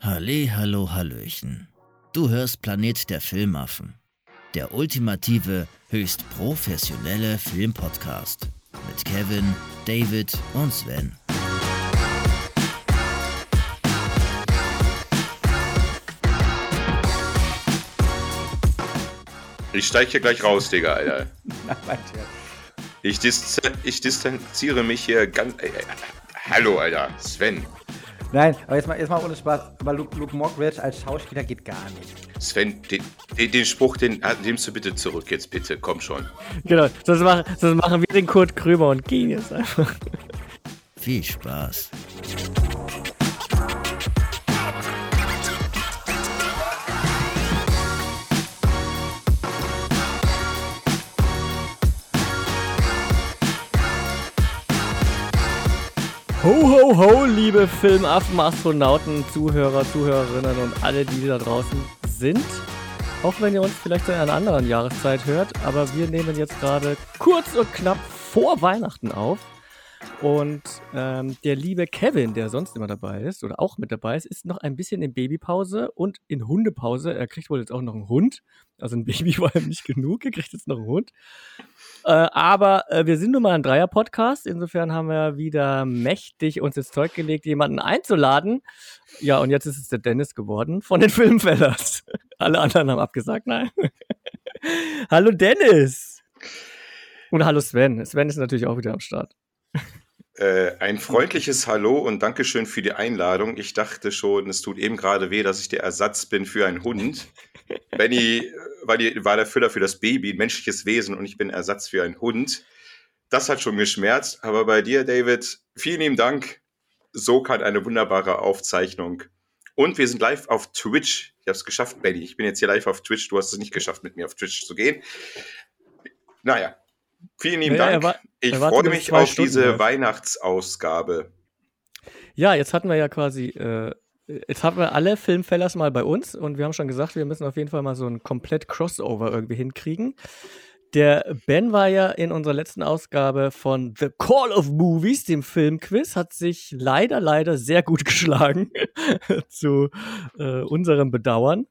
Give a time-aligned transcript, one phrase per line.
[0.00, 1.66] Halle, hallo, hallöchen.
[2.12, 3.94] Du hörst Planet der Filmaffen.
[4.54, 8.48] Der ultimative, höchst professionelle Filmpodcast.
[8.86, 9.44] Mit Kevin,
[9.86, 11.16] David und Sven.
[19.72, 21.26] Ich steige hier gleich raus, Digga, Alter.
[23.02, 25.54] Ich, dis ich distanziere mich hier ganz.
[25.62, 25.70] Äh, äh,
[26.50, 27.08] hallo, Alter.
[27.18, 27.64] Sven.
[28.32, 29.60] Nein, aber jetzt mal, jetzt mal ohne Spaß.
[29.80, 32.42] Aber Luke, Luke Mockridge als Schauspieler geht gar nicht.
[32.42, 33.02] Sven, den,
[33.38, 35.78] den, den Spruch, den äh, nimmst du bitte zurück jetzt, bitte.
[35.78, 36.26] Komm schon.
[36.64, 39.94] Genau, das machen, das machen wir den Kurt Krömer und gehen jetzt einfach.
[40.96, 41.90] Viel Spaß.
[56.48, 62.42] Ho, ho, ho, liebe Filmaffen, Astronauten, Zuhörer, Zuhörerinnen und alle, die da draußen sind.
[63.22, 66.96] Auch wenn ihr uns vielleicht zu einer anderen Jahreszeit hört, aber wir nehmen jetzt gerade
[67.18, 69.38] kurz und knapp vor Weihnachten auf.
[70.22, 70.62] Und
[70.94, 74.46] ähm, der liebe Kevin, der sonst immer dabei ist oder auch mit dabei ist, ist
[74.46, 77.12] noch ein bisschen in Babypause und in Hundepause.
[77.12, 78.42] Er kriegt wohl jetzt auch noch einen Hund.
[78.78, 81.12] Also ein Baby war ihm nicht genug, er kriegt jetzt noch einen Hund.
[82.08, 84.46] Äh, aber äh, wir sind nun mal ein Dreier-Podcast.
[84.46, 88.62] Insofern haben wir wieder mächtig uns ins Zeug gelegt, jemanden einzuladen.
[89.20, 92.04] Ja, und jetzt ist es der Dennis geworden von den Filmfellers.
[92.38, 93.70] Alle anderen haben abgesagt, nein.
[95.10, 96.22] hallo Dennis.
[97.30, 98.02] Und hallo Sven.
[98.06, 99.36] Sven ist natürlich auch wieder am Start.
[100.38, 103.58] Äh, ein freundliches Hallo und Dankeschön für die Einladung.
[103.58, 106.84] Ich dachte schon, es tut eben gerade weh, dass ich der Ersatz bin für einen
[106.84, 107.26] Hund.
[107.90, 108.52] Benny äh,
[108.82, 111.88] war, die, war der Füller für das Baby, ein menschliches Wesen und ich bin Ersatz
[111.88, 112.64] für einen Hund.
[113.30, 116.60] Das hat schon geschmerzt, aber bei dir, David, vielen lieben Dank.
[117.12, 119.22] So kann eine wunderbare Aufzeichnung.
[119.74, 121.34] Und wir sind live auf Twitch.
[121.40, 122.20] Ich habe es geschafft, Benny.
[122.20, 123.28] Ich bin jetzt hier live auf Twitch.
[123.28, 125.02] Du hast es nicht geschafft, mit mir auf Twitch zu gehen.
[126.42, 126.76] Naja,
[127.38, 128.18] Vielen lieben ja, Dank.
[128.40, 129.78] Ich freue mich auf Stunden diese live.
[129.78, 131.32] Weihnachtsausgabe.
[132.34, 133.94] Ja, jetzt hatten wir ja quasi, äh,
[134.28, 137.44] jetzt haben wir alle Filmfellers mal bei uns und wir haben schon gesagt, wir müssen
[137.44, 140.14] auf jeden Fall mal so ein komplett Crossover irgendwie hinkriegen.
[140.94, 146.16] Der Ben war ja in unserer letzten Ausgabe von The Call of Movies, dem Filmquiz,
[146.16, 148.70] hat sich leider, leider sehr gut geschlagen
[149.48, 149.90] zu
[150.38, 151.66] äh, unserem Bedauern.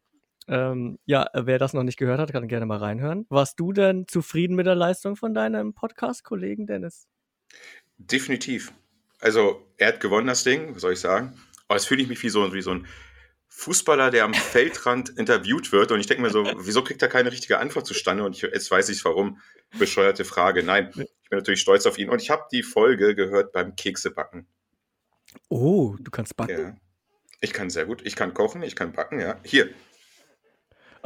[0.48, 3.26] Ähm, ja, wer das noch nicht gehört hat, kann gerne mal reinhören.
[3.30, 7.08] Warst du denn zufrieden mit der Leistung von deinem Podcast-Kollegen, Dennis?
[7.98, 8.72] Definitiv.
[9.20, 11.34] Also, er hat gewonnen, das Ding, was soll ich sagen?
[11.68, 12.88] Aber jetzt fühle ich mich wie so, wie so ein
[13.50, 15.92] Fußballer, der am Feldrand interviewt wird.
[15.92, 18.24] Und ich denke mir so, wieso kriegt er keine richtige Antwort zustande?
[18.24, 19.42] Und ich, jetzt weiß ich warum.
[19.78, 20.64] Bescheuerte Frage.
[20.64, 22.10] Nein, ich bin natürlich stolz auf ihn.
[22.10, 24.48] Und ich habe die Folge gehört beim Keksebacken.
[25.50, 26.58] Oh, du kannst backen?
[26.58, 26.76] Ja.
[27.42, 28.02] Ich kann sehr gut.
[28.06, 29.40] Ich kann kochen, ich kann backen, ja.
[29.44, 29.70] Hier,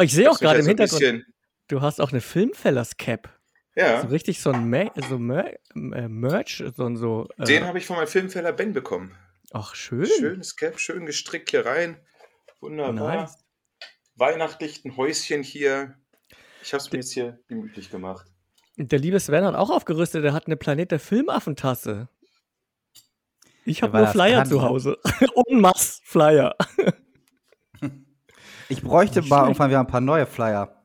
[0.02, 1.26] Oh, ich sehe auch gerade im Hintergrund,
[1.68, 3.30] du hast auch eine Filmfellers-Cap.
[3.76, 4.02] Ja.
[4.02, 7.30] So richtig so ein Mer so Mer äh, Merch, so so.
[7.38, 9.16] Äh Den habe ich von meinem Filmfeller Ben bekommen.
[9.52, 10.06] Ach, schön.
[10.06, 11.98] Schönes Cap, schön gestrickt hier rein.
[12.62, 13.16] Wunderbar.
[13.22, 13.38] Nice.
[14.16, 15.96] Weihnachtlich ein Häuschen hier.
[16.62, 18.28] Ich habe es mir jetzt hier gemütlich gemacht.
[18.78, 22.08] Der liebe Sven hat auch aufgerüstet, er hat eine Planet der Filmaffentasse.
[23.66, 24.98] Ich habe nur Flyer zu Hause.
[25.36, 26.56] Und Mass Flyer.
[28.70, 30.82] Ich bräuchte mal irgendwann wieder ein paar neue Flyer.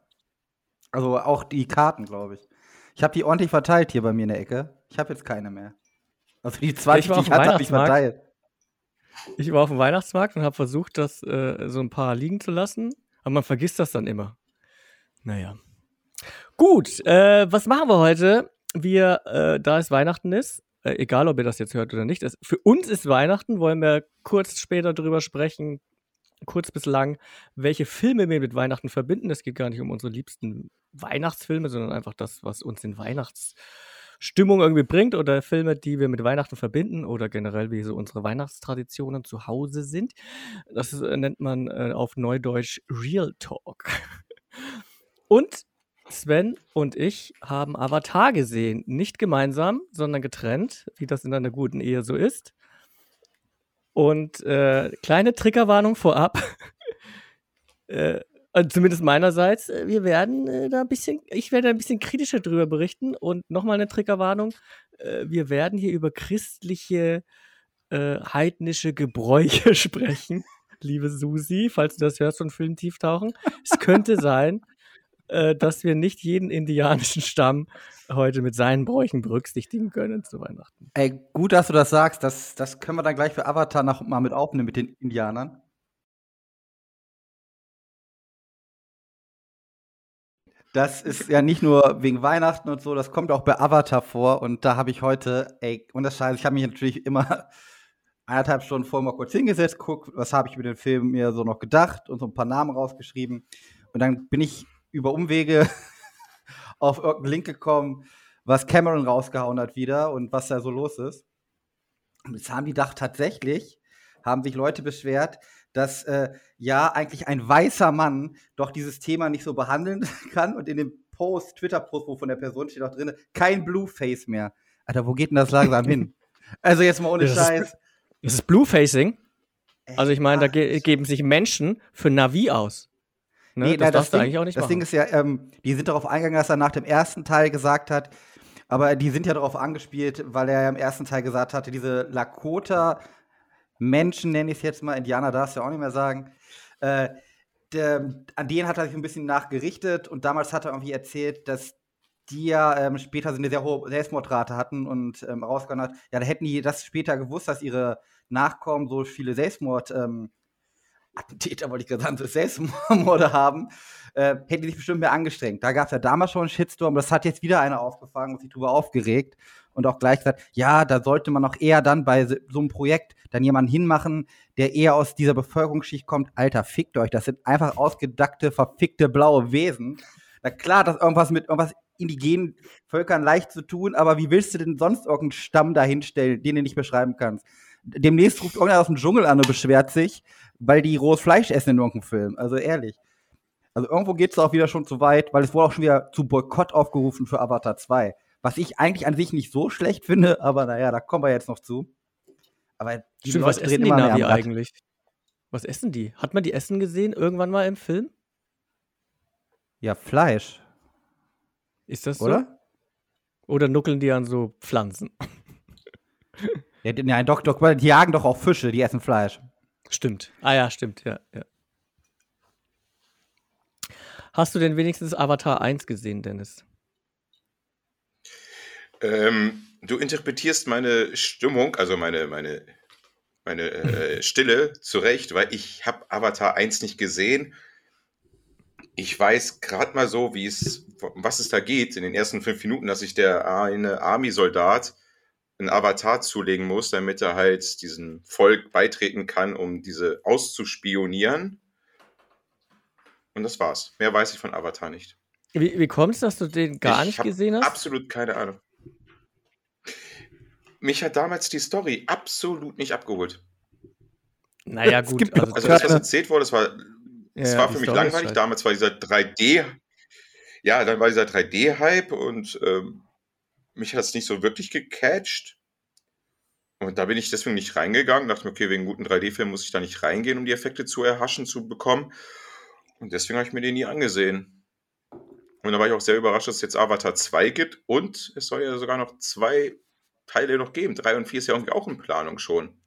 [0.91, 2.48] Also auch die Karten, glaube ich.
[2.97, 4.77] Ich habe die ordentlich verteilt hier bei mir in der Ecke.
[4.88, 5.72] Ich habe jetzt keine mehr.
[6.43, 8.25] Also die 20, die ich hatte, habe ich verteilt.
[9.37, 12.50] Ich war auf dem Weihnachtsmarkt und habe versucht, das äh, so ein paar liegen zu
[12.50, 12.94] lassen.
[13.22, 14.37] Aber man vergisst das dann immer.
[15.22, 15.56] Naja.
[16.56, 18.50] Gut, äh, was machen wir heute?
[18.75, 22.22] Wir, äh, da es Weihnachten ist, äh, egal ob ihr das jetzt hört oder nicht,
[22.22, 25.81] es, für uns ist Weihnachten, wollen wir kurz später drüber sprechen,
[26.44, 27.19] kurz bis lang,
[27.54, 29.31] welche Filme wir mit Weihnachten verbinden.
[29.31, 32.98] Es geht gar nicht um unsere liebsten Weihnachtsfilme, sondern einfach das, was uns in
[34.16, 38.25] Weihnachtsstimmung irgendwie bringt oder Filme, die wir mit Weihnachten verbinden oder generell wie so unsere
[38.25, 40.12] Weihnachtstraditionen zu Hause sind.
[40.72, 43.84] Das äh, nennt man äh, auf Neudeutsch Real Talk.
[45.28, 45.63] Und
[46.09, 48.84] Sven und ich haben Avatar gesehen.
[48.86, 52.54] Nicht gemeinsam, sondern getrennt, wie das in einer guten Ehe so ist.
[53.92, 56.41] Und äh, kleine Triggerwarnung vorab.
[57.89, 58.21] äh,
[58.56, 62.41] also zumindest meinerseits, äh, wir werden äh, da ein bisschen, ich werde ein bisschen kritischer
[62.41, 64.54] drüber berichten und nochmal eine Triggerwarnung.
[64.97, 67.22] Äh, wir werden hier über christliche,
[67.91, 70.42] äh, heidnische Gebräuche sprechen,
[70.80, 73.34] liebe Susi, falls du das hörst von Film Tieftauchen.
[73.62, 74.62] Es könnte sein,
[75.28, 77.66] äh, dass wir nicht jeden indianischen Stamm
[78.10, 80.91] heute mit seinen Bräuchen berücksichtigen können zu Weihnachten.
[80.94, 82.22] Ey, gut, dass du das sagst.
[82.22, 85.60] Das, das können wir dann gleich für Avatar noch mal mit aufnehmen mit den Indianern.
[90.76, 94.42] Das ist ja nicht nur wegen Weihnachten und so, das kommt auch bei Avatar vor.
[94.42, 97.48] Und da habe ich heute, ey, und das Scheiße, ich habe mich natürlich immer
[98.26, 101.44] eineinhalb Stunden vorher mal kurz hingesetzt, guck, was habe ich über den Film mir so
[101.44, 103.48] noch gedacht und so ein paar Namen rausgeschrieben.
[103.94, 105.66] Und dann bin ich über Umwege
[106.78, 108.04] auf irgendeinen Link gekommen,
[108.44, 111.24] was Cameron rausgehauen hat wieder und was da so los ist.
[112.26, 113.80] Und jetzt haben die gedacht, tatsächlich
[114.22, 115.38] haben sich Leute beschwert,
[115.76, 120.56] dass äh, ja eigentlich ein weißer Mann doch dieses Thema nicht so behandeln kann.
[120.56, 124.52] Und in dem Post, Twitter-Post, wo von der Person steht auch drin, kein Blueface mehr.
[124.84, 126.14] Alter, wo geht denn das langsam hin?
[126.62, 127.76] Also jetzt mal ohne Das ist- Scheiß.
[128.22, 129.18] Das ist Bluefacing.
[129.96, 132.88] Also ich meine, da ge geben sich Menschen für Navi aus.
[133.56, 133.64] Ne?
[133.66, 134.70] Nee, das na, darfst du Ding, eigentlich auch nicht Das machen.
[134.70, 137.90] Ding ist ja, ähm, die sind darauf eingegangen, dass er nach dem ersten Teil gesagt
[137.90, 138.10] hat,
[138.68, 142.02] aber die sind ja darauf angespielt, weil er ja im ersten Teil gesagt hatte, diese
[143.78, 146.32] Lakota-Menschen, nenne ich es jetzt mal, Indianer darfst du ja auch nicht mehr sagen,
[146.80, 147.08] äh,
[147.72, 151.48] der, an denen hat er sich ein bisschen nachgerichtet und damals hat er irgendwie erzählt,
[151.48, 151.74] dass
[152.30, 156.20] die ja ähm, später so eine sehr hohe Selbstmordrate hatten und ähm, rausgegangen hat, ja,
[156.20, 160.30] da hätten die das später gewusst, dass ihre Nachkommen so viele Selbstmord, ähm,
[161.14, 163.68] Attentäter, wollte ich gerade sagen, so Selbstmorde haben,
[164.14, 165.62] äh, hätten die sich bestimmt mehr angestrengt.
[165.64, 168.40] Da gab es ja damals schon einen Shitstorm, das hat jetzt wieder einer aufgefangen und
[168.40, 169.36] sich drüber aufgeregt
[169.76, 173.14] und auch gleich gesagt, ja, da sollte man auch eher dann bei so einem Projekt
[173.30, 174.26] dann jemanden hinmachen,
[174.56, 176.30] der eher aus dieser Bevölkerungsschicht kommt.
[176.34, 179.98] Alter, fickt euch, das sind einfach ausgedackte, verfickte blaue Wesen.
[180.42, 182.56] Na klar, das irgendwas mit irgendwas indigenen
[182.86, 186.62] Völkern leicht zu tun, aber wie willst du denn sonst irgendeinen Stamm dahinstellen, den du
[186.62, 187.44] nicht beschreiben kannst?
[187.84, 190.22] Demnächst ruft irgendeiner aus dem Dschungel an und beschwert sich,
[190.58, 192.38] weil die rohes Fleisch essen in irgendeinem Film.
[192.38, 192.96] Also ehrlich.
[193.74, 196.10] Also irgendwo geht es auch wieder schon zu weit, weil es wurde auch schon wieder
[196.10, 198.14] zu Boykott aufgerufen für Avatar 2.
[198.42, 201.48] Was ich eigentlich an sich nicht so schlecht finde, aber naja, da kommen wir jetzt
[201.48, 201.92] noch zu.
[202.78, 204.72] Aber die Stimmt, was Leute essen drehen die Navi eigentlich?
[205.50, 206.12] Was essen die?
[206.15, 208.10] Hat man die essen gesehen irgendwann mal im Film?
[209.80, 210.60] Ja, Fleisch,
[211.86, 212.27] Ist das so?
[212.27, 212.60] oder?
[213.47, 215.10] Oder nuckeln die an so Pflanzen?
[216.83, 219.41] Ja, nein, doch, doch, die jagen doch auch Fische, die essen Fleisch.
[219.88, 220.33] Stimmt.
[220.41, 221.42] Ah ja, stimmt, ja, ja.
[224.33, 226.65] Hast du denn wenigstens Avatar 1 gesehen, Dennis?
[229.01, 232.65] Ähm, du interpretierst meine Stimmung, also meine, meine,
[233.45, 237.54] meine äh, Stille zurecht, weil ich habe Avatar 1 nicht gesehen.
[238.95, 242.43] Ich weiß gerade mal so, wie es, um was es da geht in den ersten
[242.43, 244.95] fünf Minuten, dass sich der eine Army-Soldat
[245.59, 251.60] einen Avatar zulegen muss, damit er halt diesem Volk beitreten kann, um diese auszuspionieren.
[253.34, 253.95] Und das war's.
[253.98, 255.16] Mehr weiß ich von Avatar nicht.
[255.53, 257.66] Wie, wie kommt es, dass du den gar Ich nicht gesehen hast?
[257.66, 258.61] Absolut keine Ahnung.
[260.80, 263.42] Mich hat damals die Story absolut nicht abgeholt.
[264.64, 265.18] Naja, Es gut.
[265.18, 266.76] gibt Also, Also das, was erzählt wurde, das war,
[267.34, 268.32] das ja, war für mich Story langweilig.
[268.32, 269.64] Damals war dieser 3D,
[270.62, 273.02] ja, dann war dieser 3D-Hype und ähm,
[273.75, 275.56] mich hat es nicht so wirklich gecatcht.
[276.78, 278.28] Und da bin ich deswegen nicht reingegangen.
[278.28, 281.04] Dachte mir, okay, wegen guten 3D-Film muss ich da nicht reingehen, um die Effekte zu
[281.04, 282.12] erhaschen, zu bekommen.
[282.99, 284.64] Und deswegen habe ich mir den nie angesehen.
[285.62, 287.82] Und da war ich auch sehr überrascht, dass es jetzt Avatar 2 gibt.
[287.87, 289.76] Und es soll ja sogar noch zwei
[290.26, 290.94] Teile noch geben.
[290.94, 292.80] 3 und 4 ist ja irgendwie auch in Planung schon.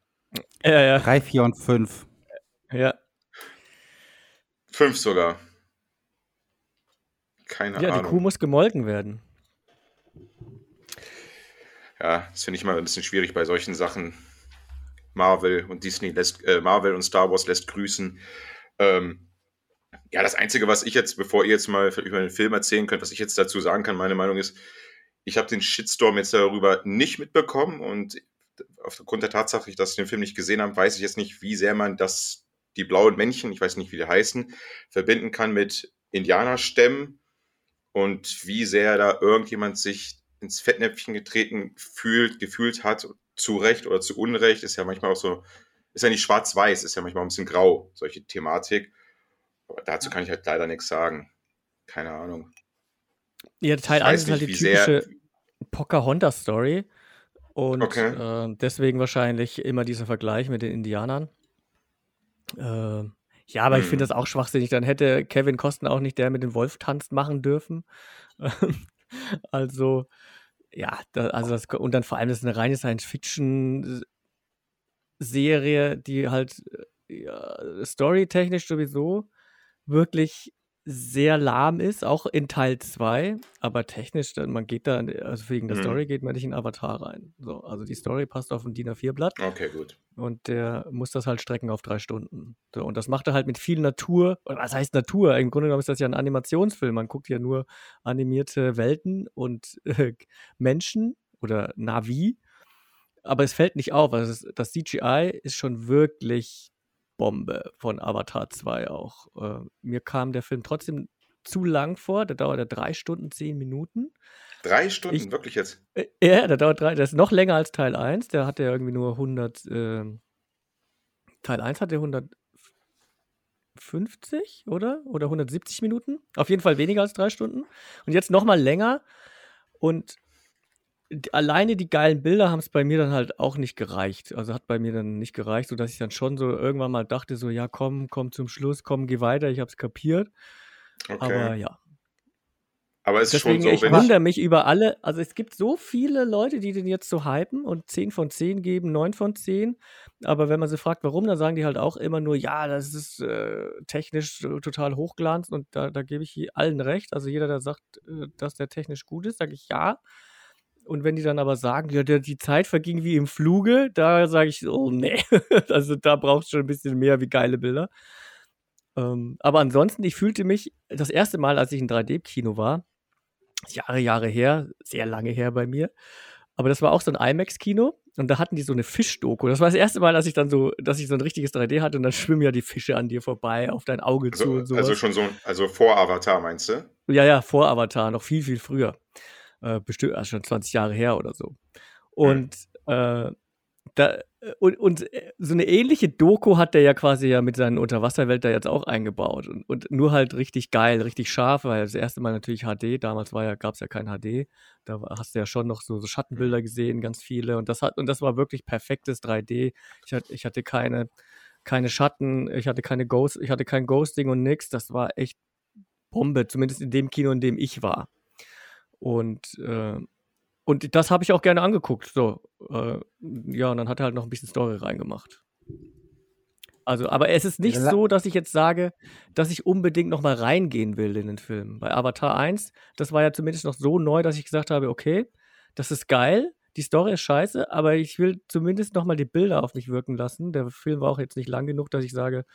[0.63, 2.05] Ja, ja, 3, 4 und 5.
[2.71, 2.93] ja.
[4.71, 5.39] 5 sogar.
[7.47, 8.11] Keine Ja, die Ahnung.
[8.11, 9.21] Kuh muss gemolken werden.
[11.99, 14.13] Ja, das finde ich mal ein bisschen schwierig bei solchen Sachen.
[15.13, 18.19] Marvel und Disney lässt, äh, Marvel und Star Wars lässt grüßen.
[18.77, 19.27] Ähm,
[20.11, 23.01] ja, das Einzige, was ich jetzt, bevor ihr jetzt mal über den Film erzählen könnt,
[23.01, 24.55] was ich jetzt dazu sagen kann, meine Meinung ist,
[25.29, 28.21] ich habe den Shitstorm jetzt darüber nicht mitbekommen und
[28.83, 31.55] aufgrund der Tatsache, dass ich den Film nicht gesehen habe, weiß ich jetzt nicht, wie
[31.55, 32.45] sehr man das,
[32.75, 34.53] die blauen Männchen, ich weiß nicht, wie die heißen,
[34.89, 37.19] verbinden kann mit Indianerstämmen
[37.93, 44.01] und wie sehr da irgendjemand sich ins Fettnäpfchen getreten fühlt, gefühlt hat, zu Recht oder
[44.01, 45.43] zu Unrecht, ist ja manchmal auch so,
[45.93, 48.91] ist ja nicht schwarz-weiß, ist ja manchmal ein bisschen grau, solche Thematik.
[49.67, 51.31] Aber dazu kann ich halt leider nichts sagen.
[51.87, 52.51] Keine Ahnung.
[53.59, 55.18] Ja, Teil Ich 1 weiß ist halt die wie sehr- typische
[55.71, 56.85] Pocahontas-Story.
[57.53, 58.15] Und Okay.
[58.15, 61.29] äh, deswegen wahrscheinlich immer dieser Vergleich mit den Indianern.
[62.57, 63.03] Äh,
[63.47, 64.09] ja, aber ich finde Hm.
[64.09, 64.69] das auch schwachsinnig.
[64.69, 67.83] Dann hätte Kevin Costner auch nicht der mit dem Wolf tanzt machen dürfen.
[69.51, 70.05] also,
[70.73, 74.05] ja, da, also das, und dann vor allem, das ist eine reine Science-Fiction-Serie,
[75.97, 76.61] die halt
[77.09, 79.29] äh, ja, storytechnisch sowieso
[79.85, 80.53] wirklich
[80.85, 85.77] sehr lahm ist, auch in Teil 2, aber technisch, man geht da, also wegen der
[85.77, 85.81] mhm.
[85.81, 87.33] Story geht man nicht in Avatar rein.
[87.37, 89.33] So, also die Story passt auf ein DIN A4-Blatt.
[89.39, 89.97] Okay, gut.
[90.15, 92.55] Und der muss das halt strecken auf drei Stunden.
[92.73, 94.39] So, und das macht er halt mit viel Natur.
[94.45, 95.37] was heißt Natur?
[95.37, 96.93] Im Grunde genommen ist das ja ein Animationsfilm.
[96.93, 97.65] Man guckt ja nur
[98.03, 100.13] animierte Welten und äh,
[100.57, 102.37] Menschen oder Navi.
[103.23, 104.13] Aber es fällt nicht auf.
[104.13, 106.71] Also das CGI ist schon wirklich
[107.19, 109.27] Bombe von Avatar 2 auch.
[109.39, 111.07] Äh, mir kam der Film trotzdem
[111.43, 112.25] zu lang vor.
[112.25, 114.11] Der dauert ja drei Stunden, zehn Minuten.
[114.63, 115.83] Drei Stunden, ich, wirklich jetzt?
[115.93, 118.29] Äh, ja, der dauert drei, der ist noch länger als Teil 1.
[118.29, 120.05] Der hatte ja irgendwie nur 100, äh,
[121.43, 125.01] Teil 1 hatte 150, oder?
[125.05, 126.19] Oder 170 Minuten?
[126.35, 127.65] Auf jeden Fall weniger als drei Stunden.
[128.05, 129.01] Und jetzt nochmal länger.
[129.73, 130.17] Und
[131.31, 134.35] alleine die geilen Bilder haben es bei mir dann halt auch nicht gereicht.
[134.35, 137.35] Also hat bei mir dann nicht gereicht, sodass ich dann schon so irgendwann mal dachte,
[137.35, 140.29] so, ja, komm, komm zum Schluss, komm, geh weiter, ich hab's kapiert.
[141.07, 141.17] Okay.
[141.19, 141.79] Aber ja.
[143.03, 145.77] Aber es ist Deswegen, schon so, ich wundere mich über alle, also es gibt so
[145.77, 149.77] viele Leute, die den jetzt so hypen und 10 von 10 geben, 9 von 10.
[150.25, 152.93] Aber wenn man sie fragt, warum, dann sagen die halt auch immer nur, ja, das
[152.93, 157.13] ist äh, technisch total hochglanz und da, da gebe ich allen recht.
[157.13, 159.97] Also jeder, der sagt, äh, dass der technisch gut ist, sage ich ja.
[160.89, 164.49] Und wenn die dann aber sagen, ja, die Zeit verging wie im Fluge, da sage
[164.49, 165.23] ich, oh nee,
[165.69, 167.89] also da braucht es schon ein bisschen mehr wie geile Bilder.
[168.97, 172.85] Ähm, aber ansonsten, ich fühlte mich das erste Mal, als ich in 3D-Kino war,
[173.67, 175.91] Jahre, Jahre her, sehr lange her bei mir,
[176.55, 179.47] aber das war auch so ein IMAX-Kino und da hatten die so eine Fischdoku.
[179.47, 181.81] Das war das erste Mal, dass ich dann so, dass ich so ein richtiges 3D
[181.81, 184.51] hatte und dann schwimmen ja die Fische an dir vorbei, auf dein Auge also, zu
[184.53, 184.75] und so.
[184.75, 186.89] Also schon so, also vor Avatar meinst du?
[187.07, 188.97] Ja, ja, vor Avatar, noch viel, viel früher
[189.61, 191.55] äh, bestimmt also schon 20 Jahre her oder so.
[192.11, 192.55] Und
[192.87, 193.31] äh,
[193.95, 197.55] da, äh, und, und äh, so eine ähnliche Doku hat der ja quasi ja mit
[197.55, 199.47] seinen Unterwasserwelt da jetzt auch eingebaut.
[199.47, 203.33] Und, und nur halt richtig geil, richtig scharf, weil das erste Mal natürlich HD, damals
[203.33, 204.47] war ja, gab es ja kein HD.
[204.85, 207.57] Da hast du ja schon noch so, so Schattenbilder gesehen, ganz viele.
[207.57, 209.73] Und das hat, und das war wirklich perfektes 3D.
[210.05, 211.09] Ich hatte, ich hatte keine,
[211.63, 214.69] keine Schatten, ich hatte keine Ghost, ich hatte kein Ghosting und nix.
[214.69, 215.37] Das war echt
[216.11, 218.09] Bombe, zumindest in dem Kino, in dem ich war.
[218.99, 219.97] Und, äh,
[220.65, 222.11] und das habe ich auch gerne angeguckt.
[222.13, 225.43] So, äh, ja, und dann hat er halt noch ein bisschen Story reingemacht.
[226.85, 228.93] Also, aber es ist nicht so, dass ich jetzt sage,
[229.35, 231.79] dass ich unbedingt noch mal reingehen will in den Film.
[231.79, 235.27] Bei Avatar 1, das war ja zumindest noch so neu, dass ich gesagt habe, okay,
[235.75, 239.63] das ist geil, die Story ist scheiße, aber ich will zumindest noch mal die Bilder
[239.63, 240.51] auf mich wirken lassen.
[240.51, 242.45] Der Film war auch jetzt nicht lang genug, dass ich sage,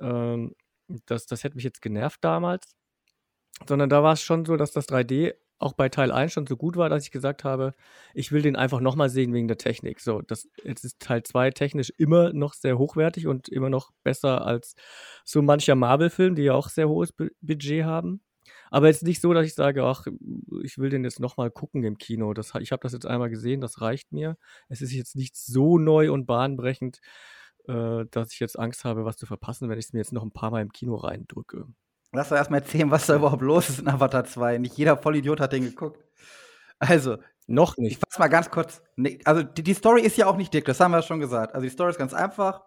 [0.00, 0.54] ähm,
[1.06, 2.74] das, das hätte mich jetzt genervt damals.
[3.68, 6.56] Sondern da war es schon so, dass das 3D auch bei Teil 1 schon so
[6.56, 7.74] gut war, dass ich gesagt habe,
[8.14, 10.00] ich will den einfach nochmal sehen wegen der Technik.
[10.00, 14.44] So, das jetzt ist Teil 2 technisch immer noch sehr hochwertig und immer noch besser
[14.46, 14.74] als
[15.24, 18.22] so mancher Marvel-Film, die ja auch sehr hohes Budget haben.
[18.70, 20.06] Aber jetzt nicht so, dass ich sage, ach,
[20.62, 22.32] ich will den jetzt nochmal gucken im Kino.
[22.34, 24.36] Das, ich habe das jetzt einmal gesehen, das reicht mir.
[24.68, 27.00] Es ist jetzt nicht so neu und bahnbrechend,
[27.66, 30.22] äh, dass ich jetzt Angst habe, was zu verpassen, wenn ich es mir jetzt noch
[30.22, 31.66] ein paar Mal im Kino reindrücke.
[32.12, 34.58] Lass doch erstmal erzählen, was da überhaupt los ist in Avatar 2.
[34.58, 36.04] Nicht jeder Vollidiot hat den geguckt.
[36.78, 37.18] Also.
[37.46, 37.94] Noch nicht.
[37.94, 38.80] Ich fass mal ganz kurz.
[39.24, 41.52] Also, die, die Story ist ja auch nicht dick, das haben wir schon gesagt.
[41.52, 42.62] Also, die Story ist ganz einfach.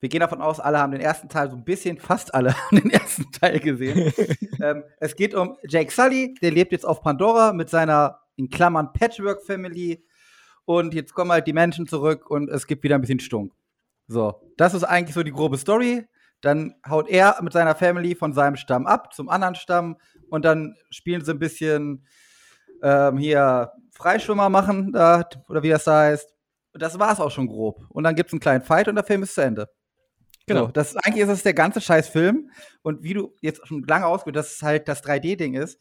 [0.00, 2.76] Wir gehen davon aus, alle haben den ersten Teil so ein bisschen, fast alle haben
[2.76, 4.12] den ersten Teil gesehen.
[4.62, 8.92] ähm, es geht um Jake Sully, der lebt jetzt auf Pandora mit seiner, in Klammern,
[8.92, 10.04] Patchwork-Family.
[10.64, 13.52] Und jetzt kommen halt die Menschen zurück und es gibt wieder ein bisschen Stunk.
[14.06, 16.06] So, das ist eigentlich so die grobe Story.
[16.40, 19.96] Dann haut er mit seiner Family von seinem Stamm ab zum anderen Stamm
[20.30, 22.06] und dann spielen sie ein bisschen
[22.82, 26.32] ähm, hier Freischwimmer machen, da, oder wie das da heißt.
[26.72, 27.84] Und das war es auch schon grob.
[27.88, 29.68] Und dann gibt es einen kleinen Fight und der Film ist zu Ende.
[30.46, 30.66] Genau.
[30.66, 32.50] So, das, eigentlich ist es der ganze scheiß Film.
[32.82, 35.78] Und wie du jetzt schon lange ausgeführt dass es halt das 3D-Ding ist.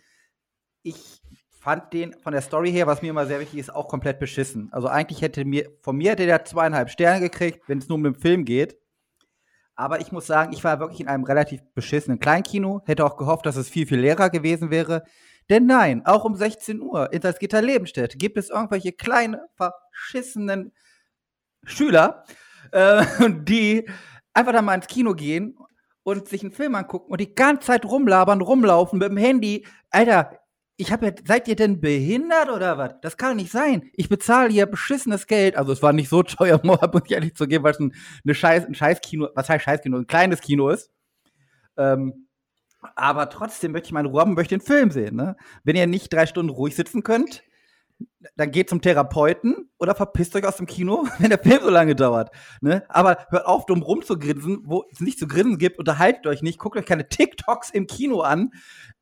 [0.83, 1.21] Ich
[1.51, 4.69] fand den von der Story her, was mir immer sehr wichtig ist, auch komplett beschissen.
[4.71, 8.03] Also eigentlich hätte mir, von mir hätte der zweieinhalb Sterne gekriegt, wenn es nur um
[8.03, 8.77] den Film geht.
[9.77, 13.45] Aber ich muss sagen, ich war wirklich in einem relativ beschissenen Kleinkino, hätte auch gehofft,
[13.45, 15.03] dass es viel, viel leerer gewesen wäre.
[15.51, 20.73] Denn nein, auch um 16 Uhr in Salzgitter Lebenstedt gibt es irgendwelche kleine, verschissenen
[21.63, 22.23] Schüler,
[22.71, 23.87] äh, die
[24.33, 25.55] einfach da mal ins Kino gehen
[26.01, 29.67] und sich einen Film angucken und die ganze Zeit rumlabern, rumlaufen mit dem Handy.
[29.91, 30.39] Alter,
[30.77, 32.93] ich habe ja, seid ihr denn behindert oder was?
[33.01, 33.89] Das kann nicht sein.
[33.93, 35.57] Ich bezahle hier beschissenes Geld.
[35.57, 38.65] Also es war nicht so teuer, muss ich ehrlich zugeben, weil es ein, eine Scheiß,
[38.65, 40.91] ein Scheißkino, was heißt Scheißkino, ein kleines Kino ist.
[41.77, 42.27] Ähm,
[42.95, 45.15] aber trotzdem möchte ich meine haben, möchte den Film sehen.
[45.15, 45.35] Ne?
[45.63, 47.43] Wenn ihr nicht drei Stunden ruhig sitzen könnt,
[48.35, 51.95] dann geht zum Therapeuten oder verpisst euch aus dem Kino, wenn der Film so lange
[51.95, 52.31] dauert.
[52.61, 52.83] Ne?
[52.89, 56.77] Aber hört auf, dumm rumzugrinsen, wo es nicht zu grinsen gibt, unterhaltet euch nicht, guckt
[56.77, 58.51] euch keine TikToks im Kino an.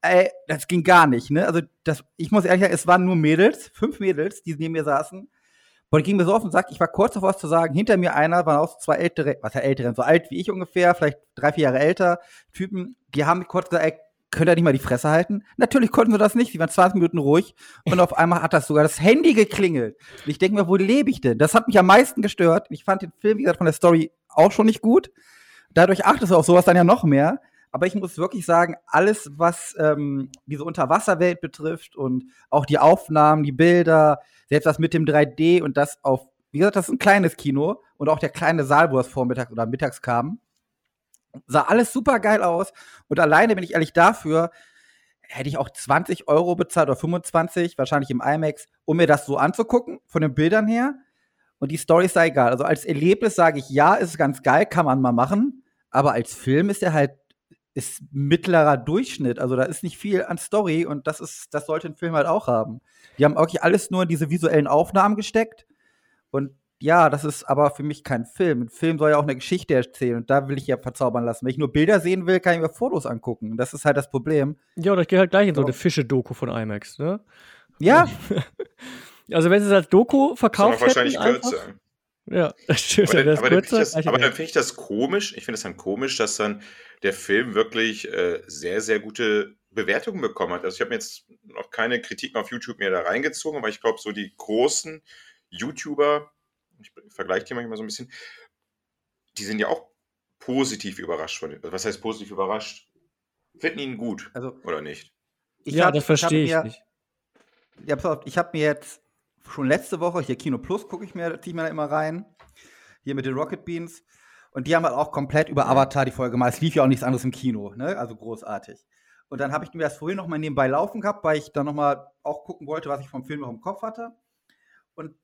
[0.02, 1.32] Ey, das ging gar nicht.
[1.32, 1.46] Ne?
[1.46, 4.84] Also das, ich muss ehrlich sagen, es waren nur Mädels, fünf Mädels, die neben mir
[4.84, 5.30] saßen.
[5.90, 8.16] Und ging mir so auf den Sack, ich war kurz davor zu sagen, hinter mir
[8.16, 11.54] einer, waren auch zwei ältere, was ja älteren, so alt wie ich ungefähr, vielleicht drei,
[11.54, 12.20] vier Jahre älter,
[12.52, 14.00] Typen, die haben kurz gesagt, ey,
[14.36, 15.44] könnt ihr nicht mal die Fresse halten?
[15.58, 16.52] Natürlich konnten sie das nicht.
[16.52, 19.98] Sie waren 20 Minuten ruhig und auf einmal hat das sogar das Handy geklingelt.
[20.24, 21.38] Und ich denke mir, wo lebe ich denn?
[21.38, 22.68] Das hat mich am meisten gestört.
[22.70, 25.12] Ich fand den Film, wie gesagt, von der Story auch schon nicht gut.
[25.74, 27.42] Dadurch achtest du auf sowas dann ja noch mehr.
[27.72, 33.44] Aber ich muss wirklich sagen, alles, was ähm, diese Unterwasserwelt betrifft und auch die Aufnahmen,
[33.44, 37.00] die Bilder, selbst das mit dem 3D und das auf, wie gesagt, das ist ein
[37.00, 40.40] kleines Kino und auch der kleine Saal, wo es vormittags oder mittags kam,
[41.48, 42.74] Sah alles super geil aus.
[43.08, 44.52] Und alleine bin ich ehrlich dafür,
[45.22, 49.38] hätte ich auch 20 Euro bezahlt oder 25, wahrscheinlich im IMAX, um mir das so
[49.38, 50.96] anzugucken, von den Bildern her.
[51.60, 52.52] Und die Story ist da egal.
[52.52, 55.64] Also als Erlebnis sage ich, ja, ist ganz geil, kann man mal machen.
[55.90, 57.12] Aber als Film ist er halt,
[57.74, 59.40] ist mittlerer Durchschnitt.
[59.40, 62.28] Also da ist nicht viel an Story und das ist, das sollte ein Film halt
[62.28, 62.82] auch haben.
[63.18, 65.66] Die haben wirklich alles nur in diese visuellen Aufnahmen gesteckt.
[66.32, 66.52] Und
[66.86, 68.62] ja, das ist aber für mich kein Film.
[68.62, 71.44] Ein Film soll ja auch eine Geschichte erzählen und da will ich ja verzaubern lassen.
[71.44, 73.58] Wenn ich nur Bilder sehen will, kann ich mir Fotos angucken.
[73.58, 74.56] Das ist halt das Problem.
[74.76, 77.22] Ja, oder ich gehe halt gleich in so eine Fische-Doku von IMAX, ne?
[77.80, 78.08] Ja.
[79.32, 81.58] also wenn sie es als Doku verkauft das wahrscheinlich kürzer.
[82.28, 83.10] Ja, das stimmt.
[83.16, 85.36] Aber, dann, aber, dann das, aber dann finde ich das komisch.
[85.36, 86.62] Ich finde es dann komisch, dass dann
[87.02, 90.64] der Film wirklich äh, sehr, sehr gute Bewertungen bekommen hat.
[90.64, 93.82] Also ich habe mir jetzt noch keine Kritiken auf YouTube mehr da reingezogen, aber ich
[93.82, 95.02] glaube, so die großen
[95.50, 96.32] YouTuber,
[96.80, 98.12] ich vergleiche die manchmal so ein bisschen,
[99.38, 99.90] die sind ja auch
[100.40, 101.52] positiv überrascht von.
[101.52, 102.90] Also was heißt positiv überrascht?
[103.58, 105.14] Finden ihn gut also, oder nicht?
[105.64, 106.84] ja, hab, das verstehe ich, ich nicht.
[107.86, 109.02] Ja, pass auf, ich habe mir jetzt
[109.50, 112.26] schon letzte Woche, hier Kino Plus gucke ich mir, ziehe ich mir da immer rein,
[113.04, 114.04] hier mit den Rocket Beans.
[114.52, 116.54] Und die haben halt auch komplett über Avatar die Folge gemacht.
[116.54, 117.98] Es lief ja auch nichts anderes im Kino, ne?
[117.98, 118.86] Also großartig.
[119.28, 121.66] Und dann habe ich mir das vorhin noch mal nebenbei laufen gehabt, weil ich dann
[121.66, 124.12] noch mal auch gucken wollte, was ich vom Film noch im Kopf hatte.
[124.94, 125.16] Und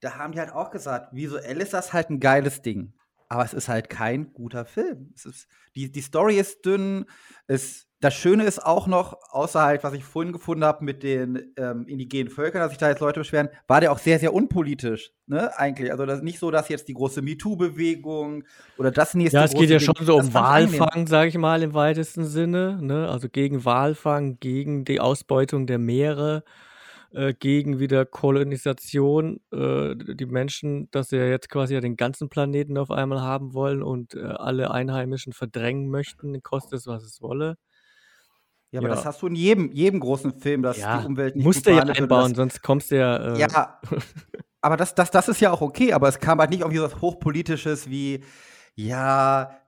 [0.00, 2.92] da haben die halt auch gesagt, visuell ist das halt ein geiles Ding.
[3.30, 5.12] Aber es ist halt kein guter Film.
[5.14, 7.04] Ist, die, die Story ist dünn.
[7.46, 11.52] Es, das Schöne ist auch noch, außer halt, was ich vorhin gefunden habe mit den
[11.56, 15.12] ähm, indigenen Völkern, dass sich da jetzt Leute beschweren, war der auch sehr, sehr unpolitisch,
[15.26, 15.90] ne, eigentlich.
[15.90, 18.44] Also das ist nicht so, dass jetzt die große MeToo-Bewegung
[18.78, 21.74] oder das nächste Ja, es geht ja schon so um Walfang, sage ich mal, im
[21.74, 23.08] weitesten Sinne, ne?
[23.10, 26.44] Also gegen Walfang, gegen die Ausbeutung der Meere
[27.12, 32.28] äh, gegen wieder Kolonisation, äh, die Menschen, dass sie ja jetzt quasi ja den ganzen
[32.28, 37.22] Planeten auf einmal haben wollen und äh, alle Einheimischen verdrängen möchten, kostet es, was es
[37.22, 37.56] wolle.
[38.70, 38.94] Ja, aber ja.
[38.96, 41.70] das hast du in jedem, jedem großen Film, dass ja, die Umwelt nicht musst du
[41.70, 43.34] ja einbauen, sonst kommst du ja.
[43.34, 43.80] Äh ja,
[44.60, 46.84] aber das, das, das ist ja auch okay, aber es kam halt nicht irgendwie so
[46.84, 48.22] was Hochpolitisches wie,
[48.74, 49.58] ja,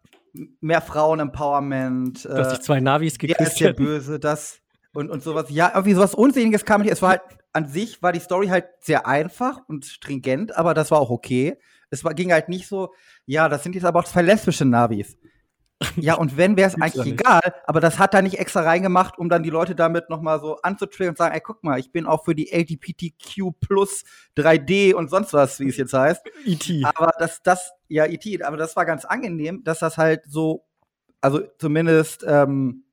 [0.61, 2.27] mehr Frauen-Empowerment.
[2.27, 4.61] Dass äh, sich zwei Navis geküsst Wer ist der Böse, das
[4.93, 5.47] und, und sowas.
[5.51, 6.93] Ja, irgendwie sowas Unsinniges kam nicht.
[6.93, 7.23] Es war halt,
[7.53, 11.59] an sich war die Story halt sehr einfach und stringent, aber das war auch okay.
[11.91, 12.95] Es war, ging halt nicht so,
[13.27, 15.17] ja, das sind jetzt aber auch zwei lesbische Navis.
[15.97, 19.29] Ja, und wenn, wäre es eigentlich egal, aber das hat er nicht extra reingemacht, um
[19.29, 22.25] dann die Leute damit nochmal so anzutriggern und sagen, ey, guck mal, ich bin auch
[22.25, 24.05] für die LGBTQ plus
[24.37, 26.23] 3D und sonst was, wie es jetzt heißt.
[26.45, 26.85] E.T.
[26.85, 30.65] Aber das, das, ja, E.T., aber das war ganz angenehm, dass das halt so,
[31.21, 32.85] also zumindest, ähm,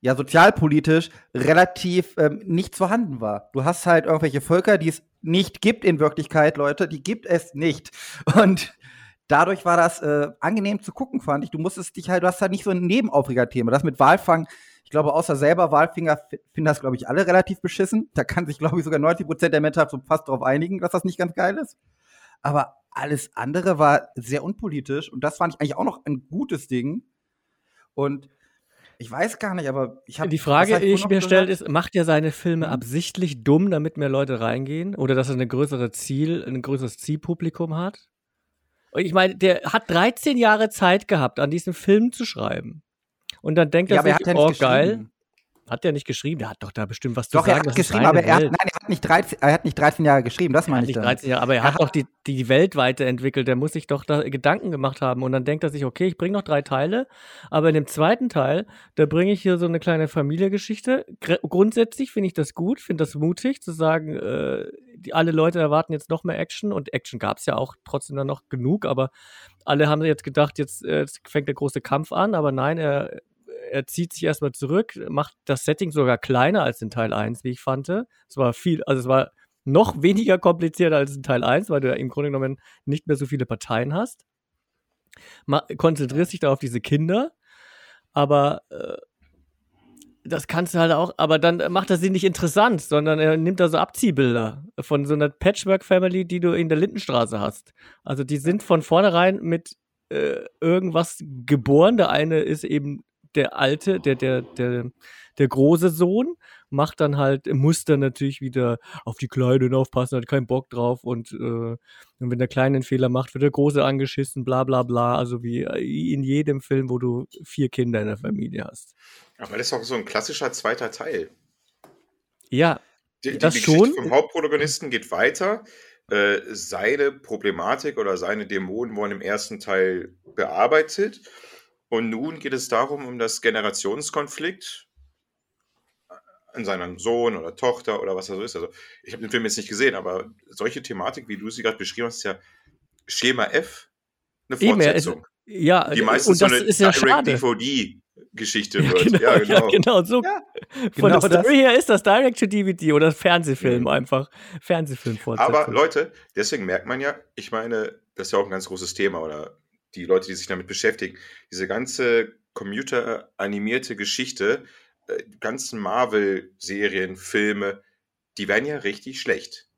[0.00, 3.50] ja sozialpolitisch relativ ähm, nicht vorhanden war.
[3.52, 7.54] Du hast halt irgendwelche Völker, die es nicht gibt in Wirklichkeit, Leute, die gibt es
[7.54, 7.90] nicht.
[8.34, 8.74] Und
[9.28, 11.50] dadurch war das äh, angenehm zu gucken, fand ich.
[11.50, 13.70] Du musstest dich halt, du hast halt nicht so ein Nebenaufregerthema.
[13.70, 14.48] Das mit Walfang,
[14.84, 16.18] ich glaube, außer selber Walfinger
[16.52, 18.10] finden das, glaube ich, alle relativ beschissen.
[18.14, 20.90] Da kann sich, glaube ich, sogar 90 Prozent der Menschheit so fast darauf einigen, dass
[20.90, 21.76] das nicht ganz geil ist.
[22.42, 26.66] Aber alles andere war sehr unpolitisch und das fand ich eigentlich auch noch ein gutes
[26.66, 27.04] Ding.
[27.94, 28.28] Und
[29.00, 30.28] ich weiß gar nicht, aber ich habe.
[30.28, 32.72] Die Frage, die ich mir stelle, ist: Macht er seine Filme mhm.
[32.72, 34.94] absichtlich dumm, damit mehr Leute reingehen?
[34.94, 37.98] Oder dass er eine größere Ziel, ein größeres Zielpublikum hat?
[38.94, 42.82] Ich meine, der hat 13 Jahre Zeit gehabt, an diesem Film zu schreiben.
[43.40, 45.06] Und dann denkt ja, er sich, oh geil,
[45.70, 46.40] hat der nicht geschrieben?
[46.40, 47.62] Der hat doch da bestimmt was doch, zu sagen.
[47.62, 49.78] Doch, er hat geschrieben, aber er hat, nein, er hat, nicht 13, er hat nicht
[49.78, 50.96] 13 Jahre geschrieben, das meine ich.
[50.96, 53.46] Nicht 13 Jahre, aber er, er hat, hat doch die, die Welt weiterentwickelt.
[53.46, 55.22] Der muss sich doch da Gedanken gemacht haben.
[55.22, 57.06] Und dann denkt er sich, okay, ich bringe noch drei Teile,
[57.50, 61.06] aber in dem zweiten Teil, da bringe ich hier so eine kleine Familiengeschichte.
[61.20, 64.64] Grundsätzlich finde ich das gut, finde das mutig, zu sagen, äh,
[64.96, 66.72] die, alle Leute erwarten jetzt noch mehr Action.
[66.72, 69.10] Und Action gab es ja auch trotzdem dann noch genug, aber
[69.64, 72.34] alle haben jetzt gedacht, jetzt, äh, jetzt fängt der große Kampf an.
[72.34, 73.20] Aber nein, er
[73.70, 77.50] er zieht sich erstmal zurück, macht das Setting sogar kleiner als in Teil 1, wie
[77.50, 77.88] ich fand.
[77.88, 79.32] Es war viel, also es war
[79.64, 83.16] noch weniger kompliziert als in Teil 1, weil du ja im Grunde genommen nicht mehr
[83.16, 84.24] so viele Parteien hast.
[85.76, 87.32] Konzentrierst dich da auf diese Kinder,
[88.12, 88.96] aber äh,
[90.24, 93.60] das kannst du halt auch, aber dann macht er sie nicht interessant, sondern er nimmt
[93.60, 97.72] da so Abziehbilder von so einer Patchwork-Family, die du in der Lindenstraße hast.
[98.04, 99.76] Also die sind von vornherein mit
[100.10, 101.96] äh, irgendwas geboren.
[101.96, 103.02] Der eine ist eben
[103.34, 104.90] der alte, der, der, der,
[105.38, 106.34] der große Sohn,
[106.70, 111.02] macht dann halt, muss dann natürlich wieder auf die Kleinen aufpassen, hat keinen Bock drauf
[111.02, 111.78] und, äh, und
[112.18, 115.16] wenn der Kleine einen Fehler macht, wird der Große angeschissen, bla bla bla.
[115.16, 118.94] Also wie in jedem Film, wo du vier Kinder in der Familie hast.
[119.38, 121.30] Aber das ist auch so ein klassischer zweiter Teil.
[122.50, 122.80] Ja,
[123.24, 123.94] Die, die, das die Geschichte schon.
[123.94, 125.64] vom Hauptprotagonisten geht weiter.
[126.10, 131.20] Äh, seine Problematik oder seine Dämonen wurden im ersten Teil bearbeitet.
[131.90, 134.86] Und nun geht es darum, um das Generationskonflikt
[136.52, 138.56] an seinem Sohn oder Tochter oder was da so ist.
[138.56, 138.68] Also,
[139.02, 142.06] ich habe den Film jetzt nicht gesehen, aber solche Thematik, wie du sie gerade beschrieben
[142.08, 142.38] hast, ist ja
[143.06, 143.88] Schema F,
[144.48, 145.26] eine Eben, er ist- Fortsetzung.
[145.46, 147.24] Ja, die meistens und so das eine ist ja schade.
[147.36, 149.04] Direct-DVD-Geschichte Ja, wird.
[149.04, 149.54] genau, Ja, genau.
[149.54, 150.22] ja, genau so.
[150.22, 150.42] Ja,
[150.74, 151.40] Von genau der das.
[151.40, 153.88] Story her ist das Direct-to-DVD oder Fernsehfilm Mhm.
[153.88, 154.30] einfach.
[154.60, 158.66] Fernsehfilm Aber Leute, deswegen merkt man ja, ich meine, das ist ja auch ein ganz
[158.66, 159.58] großes Thema oder
[159.94, 161.18] die Leute, die sich damit beschäftigen,
[161.50, 164.64] diese ganze computeranimierte Geschichte,
[165.08, 167.82] äh, die ganzen Marvel-Serien, Filme,
[168.38, 169.68] die werden ja richtig schlecht.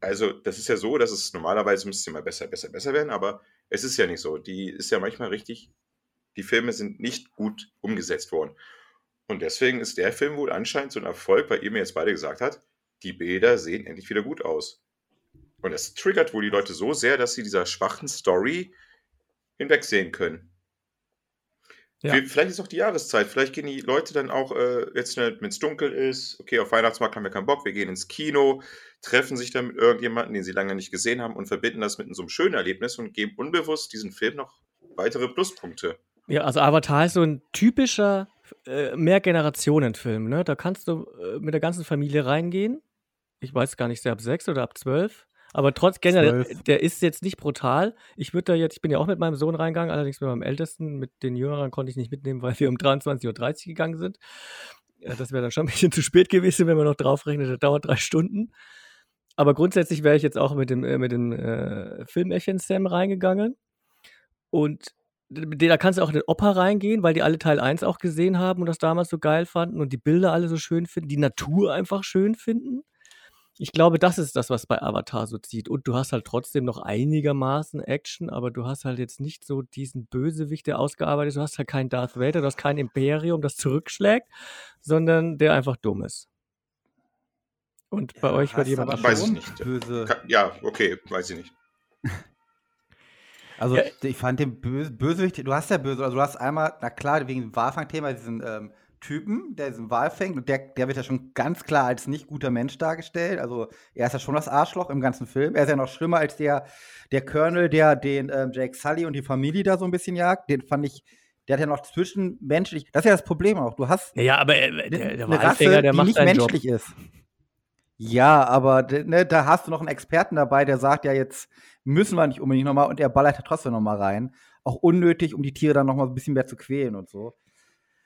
[0.00, 3.42] Also, das ist ja so, dass es normalerweise müsste immer besser, besser, besser werden, aber
[3.70, 4.38] es ist ja nicht so.
[4.38, 5.70] Die ist ja manchmal richtig,
[6.36, 8.54] die Filme sind nicht gut umgesetzt worden.
[9.26, 12.12] Und deswegen ist der Film wohl anscheinend so ein Erfolg, weil ihr mir jetzt beide
[12.12, 12.60] gesagt habt,
[13.02, 14.84] die Bilder sehen endlich wieder gut aus.
[15.62, 18.72] Und das triggert wohl die Leute so sehr, dass sie dieser schwachen Story
[19.58, 20.50] hinwegsehen können.
[22.02, 22.12] Ja.
[22.14, 23.26] Vi- Vielleicht ist auch die Jahreszeit.
[23.26, 27.16] Vielleicht gehen die Leute dann auch, äh, jetzt wenn es dunkel ist, okay, auf Weihnachtsmarkt
[27.16, 28.62] haben wir keinen Bock, wir gehen ins Kino,
[29.02, 32.14] treffen sich dann mit irgendjemandem, den sie lange nicht gesehen haben und verbinden das mit
[32.14, 34.60] so einem schönen Erlebnis und geben unbewusst diesen Film noch
[34.96, 35.98] weitere Pluspunkte.
[36.28, 38.28] Ja, also Avatar ist so ein typischer
[38.66, 40.44] äh, Mehrgenerationen-Film, ne?
[40.44, 42.82] Da kannst du äh, mit der ganzen Familie reingehen.
[43.40, 45.26] Ich weiß gar nicht, der ab sechs oder ab zwölf.
[45.56, 46.62] Aber trotz generell, Zwölf.
[46.64, 47.94] der ist jetzt nicht brutal.
[48.14, 50.42] Ich würde da jetzt, ich bin ja auch mit meinem Sohn reingegangen, allerdings mit meinem
[50.42, 54.18] Ältesten, mit den Jüngeren konnte ich nicht mitnehmen, weil wir um 23.30 Uhr gegangen sind.
[54.98, 57.58] Ja, das wäre dann schon ein bisschen zu spät gewesen, wenn man noch draufrechnet, das
[57.58, 58.52] dauert drei Stunden.
[59.34, 63.56] Aber grundsätzlich wäre ich jetzt auch mit dem, äh, mit dem äh, Filmäffchen Sam reingegangen.
[64.50, 64.88] Und
[65.30, 68.38] da kannst du auch in den Opa reingehen, weil die alle Teil 1 auch gesehen
[68.38, 71.16] haben und das damals so geil fanden und die Bilder alle so schön finden, die
[71.16, 72.82] Natur einfach schön finden.
[73.58, 75.68] Ich glaube, das ist das, was bei Avatar so zieht.
[75.68, 79.62] Und du hast halt trotzdem noch einigermaßen Action, aber du hast halt jetzt nicht so
[79.62, 81.36] diesen Bösewicht, der ausgearbeitet ist.
[81.36, 84.28] Du hast halt keinen Darth Vader, du hast kein Imperium, das zurückschlägt,
[84.80, 86.28] sondern der einfach dumm ist.
[87.88, 89.56] Und bei euch wird jemand aber Weiß ich nicht.
[89.56, 90.06] Böse.
[90.26, 91.52] Ja, okay, weiß ich nicht.
[93.58, 93.84] Also Ja.
[94.02, 97.26] ich fand den Böse, Bösewicht, du hast ja Böse, also du hast einmal, na klar,
[97.26, 101.02] wegen dem Walfang-Thema diesen ähm, Typen, der diesen Wal fängt und der, der wird ja
[101.02, 103.38] schon ganz klar als nicht guter Mensch dargestellt.
[103.38, 105.54] Also er ist ja schon das Arschloch im ganzen Film.
[105.54, 106.64] Er ist ja noch schlimmer als der,
[107.12, 110.50] der Colonel, der den ähm, Jake Sully und die Familie da so ein bisschen jagt.
[110.50, 111.04] Den fand ich,
[111.46, 113.74] der hat ja noch zwischenmenschlich, das ist ja das Problem auch.
[113.74, 116.50] Du hast Ja, aber äh, der, der eine Rasse, der die macht nicht seinen Job.
[116.50, 116.92] menschlich ist.
[117.98, 121.48] Ja, aber ne, da hast du noch einen Experten dabei, der sagt, ja, jetzt
[121.84, 124.34] müssen wir nicht unbedingt nochmal und er ballert ja trotzdem nochmal rein.
[124.64, 127.36] Auch unnötig, um die Tiere dann nochmal ein bisschen mehr zu quälen und so.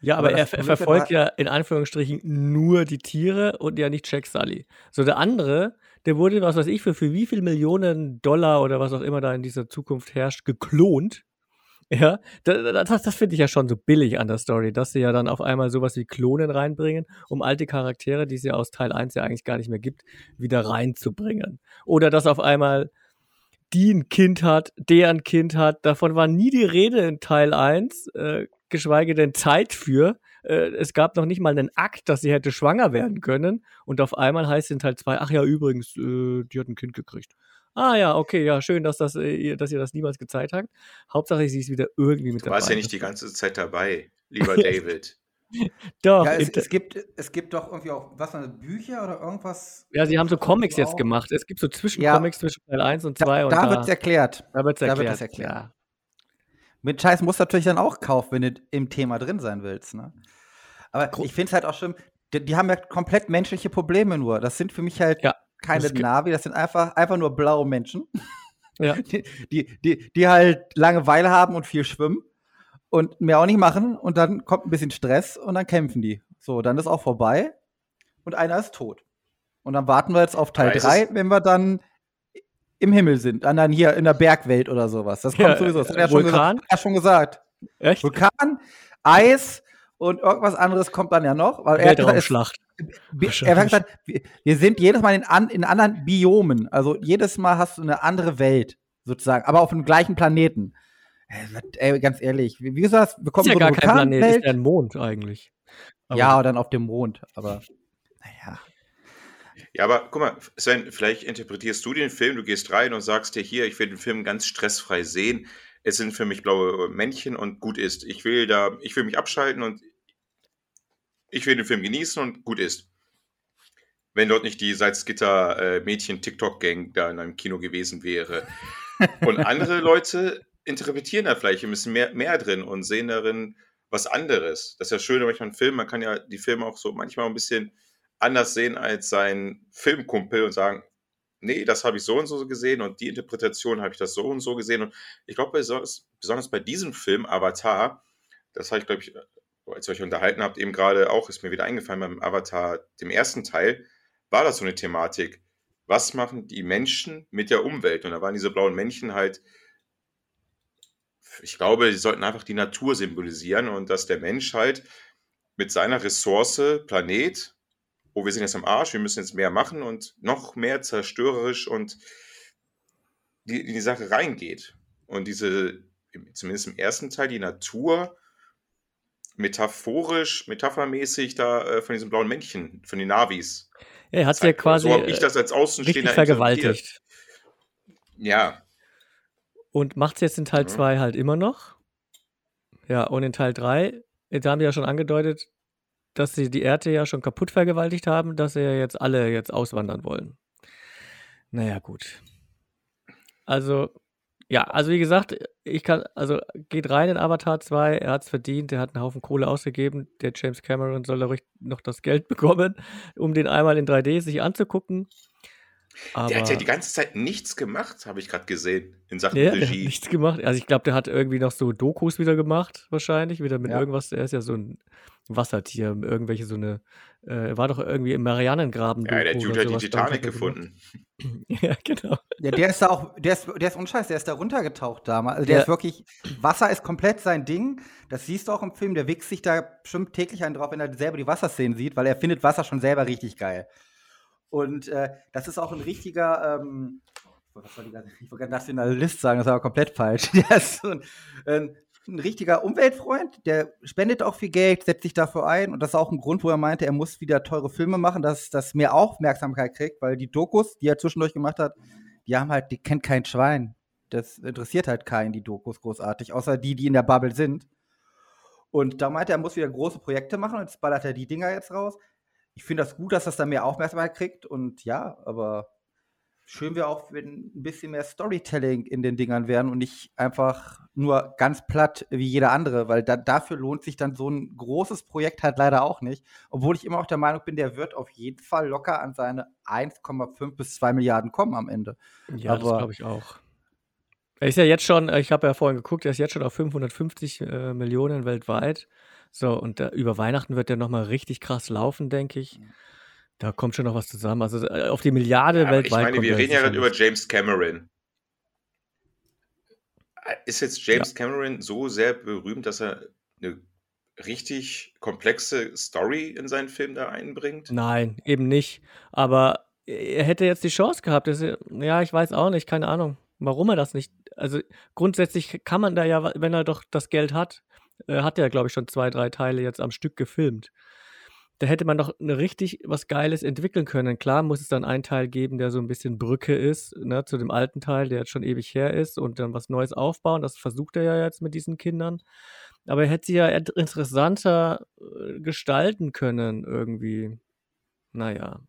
[0.01, 3.91] Ja, aber, Aber er, das er verfolgt ja in Anführungsstrichen nur die Tiere und ja
[3.91, 4.67] nicht Jack Sully.
[4.91, 5.75] So der andere,
[6.07, 9.21] der wurde, was weiß ich, für, für wie viel Millionen Dollar oder was auch immer
[9.21, 11.23] da in dieser Zukunft herrscht, geklont.
[11.93, 14.93] Ja, da- da- das, das finde ich ja schon so billig an der Story, dass
[14.93, 18.55] sie ja dann auf einmal sowas wie Klonen reinbringen, um alte Charaktere, die es ja
[18.55, 20.03] aus Teil 1 ja eigentlich gar nicht mehr gibt,
[20.39, 21.59] wieder reinzubringen.
[21.85, 22.91] Oder dass auf einmal
[23.73, 25.85] die ein Kind hat, der ein Kind hat.
[25.85, 30.19] Davon war nie die Rede in Teil 1, äh, geschweige denn Zeit für.
[30.43, 33.65] Äh, es gab noch nicht mal einen Akt, dass sie hätte schwanger werden können.
[33.85, 36.75] Und auf einmal heißt es in Teil 2, ach ja, übrigens, äh, die hat ein
[36.75, 37.35] Kind gekriegt.
[37.75, 40.69] Ah ja, okay, ja, schön, dass, das, äh, ihr, dass ihr das niemals gezeigt habt.
[41.13, 44.57] Hauptsache, sie ist wieder irgendwie mit Du warst ja nicht die ganze Zeit dabei, lieber
[44.57, 45.17] David.
[46.03, 48.31] Doch, ja, es, es, gibt, es gibt doch irgendwie auch, was
[48.61, 49.85] Bücher oder irgendwas?
[49.91, 51.33] ja, sie haben so Comics jetzt gemacht.
[51.33, 51.73] Es gibt so Ja.
[51.73, 53.25] Zwischencomics zwischen Teil 1 und 2.
[53.25, 54.45] Da, und da da, wird es erklärt.
[54.53, 55.13] da wird's da wird erklärt.
[55.13, 55.51] das erklärt.
[55.51, 55.75] Ja.
[56.83, 59.95] Mit Scheiß musst du natürlich dann auch kaufen, wenn du im Thema drin sein willst.
[59.95, 60.12] Ne?
[60.93, 61.95] Aber Gro- ich finde es halt auch schlimm,
[62.33, 64.40] die, die haben ja komplett menschliche Probleme nur.
[64.40, 67.66] Das sind für mich halt Ja, keine das Navi, das sind einfach, einfach nur blaue
[67.66, 68.07] Menschen,
[68.79, 68.95] Ja.
[69.12, 72.19] die, die, die, die halt Langeweile haben und viel schwimmen.
[72.88, 76.23] und mehr auch nicht machen und dann kommt ein bisschen Stress und dann kämpfen die.
[76.38, 77.53] So, dann ist auch vorbei
[78.25, 79.05] und einer ist tot.
[79.62, 81.81] Und dann warten wir jetzt auf Teil 3, wenn wir dann
[82.81, 85.21] im Himmel sind, dann hier in der Bergwelt oder sowas.
[85.21, 85.79] Das kommt ja, sowieso.
[85.81, 86.64] Das hat er schon gesagt.
[86.71, 87.40] Ja, schon gesagt.
[87.79, 88.03] Echt?
[88.03, 88.59] Vulkan,
[89.03, 89.62] Eis
[89.99, 91.64] und irgendwas anderes kommt dann ja noch.
[91.64, 92.59] Weil er Weltraumschlacht.
[93.43, 93.99] Er hat gesagt,
[94.45, 96.69] wir sind jedes Mal in, an, in anderen Biomen.
[96.69, 100.75] Also jedes Mal hast du eine andere Welt, sozusagen, aber auf dem gleichen Planeten.
[101.77, 104.51] Ey, ganz ehrlich, wie gesagt, wir kommen ist ja so gar kein Planet, ist ja
[104.51, 105.53] ein Mond eigentlich.
[106.09, 107.61] Aber ja, dann auf dem Mond, aber
[108.21, 108.59] naja.
[109.73, 113.37] Ja, aber guck mal, Sven, vielleicht interpretierst du den Film, du gehst rein und sagst
[113.37, 115.47] dir hier, ich will den Film ganz stressfrei sehen.
[115.83, 118.03] Es sind für mich blaue Männchen und gut ist.
[118.05, 119.81] Ich will da, ich will mich abschalten und
[121.31, 122.91] ich will den Film genießen und gut ist.
[124.13, 128.45] Wenn dort nicht die Salzgitter-Mädchen-TikTok-Gang da in einem Kino gewesen wäre.
[129.25, 133.57] Und andere Leute interpretieren da vielleicht ein bisschen mehr, mehr drin und sehen darin
[133.89, 134.77] was anderes.
[134.79, 137.27] Das ist ja schön, manchmal ein Film, man kann ja die Filme auch so manchmal
[137.27, 137.73] ein bisschen
[138.21, 140.85] anders sehen als sein Filmkumpel und sagen,
[141.41, 144.27] nee, das habe ich so und so gesehen und die Interpretation habe ich das so
[144.27, 144.83] und so gesehen.
[144.83, 144.95] Und
[145.27, 148.05] ich glaube, besonders, besonders bei diesem Film, Avatar,
[148.53, 149.15] das habe ich, glaube ich,
[149.67, 153.11] als ihr euch unterhalten habt, eben gerade auch, ist mir wieder eingefallen beim Avatar, dem
[153.11, 153.87] ersten Teil,
[154.29, 155.43] war das so eine Thematik.
[155.87, 158.05] Was machen die Menschen mit der Umwelt?
[158.05, 159.43] Und da waren diese blauen Männchen halt,
[161.43, 164.83] ich glaube, sie sollten einfach die Natur symbolisieren und dass der Mensch halt
[165.57, 167.55] mit seiner Ressource, Planet,
[168.14, 171.68] oh, wir sind jetzt am Arsch, wir müssen jetzt mehr machen und noch mehr zerstörerisch
[171.68, 171.99] und
[173.44, 174.75] die, in die Sache reingeht.
[175.07, 175.83] Und diese,
[176.33, 178.16] zumindest im ersten Teil, die Natur
[179.37, 183.70] metaphorisch, metaphermäßig da äh, von diesen blauen Männchen, von den Navis.
[184.12, 184.88] Ja, er hat ja quasi.
[184.88, 187.01] So habe ich das als Außenstehender vergewaltigt.
[188.16, 188.62] Ja.
[189.73, 190.99] Und macht es jetzt in Teil 2 mhm.
[191.01, 191.77] halt immer noch.
[192.88, 195.49] Ja, und in Teil 3, da haben wir ja schon angedeutet,
[196.14, 199.53] dass sie die Erde ja schon kaputt vergewaltigt haben, dass sie ja jetzt alle jetzt
[199.53, 200.37] auswandern wollen.
[201.51, 202.23] Naja, gut.
[203.46, 203.90] Also,
[204.49, 208.29] ja, also wie gesagt, ich kann, also geht rein in Avatar 2, er hat es
[208.29, 212.29] verdient, er hat einen Haufen Kohle ausgegeben, der James Cameron soll ruhig noch das Geld
[212.29, 212.75] bekommen,
[213.16, 215.09] um den einmal in 3D sich anzugucken.
[216.14, 219.37] Aber der hat ja die ganze Zeit nichts gemacht, habe ich gerade gesehen, in Sachen
[219.37, 219.61] ja, Regie.
[219.61, 220.44] Der hat nichts gemacht.
[220.44, 223.81] Also ich glaube, der hat irgendwie noch so Dokus wieder gemacht, wahrscheinlich, wieder mit ja.
[223.81, 224.12] irgendwas.
[224.12, 224.79] Er ist ja so ein
[225.37, 226.81] Wassertier, irgendwelche so eine,
[227.27, 229.05] äh, war doch irgendwie im Marianengraben.
[229.07, 230.77] Ja, der Dude hat die Titanic gefunden.
[231.49, 232.19] ja, genau.
[232.38, 235.37] Ja, der ist da auch, der ist, der ist unscheiß, der ist da runtergetaucht damals.
[235.37, 235.62] Also der ja.
[235.62, 236.05] ist wirklich,
[236.40, 237.81] Wasser ist komplett sein Ding.
[238.09, 240.81] Das siehst du auch im Film, der wichst sich da bestimmt täglich einen drauf, wenn
[240.81, 243.66] er selber die Wasserszenen sieht, weil er findet Wasser schon selber richtig geil.
[244.49, 247.03] Und äh, das ist auch ein richtiger, ähm,
[247.55, 250.31] was soll ich, ich wollte Nationalist sagen, das ist aber komplett falsch.
[250.33, 251.03] Der ist so ein,
[251.47, 251.77] ein
[252.09, 255.73] ein richtiger Umweltfreund, der spendet auch viel Geld, setzt sich dafür ein.
[255.73, 258.23] Und das ist auch ein Grund, wo er meinte, er muss wieder teure Filme machen,
[258.23, 261.75] dass das mehr Aufmerksamkeit kriegt, weil die Dokus, die er zwischendurch gemacht hat,
[262.27, 263.75] die haben halt, die kennt kein Schwein.
[264.09, 267.67] Das interessiert halt keinen, die Dokus großartig, außer die, die in der Bubble sind.
[268.71, 271.27] Und da meinte er, er muss wieder große Projekte machen und jetzt ballert er die
[271.27, 271.99] Dinger jetzt raus.
[272.55, 275.69] Ich finde das gut, dass das da mehr Aufmerksamkeit kriegt und ja, aber
[276.51, 280.81] schön wäre auch, wenn ein bisschen mehr Storytelling in den Dingern wären und nicht einfach
[280.95, 285.05] nur ganz platt wie jeder andere, weil da, dafür lohnt sich dann so ein großes
[285.05, 286.25] Projekt halt leider auch nicht.
[286.51, 289.47] Obwohl ich immer auch der Meinung bin, der wird auf jeden Fall locker an seine
[289.65, 291.97] 1,5 bis 2 Milliarden kommen am Ende.
[292.35, 293.37] Ja, Aber, das glaube ich auch.
[294.41, 296.55] Er ist ja jetzt schon, ich habe ja vorhin geguckt, er ist jetzt schon auf
[296.55, 298.89] 550 äh, Millionen weltweit.
[299.31, 302.59] So, und äh, über Weihnachten wird der nochmal richtig krass laufen, denke ich.
[302.59, 302.73] Mhm.
[303.40, 304.42] Da kommt schon noch was zusammen.
[304.42, 305.87] Also äh, auf die Milliarde ja, weltweit.
[305.87, 307.88] Ich meine, wir reden ja gerade über James Cameron.
[310.44, 311.14] Ist jetzt James ja.
[311.14, 313.09] Cameron so sehr berühmt, dass er
[313.40, 313.59] eine
[314.26, 317.72] richtig komplexe Story in seinen Film da einbringt?
[317.72, 318.83] Nein, eben nicht.
[319.11, 321.26] Aber er hätte jetzt die Chance gehabt.
[321.26, 324.12] Er, ja, ich weiß auch nicht, keine Ahnung, warum er das nicht.
[324.37, 324.61] Also
[324.94, 327.62] grundsätzlich kann man da ja, wenn er doch das Geld hat,
[328.07, 330.70] äh, hat er, glaube ich, schon zwei, drei Teile jetzt am Stück gefilmt
[331.61, 334.18] da hätte man doch eine richtig was Geiles entwickeln können.
[334.18, 337.37] Klar muss es dann einen Teil geben, der so ein bisschen Brücke ist, ne, zu
[337.37, 340.40] dem alten Teil, der jetzt schon ewig her ist und dann was Neues aufbauen.
[340.40, 342.23] Das versucht er ja jetzt mit diesen Kindern.
[342.87, 347.38] Aber er hätte sie ja interessanter äh, gestalten können, irgendwie.
[348.12, 348.61] Naja.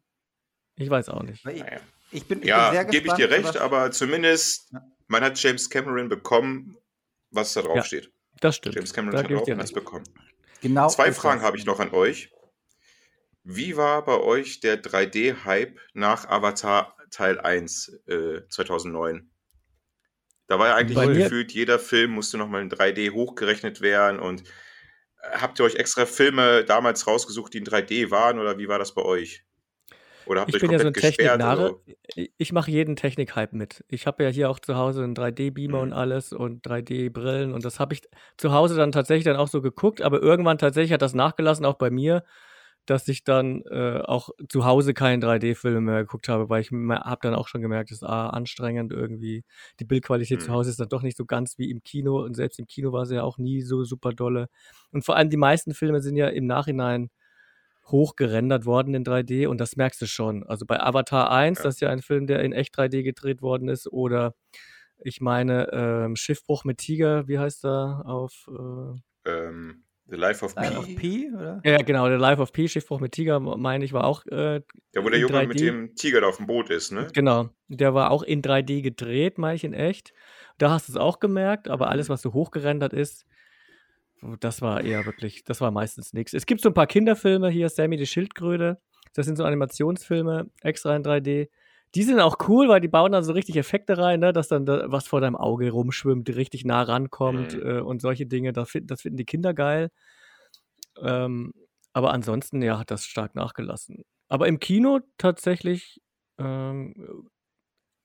[0.76, 1.46] Ich weiß auch nicht.
[1.46, 1.64] Ich,
[2.12, 4.82] ich bin, ich ja, gebe ich dir recht, aber zumindest ja.
[5.08, 6.76] man hat James Cameron bekommen,
[7.30, 8.12] was da drauf ja, steht.
[8.42, 8.76] Das stimmt.
[8.76, 10.04] James Cameron da hat auch was bekommen.
[10.60, 12.30] Genau Zwei Fragen habe ich noch an euch.
[13.44, 19.30] Wie war bei euch der 3D-Hype nach Avatar Teil 1 äh, 2009?
[20.48, 24.42] Da war ja eigentlich so gefühlt, jeder Film musste nochmal in 3D hochgerechnet werden und
[24.42, 28.78] äh, habt ihr euch extra Filme damals rausgesucht, die in 3D waren oder wie war
[28.78, 29.44] das bei euch?
[30.26, 31.82] Oder habt ihr euch bin ja so ein Technik-Narre.
[32.38, 33.84] Ich mache jeden Technik-Hype mit.
[33.88, 35.84] Ich habe ja hier auch zu Hause einen 3D-Beamer mhm.
[35.84, 38.02] und alles und 3D-Brillen und das habe ich
[38.38, 41.76] zu Hause dann tatsächlich dann auch so geguckt, aber irgendwann tatsächlich hat das nachgelassen, auch
[41.76, 42.24] bei mir
[42.86, 47.20] dass ich dann äh, auch zu Hause keinen 3D-Film mehr geguckt habe, weil ich habe
[47.22, 49.44] dann auch schon gemerkt, es ist ah, anstrengend irgendwie.
[49.80, 50.46] Die Bildqualität mhm.
[50.46, 52.92] zu Hause ist dann doch nicht so ganz wie im Kino und selbst im Kino
[52.92, 54.48] war sie ja auch nie so super dolle.
[54.92, 57.10] Und vor allem die meisten Filme sind ja im Nachhinein
[57.88, 60.44] hochgerendert worden in 3D und das merkst du schon.
[60.44, 61.64] Also bei Avatar 1, ja.
[61.64, 64.34] das ist ja ein Film, der in echt 3D gedreht worden ist, oder
[65.04, 70.56] ich meine ähm, Schiffbruch mit Tiger, wie heißt er auf äh, ähm, The Life of
[70.56, 70.78] Life P.
[70.78, 71.62] Of P oder?
[71.64, 74.26] Ja, genau, The Life of P, Schiffbruch mit Tiger, meine ich, war auch.
[74.26, 74.56] Äh,
[74.94, 75.48] ja, wo der Junge 3D.
[75.48, 77.08] mit dem Tiger da auf dem Boot ist, ne?
[77.14, 80.14] Genau, der war auch in 3D gedreht, meine ich in echt.
[80.58, 83.26] Da hast du es auch gemerkt, aber alles, was so hochgerendert ist,
[84.42, 86.34] das war eher wirklich, das war meistens nichts.
[86.34, 88.80] Es gibt so ein paar Kinderfilme hier, Sammy die Schildkröte.
[89.14, 91.48] Das sind so Animationsfilme, extra in 3D.
[91.96, 94.32] Die sind auch cool, weil die bauen dann so richtig Effekte rein, ne?
[94.32, 97.68] dass dann da was vor deinem Auge rumschwimmt, richtig nah rankommt mhm.
[97.68, 98.54] äh, und solche Dinge.
[98.54, 99.90] Das, das, finden die Kinder geil.
[101.02, 101.54] Ähm,
[101.94, 104.04] aber ansonsten, ja, hat das stark nachgelassen.
[104.30, 106.02] Aber im Kino tatsächlich
[106.38, 107.28] ähm,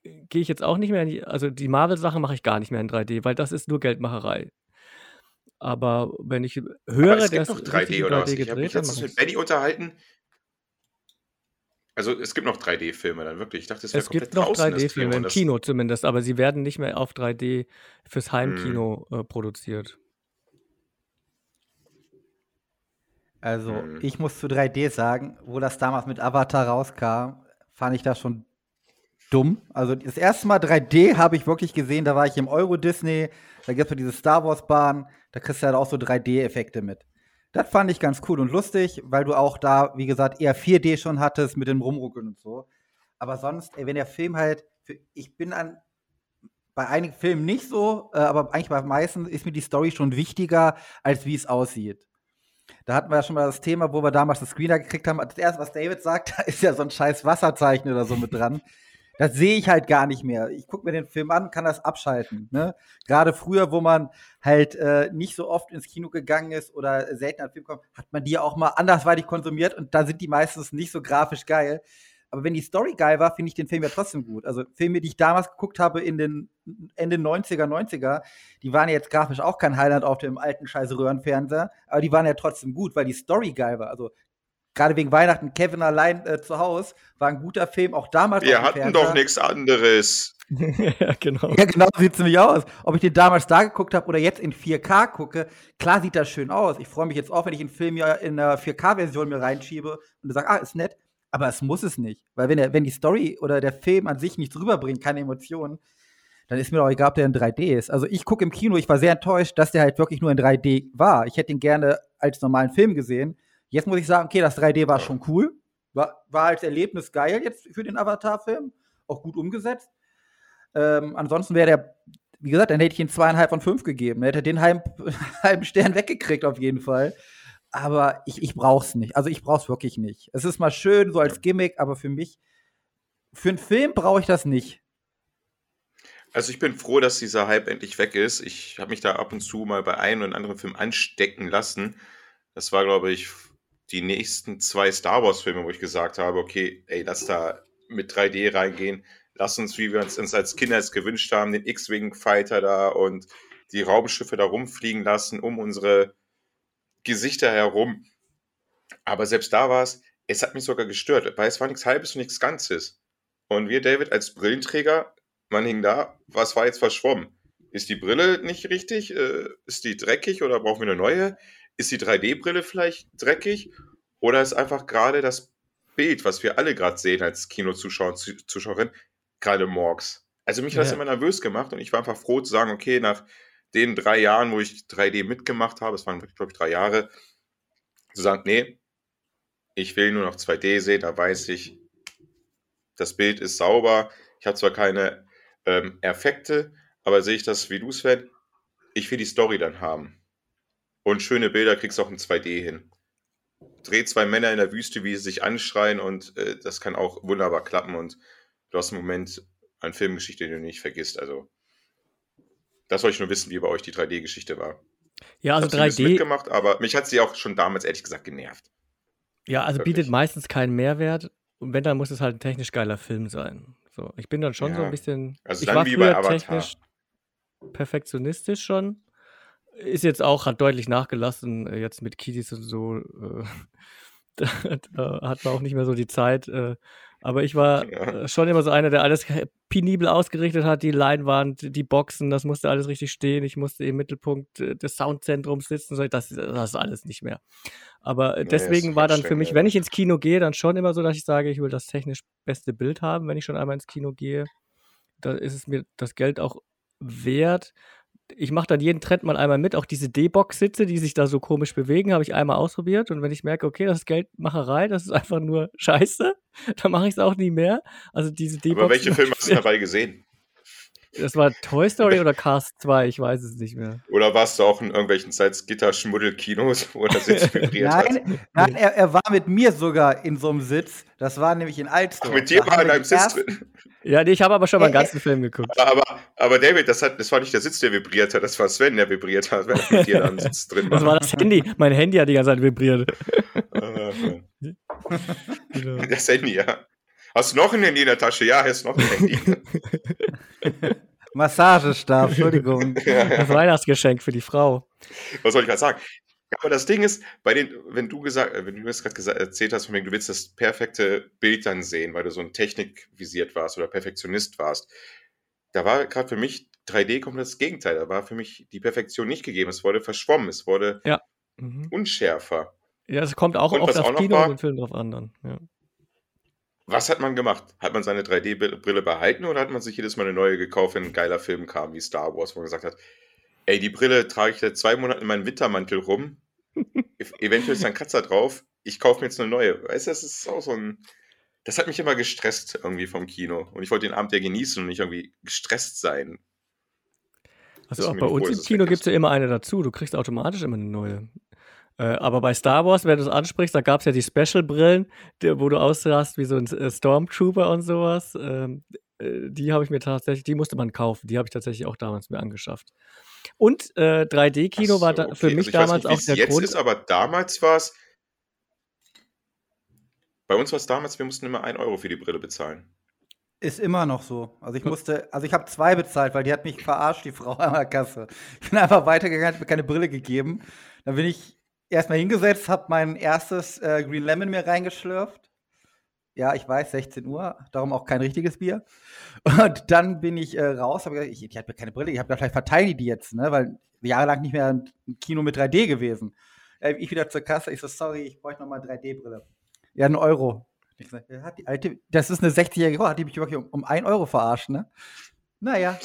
[0.03, 2.70] gehe ich jetzt auch nicht mehr in die, also die Marvel-Sache mache ich gar nicht
[2.70, 4.51] mehr in 3D, weil das ist nur Geldmacherei.
[5.59, 8.33] Aber wenn ich höre, Aber es gibt noch 3D oder 3D was?
[8.33, 9.92] Ich habe mich letztens mit Benny unterhalten.
[11.97, 13.63] Also es gibt noch 3D-Filme dann wirklich.
[13.63, 16.79] Ich dachte, es wäre Es gibt noch 3D-Filme, im Kino zumindest, aber sie werden nicht
[16.79, 17.67] mehr auf 3D
[18.07, 19.21] fürs Heimkino hm.
[19.21, 19.99] äh, produziert.
[23.41, 23.99] Also, hm.
[24.03, 27.41] ich muss zu 3D sagen, wo das damals mit Avatar rauskam,
[27.73, 28.45] fand ich das schon
[29.31, 29.63] dumm.
[29.73, 33.31] Also, das erste Mal 3D habe ich wirklich gesehen, da war ich im Euro Disney,
[33.65, 37.07] da gibt es diese Star Wars Bahn, da kriegst du halt auch so 3D-Effekte mit.
[37.57, 40.99] Das fand ich ganz cool und lustig, weil du auch da, wie gesagt, eher 4D
[40.99, 42.69] schon hattest mit dem Rumruckeln und so.
[43.19, 44.66] Aber sonst, ey, wenn der Film halt,
[45.14, 45.79] ich bin an,
[46.75, 50.14] bei einigen Filmen nicht so, äh, aber eigentlich bei meisten ist mir die Story schon
[50.14, 52.07] wichtiger, als wie es aussieht.
[52.85, 55.16] Da hatten wir ja schon mal das Thema, wo wir damals das Screener gekriegt haben.
[55.16, 58.35] Das erste, was David sagt, da ist ja so ein scheiß Wasserzeichen oder so mit
[58.35, 58.61] dran.
[59.18, 60.50] Das sehe ich halt gar nicht mehr.
[60.50, 62.48] Ich gucke mir den Film an, kann das abschalten.
[62.50, 62.74] Ne?
[63.07, 64.11] Gerade früher, wo man
[64.42, 68.07] halt äh, nicht so oft ins Kino gegangen ist oder selten an Film kommt, hat
[68.12, 71.83] man die auch mal andersweitig konsumiert und da sind die meistens nicht so grafisch geil.
[72.31, 74.44] Aber wenn die Story geil war, finde ich den Film ja trotzdem gut.
[74.46, 76.50] Also Filme, die ich damals geguckt habe in den
[76.96, 78.22] Ende 90er, 90er,
[78.62, 82.26] die waren jetzt grafisch auch kein Highlight auf dem alten scheiß Röhrenfernseher, aber die waren
[82.26, 83.90] ja trotzdem gut, weil die Story geil war.
[83.90, 84.11] Also
[84.77, 88.45] gerade wegen Weihnachten, Kevin allein äh, zu Hause, war ein guter Film, auch damals.
[88.45, 90.37] Wir hatten doch nichts anderes.
[90.51, 91.53] ja, genau.
[91.57, 92.65] Ja, genau so sieht es nämlich aus.
[92.85, 96.29] Ob ich den damals da geguckt habe oder jetzt in 4K gucke, klar sieht das
[96.29, 96.77] schön aus.
[96.79, 99.99] Ich freue mich jetzt auch, wenn ich einen Film ja in einer 4K-Version mir reinschiebe
[100.23, 100.97] und sage, ah, ist nett.
[101.33, 102.23] Aber es muss es nicht.
[102.37, 105.81] Weil wenn, der, wenn die Story oder der Film an sich nichts rüberbringt, keine Emotionen,
[106.49, 107.91] dann ist mir doch egal, ob der in 3D ist.
[107.91, 110.39] Also ich gucke im Kino, ich war sehr enttäuscht, dass der halt wirklich nur in
[110.39, 111.27] 3D war.
[111.27, 113.37] Ich hätte ihn gerne als normalen Film gesehen.
[113.77, 115.53] Jetzt muss ich sagen, okay, das 3D war schon cool.
[115.93, 118.73] War, war als Erlebnis geil jetzt für den Avatar-Film.
[119.07, 119.91] Auch gut umgesetzt.
[120.75, 121.97] Ähm, ansonsten wäre der,
[122.41, 124.23] wie gesagt, dann hätte ich ihn zweieinhalb von fünf gegeben.
[124.23, 124.81] Dann hätte er den halben,
[125.43, 127.12] halben Stern weggekriegt auf jeden Fall.
[127.71, 129.15] Aber ich, ich brauch's nicht.
[129.15, 130.31] Also ich brauch's wirklich nicht.
[130.33, 132.39] Es ist mal schön, so als Gimmick, aber für mich,
[133.35, 134.81] für einen Film brauche ich das nicht.
[136.33, 138.41] Also ich bin froh, dass dieser Hype endlich weg ist.
[138.41, 142.01] Ich habe mich da ab und zu mal bei einem oder anderen Film anstecken lassen.
[142.55, 143.29] Das war, glaube ich,
[143.92, 148.53] die nächsten zwei Star Wars-Filme, wo ich gesagt habe, okay, ey, lass da mit 3D
[148.53, 149.05] reingehen.
[149.35, 153.27] Lass uns, wie wir uns, als Kinder es gewünscht haben, den X-Wing-Fighter da und
[153.72, 156.14] die Raumschiffe da rumfliegen lassen, um unsere
[157.05, 158.05] Gesichter herum.
[159.05, 162.14] Aber selbst da war es, es hat mich sogar gestört, weil es war nichts Halbes
[162.14, 163.01] und nichts Ganzes.
[163.49, 165.14] Und wir, David, als Brillenträger,
[165.51, 167.29] man hing da, was war jetzt verschwommen?
[167.70, 169.14] Ist die Brille nicht richtig?
[169.14, 171.37] Äh, ist die dreckig oder brauchen wir eine neue?
[171.77, 173.71] Ist die 3D-Brille vielleicht dreckig?
[174.21, 175.53] Oder ist einfach gerade das
[175.95, 178.91] Bild, was wir alle gerade sehen als Kinozuschauer und Zuschauerin,
[179.41, 180.27] gerade morgs?
[180.45, 183.01] Also mich hat das immer nervös gemacht und ich war einfach froh zu sagen, okay,
[183.01, 183.25] nach
[183.75, 187.11] den drei Jahren, wo ich 3D mitgemacht habe, es waren, glaube ich, drei Jahre,
[188.15, 188.79] zu sagen, nee,
[189.75, 191.79] ich will nur noch 2D sehen, da weiß ich,
[192.97, 194.11] das Bild ist sauber.
[194.40, 195.27] Ich habe zwar keine
[195.67, 196.73] ähm, Effekte,
[197.05, 198.31] aber sehe ich das wie du, Sven,
[198.94, 200.19] ich will die Story dann haben.
[201.07, 202.90] Und schöne Bilder kriegst du auch in 2D hin.
[203.85, 207.23] Dreh zwei Männer in der Wüste, wie sie sich anschreien und äh, das kann auch
[207.23, 208.19] wunderbar klappen und
[208.71, 209.46] du hast einen Moment
[209.79, 211.21] an Filmgeschichte, den du nicht vergisst.
[211.21, 211.48] Also
[212.88, 214.81] Das wollte ich nur wissen, wie bei euch die 3D-Geschichte war.
[215.42, 216.09] Ja, also ich hab sie 3D.
[216.09, 218.69] mitgemacht, aber mich hat sie auch schon damals ehrlich gesagt genervt.
[219.46, 219.94] Ja, also Wirklich.
[219.94, 221.31] bietet meistens keinen Mehrwert.
[221.59, 223.77] Und wenn, dann muss es halt ein technisch geiler Film sein.
[223.94, 224.87] So, ich bin dann schon so Ja.
[224.87, 225.38] ein bisschen.
[225.44, 226.75] Also ich dann war wie bei früher technisch
[227.73, 229.04] perfektionistisch schon.
[229.79, 232.96] Ist jetzt auch, hat deutlich nachgelassen, äh, jetzt mit Kiddies und so.
[232.98, 233.44] Äh,
[234.37, 234.46] da,
[234.92, 236.48] da hat man auch nicht mehr so die Zeit.
[236.48, 236.77] Äh,
[237.22, 238.29] aber ich war Ja.
[238.29, 239.27] schon immer so einer, der alles
[239.68, 243.42] penibel ausgerichtet hat, die Leinwand, die Boxen, das musste alles richtig stehen.
[243.42, 245.96] Ich musste im Mittelpunkt des Soundzentrums sitzen.
[246.10, 247.40] Das, das ist alles nicht mehr.
[248.00, 250.77] Aber Nee, deswegen ist war dann für mich, wenn ich ins Kino gehe, dann schon
[250.77, 253.56] immer so, dass ich sage, ich will das technisch beste Bild haben, wenn ich schon
[253.56, 254.44] einmal ins Kino gehe.
[255.20, 256.56] Da ist es mir das Geld auch
[257.00, 257.72] wert.
[258.35, 259.77] Ich mache dann jeden Trend mal einmal mit.
[259.77, 263.10] Auch diese D-Box-Sitze, die sich da so komisch bewegen, habe ich einmal ausprobiert.
[263.10, 266.35] Und wenn ich merke, okay, das ist Geldmacherei, das ist einfach nur Scheiße,
[266.83, 267.83] dann mache ich es auch nie mehr.
[268.12, 268.83] Also diese D-Box.
[268.83, 270.25] Aber welche Filme hast du dabei gesehen?
[271.19, 274.00] Das war Toy Story oder Cars 2, ich weiß es nicht mehr.
[274.10, 278.04] Oder warst du auch in irgendwelchen Salzgitter-Schmuddelkinos, wo der Sitz vibriert hat?
[278.10, 281.04] Nein, nein er, er war mit mir sogar in so einem Sitz.
[281.19, 282.31] Das war nämlich in Alstom.
[282.31, 283.60] Ach, mit dir Da war haben in die Sitz drin.
[284.02, 285.79] Ja, nee, ich habe aber schon mal einen ganzen Film geguckt.
[285.81, 288.69] Aber, aber David, das, hat, das war nicht der Sitz, der vibriert hat, das war
[288.69, 291.33] Sven, der vibriert hat, wenn er mit dir da am Sitz drin Das war das
[291.33, 291.64] Handy.
[291.77, 293.10] Mein Handy hat die ganze Zeit vibriert.
[293.73, 294.12] Äh,
[295.73, 296.02] Genau.
[296.06, 296.64] Das Handy, ja.
[297.37, 298.47] Hast du noch ein Handy in der Tasche?
[298.47, 299.39] Ja, hier ist noch ein Handy.
[301.35, 302.95] Massagestab, Entschuldigung.
[303.05, 304.89] Das Weihnachtsgeschenk für die Frau.
[305.43, 306.01] Was soll ich gerade sagen?
[306.51, 309.39] Ja, aber das Ding ist, bei den, wenn du gesagt, äh, wenn du das gerade
[309.39, 312.55] erzählt hast, von wegen, du willst das perfekte Bild dann sehen, weil du so ein
[312.55, 314.91] Technikvisiert warst oder Perfektionist warst,
[315.73, 317.97] da war gerade für mich 3D komplett das Gegenteil.
[317.97, 319.69] Da war für mich die Perfektion nicht gegeben.
[319.69, 321.03] Es wurde verschwommen, es wurde
[321.59, 321.89] Mhm.
[321.91, 322.73] unschärfer.
[323.09, 325.11] Ja, es kommt auch Und auf das auch Kino war- und den Film drauf an.
[325.11, 325.33] Dann.
[325.45, 325.59] Ja.
[326.87, 327.65] Was hat man gemacht?
[327.81, 331.05] Hat man seine 3D-Brille behalten oder hat man sich jedes Mal eine neue gekauft, wenn
[331.05, 332.97] ein geiler Film kam, wie Star Wars, wo man gesagt hat,
[333.67, 336.37] ey, die Brille trage ich seit zwei Monaten in meinem Wintermantel rum.
[337.19, 338.65] Ev- Eventuell ist da ein Kratzer drauf.
[338.85, 339.83] Ich kaufe mir jetzt eine neue.
[339.83, 340.99] Weißt du, das ist auch so ein.
[341.65, 343.67] Das hat mich immer gestresst irgendwie vom Kino.
[343.73, 346.39] Und ich wollte den Abend ja genießen und nicht irgendwie gestresst sein.
[347.89, 349.83] Also auch bei uns im Kino gibt es ja immer eine dazu.
[349.83, 351.29] Du kriegst automatisch immer eine neue.
[351.99, 355.11] Äh, aber bei Star Wars, wenn du es ansprichst, da gab es ja die Special-Brillen,
[355.42, 358.37] wo du aussahst wie so ein äh, Stormtrooper und sowas.
[358.38, 358.85] Ähm,
[359.19, 361.27] äh, die habe ich mir tatsächlich, die musste man kaufen.
[361.27, 362.92] Die habe ich tatsächlich auch damals mir angeschafft.
[363.57, 365.55] Und äh, 3D-Kino Ach war so, da, für okay.
[365.55, 366.65] mich Also damals nicht, auch der jetzt Grund.
[366.65, 367.94] ist, aber damals war es.
[370.49, 372.88] Bei uns war es damals, wir mussten immer 1 Euro für die Brille bezahlen.
[373.59, 374.59] Ist immer noch so.
[374.61, 377.53] Also ich musste, also ich habe zwei bezahlt, weil die hat mich verarscht, die Frau
[377.53, 378.27] an der Kasse.
[378.61, 380.63] Ich bin einfach weitergegangen, hat mir keine Brille gegeben.
[381.05, 381.59] Dann bin ich
[381.89, 385.51] erstmal hingesetzt, habe mein erstes äh, Green Lemon mir reingeschlürft.
[386.35, 388.85] Ja, ich weiß, 16 Uhr, darum auch kein richtiges Bier.
[389.45, 392.27] Und dann bin ich äh, raus, habe ich, die hat mir keine Brille, ich habe
[392.27, 393.51] gedacht, vielleicht verteile die jetzt, ne?
[393.51, 396.35] weil jahrelang nicht mehr ein Kino mit 3D gewesen.
[396.81, 399.47] Äh, ich wieder zur Kasse, ich so, sorry, ich bräuchte noch mal 3D-Brille.
[399.95, 400.67] Ja, einen Euro.
[400.99, 403.67] Ich ja, hat die alte, das ist eine 60-jährige Frau, hat die mich wirklich um,
[403.69, 404.91] um 1 Euro verarscht, ne?
[405.61, 405.99] Naja.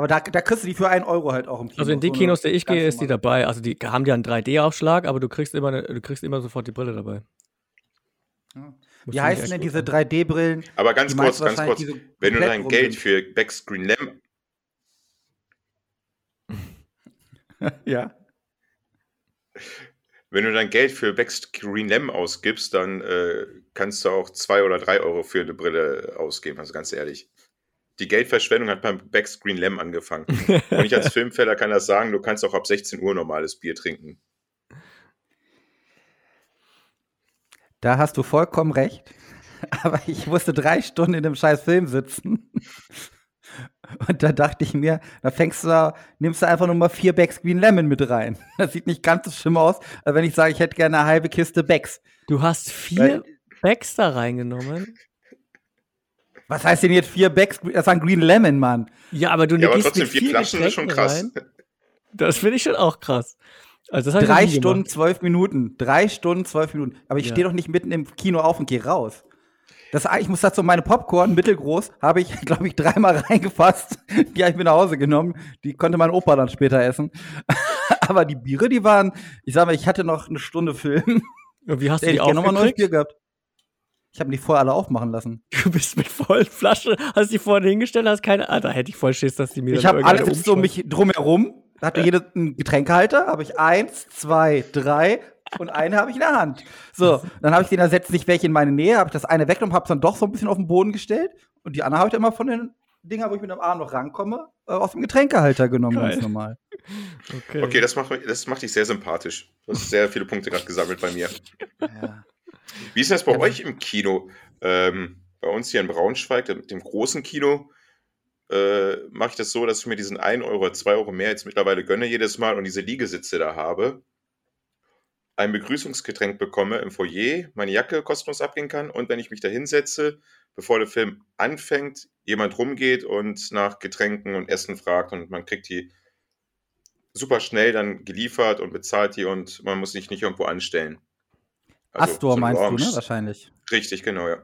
[0.00, 1.78] Aber da, da kriegst du die für 1 Euro halt auch im Kino.
[1.78, 3.46] Also in die Kinos, die ich gehe, ist die dabei.
[3.46, 6.66] Also die haben ja einen 3D-Aufschlag, aber du kriegst immer, eine, du kriegst immer sofort
[6.66, 7.20] die Brille dabei.
[8.54, 8.74] Ja.
[9.04, 10.64] Wie heißen denn diese 3D-Brillen?
[10.76, 11.84] Aber ganz kurz, ganz kurz.
[12.18, 14.22] Wenn du dein Geld für Becks Green Lemon,
[17.84, 18.16] Ja.
[20.30, 23.44] wenn du dein Geld für Becks Green Lemon ausgibst, dann äh,
[23.74, 27.28] kannst du auch zwei oder drei Euro für eine Brille ausgeben, also ganz ehrlich.
[28.00, 30.24] Die Geldverschwendung hat beim Becks Green Lemon angefangen.
[30.70, 33.74] Und ich als Filmfeller kann das sagen, du kannst auch ab 16 Uhr normales Bier
[33.74, 34.18] trinken.
[37.80, 39.14] Da hast du vollkommen recht.
[39.82, 42.50] Aber ich musste drei Stunden in dem scheiß Film sitzen.
[44.08, 47.12] Und da dachte ich mir, da fängst du, da- nimmst du einfach nur mal vier
[47.12, 48.38] Becks Green Lemon mit rein.
[48.56, 51.06] Das sieht nicht ganz so schlimm aus, als wenn ich sage, ich hätte gerne eine
[51.06, 52.00] halbe Kiste Becks.
[52.28, 53.24] Du hast vier
[53.60, 54.96] Bags da reingenommen.
[56.50, 57.60] Was heißt denn jetzt vier Becks?
[57.72, 58.90] Das war ein Green Lemon, Mann.
[59.12, 61.16] Ja, aber du Ja, aber trotzdem mit vier Flaschen ist schon krass.
[61.18, 61.32] Rein.
[62.12, 63.36] Das finde ich schon auch krass.
[63.90, 64.90] Also das hab ich noch Drei Stunden, gemacht.
[64.90, 65.76] zwölf Minuten.
[65.78, 66.96] Drei Stunden, zwölf Minuten.
[67.08, 67.32] Aber ich Ja.
[67.32, 69.24] stehe doch nicht mitten im Kino auf und gehe raus.
[69.92, 73.98] Das, ich muss dazu meine Popcorn, mittelgroß, habe ich, glaube ich, dreimal reingefasst.
[74.36, 75.34] Die habe ich mit nach Hause genommen.
[75.64, 77.10] Die konnte mein Opa dann später essen.
[78.00, 79.12] Aber die Biere, die waren,
[79.44, 81.22] ich sag mal, ich hatte noch eine Stunde Film.
[81.66, 82.90] Und wie hast du hätte die neues Bier aufgekriegt?
[82.90, 83.14] gehabt.
[84.12, 85.44] Ich habe die vorher alle aufmachen lassen.
[85.64, 88.48] Du bist mit vollen Flaschen, hast die vorne hingestellt, hast keine.
[88.48, 90.60] Ah, da hätte ich voll Schiss, dass die mir Ich habe alles so umschmeißen.
[90.60, 91.54] mich drumherum.
[91.82, 95.20] Hatte jede einen Getränkehalter, habe ich eins, zwei, drei
[95.58, 96.62] und eine habe ich in der Hand.
[96.92, 99.48] So, dann habe ich den ersetzt, nicht welche in meine Nähe, habe ich das eine
[99.48, 101.30] weggenommen, habe es dann doch so ein bisschen auf den Boden gestellt
[101.62, 103.78] und die andere habe ich dann immer von den Dinger, wo ich mit dem Arm
[103.78, 106.10] noch rankomme, äh, aus dem Getränkehalter genommen, Geil.
[106.10, 106.56] ganz normal.
[107.48, 107.62] Okay.
[107.62, 109.52] Okay, das macht, das macht dich sehr sympathisch.
[109.66, 111.28] Du hast sehr viele Punkte gerade gesammelt bei mir.
[111.80, 112.24] Ja.
[112.94, 114.30] Wie ist das bei Ja, euch im Kino?
[114.60, 117.70] Ähm, bei uns hier in Braunschweig, dem, dem großen Kino,
[118.50, 121.46] äh, mache ich das so, dass ich mir diesen 1 Euro, 2 Euro mehr jetzt
[121.46, 124.02] mittlerweile gönne jedes Mal und diese Liegesitze da habe.
[125.36, 129.48] Ein Begrüßungsgetränk bekomme im Foyer, meine Jacke kostenlos abgehen kann und wenn ich mich da
[129.48, 130.20] hinsetze,
[130.54, 135.68] bevor der Film anfängt, jemand rumgeht und nach Getränken und Essen fragt und man kriegt
[135.70, 135.90] die
[137.14, 140.98] super schnell dann geliefert und bezahlt die und man muss sich nicht irgendwo anstellen.
[141.92, 142.94] Also, Astor so ein meinst du, Orange- ne?
[142.94, 143.52] Wahrscheinlich.
[143.70, 144.38] Richtig, genau, ja.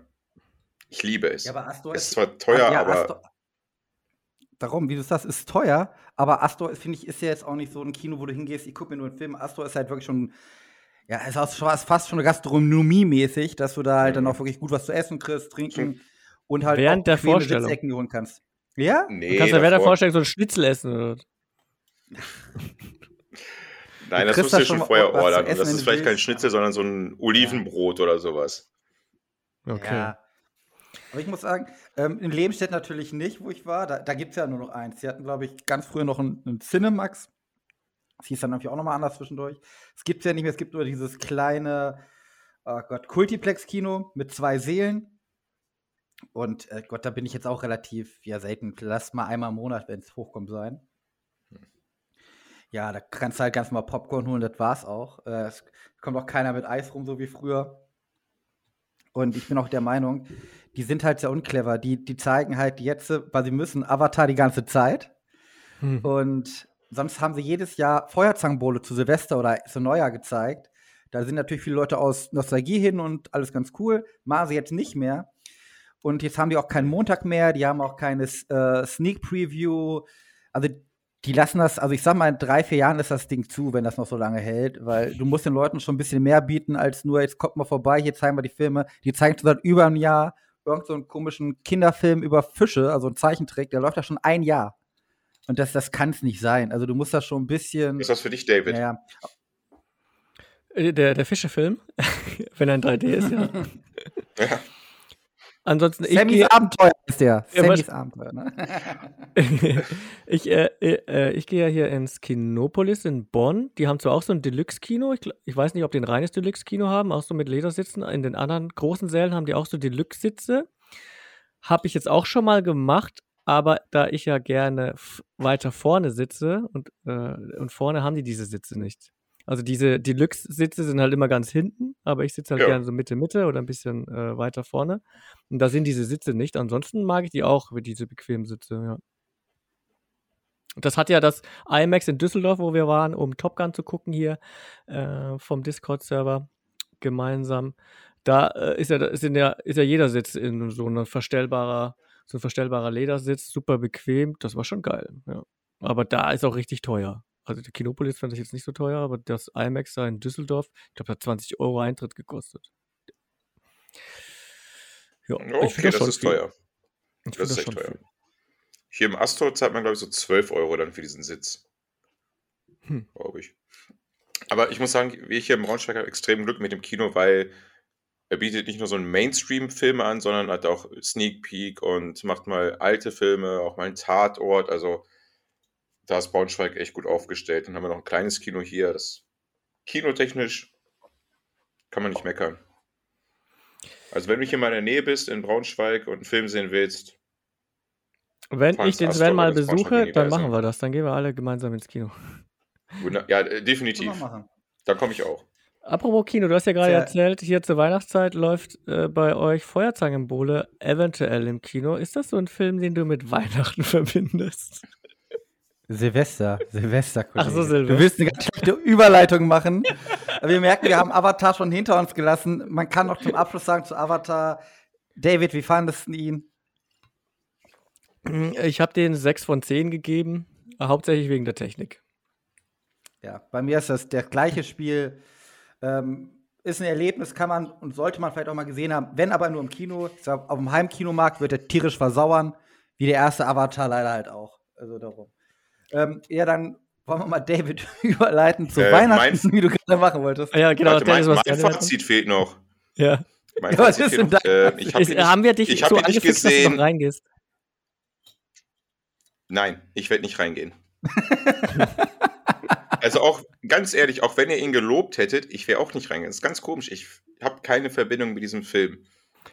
[0.89, 1.45] Ich liebe es.
[1.45, 3.23] Ja, aber Astor es ist zwar teuer, ja, aber Astor,
[4.59, 7.73] Darum, wie du sagst, ist teuer, aber Astor, finde ich, ist ja jetzt auch nicht
[7.73, 9.35] so ein Kino, wo du hingehst, ich gucke mir nur einen Film.
[9.37, 10.33] Astor ist halt wirklich schon,
[11.09, 14.31] ja, ist auch schon- ist fast schon Gastronomie-mäßig, dass du da halt dann Mhm.
[14.31, 16.01] auch wirklich gut was zu essen kriegst, trinken
[16.47, 17.65] und halt Während auch der Vorstellung.
[17.65, 18.43] Sitzecken holen kannst.
[18.77, 19.07] Ja?
[19.11, 20.93] nee, Du kannst ja während der Vorstellung so ein Schnitzel essen.
[20.93, 21.17] Oder?
[24.11, 25.45] Nein, das musst du dir schon vorher ordern.
[25.45, 26.19] Und essen, das ist vielleicht kein.
[26.19, 28.73] Schnitzel, sondern so ein Olivenbrot oder sowas.
[29.67, 29.95] Okay.
[29.95, 30.19] Ja.
[31.13, 33.87] Aber ich muss sagen, ähm, in Lebenstedt natürlich nicht, wo ich war.
[33.87, 35.01] Da, da gibt es ja nur noch eins.
[35.01, 37.31] Die hatten, glaube ich, ganz früher noch einen, einen Cinemax.
[38.19, 39.61] Das hieß dann natürlich auch nochmal anders zwischendurch.
[39.95, 41.99] Es gibt ja nicht mehr, es gibt nur dieses kleine,
[42.65, 45.21] oh Gott, Kultiplex-Kino mit zwei Seelen.
[46.33, 48.75] Und äh, Gott, da bin ich jetzt auch relativ ja, selten.
[48.81, 50.81] Lass mal einmal im Monat, wenn es hochkommt, sein.
[52.77, 55.25] Ja, da kannst du halt ganz mal Popcorn holen, das war's auch.
[55.25, 55.65] Äh, es
[56.03, 57.81] kommt auch keiner mit Eis rum, so wie früher.
[59.15, 60.27] Und ich bin auch der Meinung,
[60.77, 61.79] die sind halt sehr unclever.
[61.79, 65.11] Die, die zeigen halt jetzt, weil sie müssen, Avatar die ganze Zeit.
[65.81, 66.01] Hm.
[66.05, 70.69] Und sonst haben sie jedes Jahr Feuerzangenbowle zu Silvester oder zu Neujahr gezeigt.
[71.13, 74.05] Da sind natürlich viele Leute aus Nostalgie hin und alles ganz cool.
[74.27, 75.31] Machen sie jetzt nicht mehr.
[76.03, 80.03] Und jetzt haben die auch keinen Montag mehr, die haben auch keine äh, Sneak Preview.
[80.53, 80.69] Also
[81.27, 83.73] die lassen das, also ich sag mal, in drei, vier Jahren ist das Ding zu,
[83.73, 86.41] wenn das noch so lange hält, weil du musst den Leuten schon ein bisschen mehr
[86.41, 88.87] bieten, als nur, jetzt kommt mal vorbei, hier zeigen wir die Filme.
[89.05, 93.09] Die zeigen schon seit über einem Jahr irgend so einen komischen Kinderfilm über Fische, also
[93.09, 94.79] ein Zeichentrick, der läuft ja schon ein Jahr.
[95.49, 96.73] Und das, das kann es nicht sein.
[96.73, 98.01] Also du musst das schon ein bisschen.
[98.01, 98.77] Ist das für dich, David?
[98.77, 99.79] ja, ja.
[100.75, 101.81] Äh, Der, der Fischefilm,
[102.57, 103.49] wenn er in 3D ist, ja.
[104.39, 104.59] Ja.
[105.67, 107.45] Ansonsten, ich Sammys gehe Abenteuer ist der.
[107.53, 108.53] Ja, Sammys Abenteuer, ne?
[110.27, 113.73] ich, äh, äh, ich gehe ja hier ins Kinopolis in Bonn.
[113.77, 115.13] Die haben zwar auch so ein Deluxe-Kino.
[115.13, 118.05] Ich, ich weiß nicht, ob die ein reines Deluxe-Kino haben, auch so mit Ledersitzen.
[118.05, 120.69] In den anderen großen Sälen haben die auch so Deluxe-Sitze.
[121.63, 124.95] Habe ich jetzt auch schon mal gemacht, aber da ich ja gerne
[125.37, 129.11] weiter vorne sitze und, äh, und vorne haben die diese Sitze nicht.
[129.47, 132.67] Also diese Deluxe-Sitze sind halt immer ganz hinten, aber ich sitze halt Ja.
[132.69, 135.01] gerne so Mitte, Mitte oder ein bisschen äh, weiter vorne.
[135.49, 136.57] Und da sind diese Sitze nicht.
[136.57, 138.99] Ansonsten mag ich die auch, diese bequemen Sitze, ja.
[140.79, 141.41] Das hat ja das
[141.71, 144.39] IMAX in Düsseldorf, wo wir waren, um Top Gun zu gucken hier
[144.87, 146.49] äh, vom Discord-Server
[147.01, 147.75] gemeinsam.
[148.25, 151.97] Da äh, ist, ja, ist, in der, ist ja jeder Sitz in so einer verstellbarer,
[152.27, 154.35] so ein verstellbarer Ledersitz, super bequem.
[154.41, 155.43] Das war schon geil, ja.
[155.79, 157.23] Aber da ist auch richtig teuer.
[157.47, 160.69] Also der Kinopolis fand ich jetzt nicht so teuer, aber das IMAX da in Düsseldorf,
[160.89, 162.71] ich glaube, hat 20 Euro Eintritt gekostet.
[165.29, 166.31] Ja, Okay, find das schon ist viel.
[166.31, 166.53] teuer.
[167.25, 167.85] Ich Das ist echt teuer.
[167.85, 168.01] viel.
[168.91, 171.69] Hier im Astor zahlt man, glaube ich, so 12 Euro dann für diesen Sitz.
[172.83, 173.09] Hm.
[173.15, 173.55] Glaube ich.
[174.49, 177.53] Aber ich muss sagen, wir hier im Braunschweig haben extrem Glück mit dem Kino, weil
[178.29, 182.47] er bietet nicht nur so einen Mainstream-Filme an, sondern hat auch Sneak Peek und macht
[182.47, 184.69] mal alte Filme, auch mal einen Tatort.
[184.71, 185.05] Also
[186.07, 187.67] da ist Braunschweig echt gut aufgestellt.
[187.69, 188.93] Dann haben wir noch ein kleines Kino hier.
[188.93, 189.25] Das
[189.87, 190.73] kinotechnisch
[191.91, 192.59] kann man nicht meckern.
[194.13, 196.71] Also wenn du hier mal in der Nähe bist in Braunschweig und einen Film sehen
[196.71, 197.19] willst,
[198.51, 200.79] Wenn ich den Sven mal besuche, dann machen wir das.
[200.79, 202.11] Dann gehen wir alle gemeinsam ins Kino.
[203.03, 204.13] wunder- ja, definitiv.
[204.85, 205.45] Da komme ich auch.
[205.83, 206.99] Apropos Kino, du hast ja gerade Tja.
[207.01, 211.95] erzählt, hier zur Weihnachtszeit läuft äh, bei euch Feuerzangenbowle eventuell im Kino.
[211.95, 214.83] Ist das so ein Film, den du mit Weihnachten verbindest?
[215.89, 217.27] Silvester, Silvester.
[217.35, 217.67] Ach so, Kollege.
[217.67, 217.95] Silvester.
[217.95, 219.85] Du willst eine ganz schlechte Überleitung machen.
[220.43, 222.65] Wir merken, wir haben Avatar schon hinter uns gelassen.
[222.69, 224.61] Man kann noch zum Abschluss sagen zu Avatar.
[225.15, 226.51] David, wie fandest du ihn?
[228.63, 230.47] Ich habe den 6 von 10 gegeben,
[230.83, 232.03] hauptsächlich wegen der Technik.
[233.23, 235.23] Ja, bei mir ist das das gleiche Spiel.
[235.81, 236.33] Ähm,
[236.65, 239.11] ist ein Erlebnis, kann man und sollte man vielleicht auch mal gesehen haben.
[239.15, 240.09] Wenn aber nur im Kino.
[240.09, 242.57] Ich sag, auf dem Heimkinomarkt wird er tierisch versauern.
[242.99, 244.59] Wie der erste Avatar leider halt auch.
[244.77, 245.31] Also darum.
[245.93, 246.77] Ähm, ja, dann
[247.07, 250.55] wollen wir mal David überleiten zu Äh, Weihnachten, mein- wie du gerade machen wolltest.
[250.55, 252.57] Ja, genau, Warte, mein, mein Fazit fehlt noch.
[252.97, 253.25] Ja.
[253.61, 254.41] Mein Ja, was ist fehlt denn noch.
[254.41, 254.87] dein Äh, Fazit?
[254.89, 256.57] ich hab Ist, ihn nicht, haben wir dich ich hab so nicht angefixt, dass du
[256.59, 256.81] gesehen.
[256.81, 257.23] reingehst?
[259.49, 260.73] Nein, ich werde nicht reingehen.
[263.01, 266.31] also auch, ganz ehrlich, auch wenn ihr ihn gelobt hättet, ich wäre auch nicht reingegangen.
[266.31, 266.91] Das ist ganz komisch.
[266.91, 267.07] Ich
[267.43, 269.05] habe keine Verbindung mit diesem Film.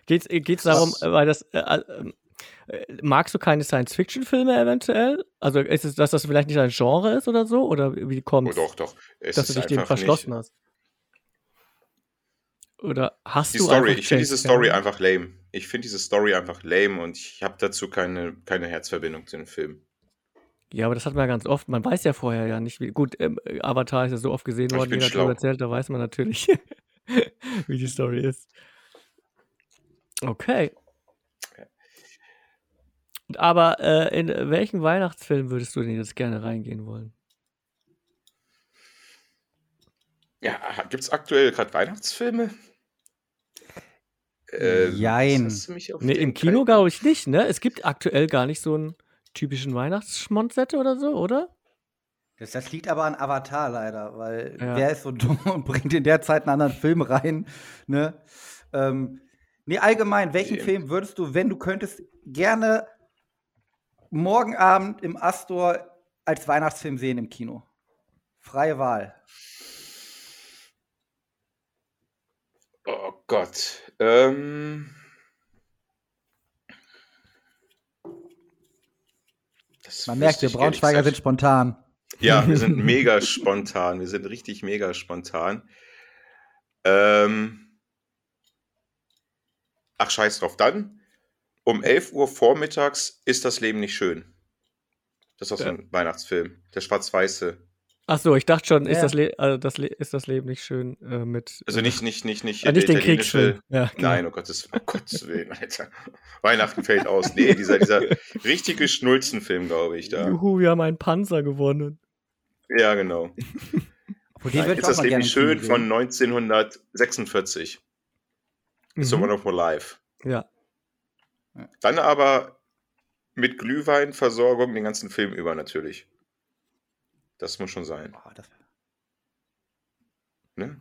[0.07, 2.11] Geht's, äh, geht's darum, äh, weil das, äh, äh,
[3.01, 5.23] magst du keine Science-Fiction-Filme eventuell?
[5.39, 7.67] Also ist es, dass das vielleicht nicht ein Genre ist oder so?
[7.67, 8.95] Oder wie kommt Oh, doch, doch.
[9.19, 10.39] Es dass du dich dem verschlossen nicht.
[10.39, 10.53] hast?
[12.81, 15.33] Oder hast Die du Story, ich finde diese Story einfach lame.
[15.51, 19.47] Ich finde diese Story einfach lame und ich habe dazu keine, keine Herzverbindung zu dem
[19.47, 19.85] Film.
[20.73, 21.69] Ja, aber das hat man ja ganz oft.
[21.69, 22.87] Man weiß ja vorher ja nicht, wie.
[22.87, 25.19] Gut, ähm, Avatar ist ja so oft gesehen worden, schlau.
[25.19, 26.47] darüber erzählt, da weiß man natürlich,
[27.67, 28.49] wie die Story ist.
[30.21, 30.71] Okay.
[33.39, 37.13] Aber äh, in welchen Weihnachtsfilm würdest du denn jetzt gerne reingehen wollen?
[40.41, 40.59] Ja,
[40.89, 42.49] gibt es aktuell gerade Weihnachtsfilme?
[44.51, 45.61] Ähm, Jein.
[45.99, 47.47] Nee, im Kino glaube ich nicht, ne?
[47.47, 48.95] Es gibt aktuell gar nicht so einen
[49.33, 51.49] typischen Weihnachtsschmonzette oder so, oder?
[52.37, 54.75] Das, das liegt aber an Avatar leider, weil Ja.
[54.75, 57.47] wer ist so dumm und bringt in der Zeit einen anderen Film rein,
[57.87, 58.21] ne?
[58.73, 59.21] Ähm,
[59.65, 60.59] nee, allgemein, welchen.
[60.59, 62.87] Film würdest du, wenn du könntest, gerne
[64.13, 65.89] morgen Abend im Astor
[66.25, 67.63] als Weihnachtsfilm sehen im Kino?
[68.39, 69.15] Freie Wahl.
[72.85, 73.81] Oh Gott.
[73.99, 74.93] Ähm,
[80.07, 81.77] Man merkt, wir Braunschweiger sind spontan.
[82.19, 83.99] Ja, wir sind mega spontan.
[83.99, 85.67] Wir sind richtig mega spontan.
[86.83, 87.79] Ähm,
[89.97, 90.57] ach, scheiß drauf.
[90.57, 90.99] Dann,
[91.63, 94.25] um 11 Uhr vormittags ist das Leben nicht schön.
[95.37, 96.61] Das ist auch so ein Weihnachtsfilm.
[96.73, 97.57] Der schwarz-weiße.
[98.05, 99.01] Ach so, ich dachte schon, ist, Ja.
[99.03, 101.63] das, Le also das, Le ist das Leben nicht schön äh, mit.
[101.67, 103.61] Also äh, nicht, nicht, nicht, nicht, ah, nicht den Kriegsfilm.
[103.69, 104.09] Ja, genau.
[104.09, 105.89] Nein, oh Gottes, oh Gottes Willen, Alter.
[106.41, 107.33] Weihnachten fällt aus.
[107.33, 108.01] Nee, dieser, dieser
[108.43, 110.27] richtige Schnulzenfilm, glaube ich, da.
[110.27, 111.97] Juhu, wir haben einen Panzer gewonnen.
[112.69, 113.33] Ja, genau.
[114.33, 115.67] Obwohl, den Nein, ist das mal Leben nicht schön sehen.
[115.69, 117.79] von 1946.
[118.95, 119.21] It's a Mhm.
[119.21, 119.95] Wonderful Life.
[120.25, 120.45] Ja.
[121.81, 122.59] Dann aber
[123.35, 126.07] mit Glühweinversorgung den ganzen Film über natürlich.
[127.37, 128.15] Das muss schon sein.
[128.35, 128.49] Das,
[130.55, 130.77] Ne?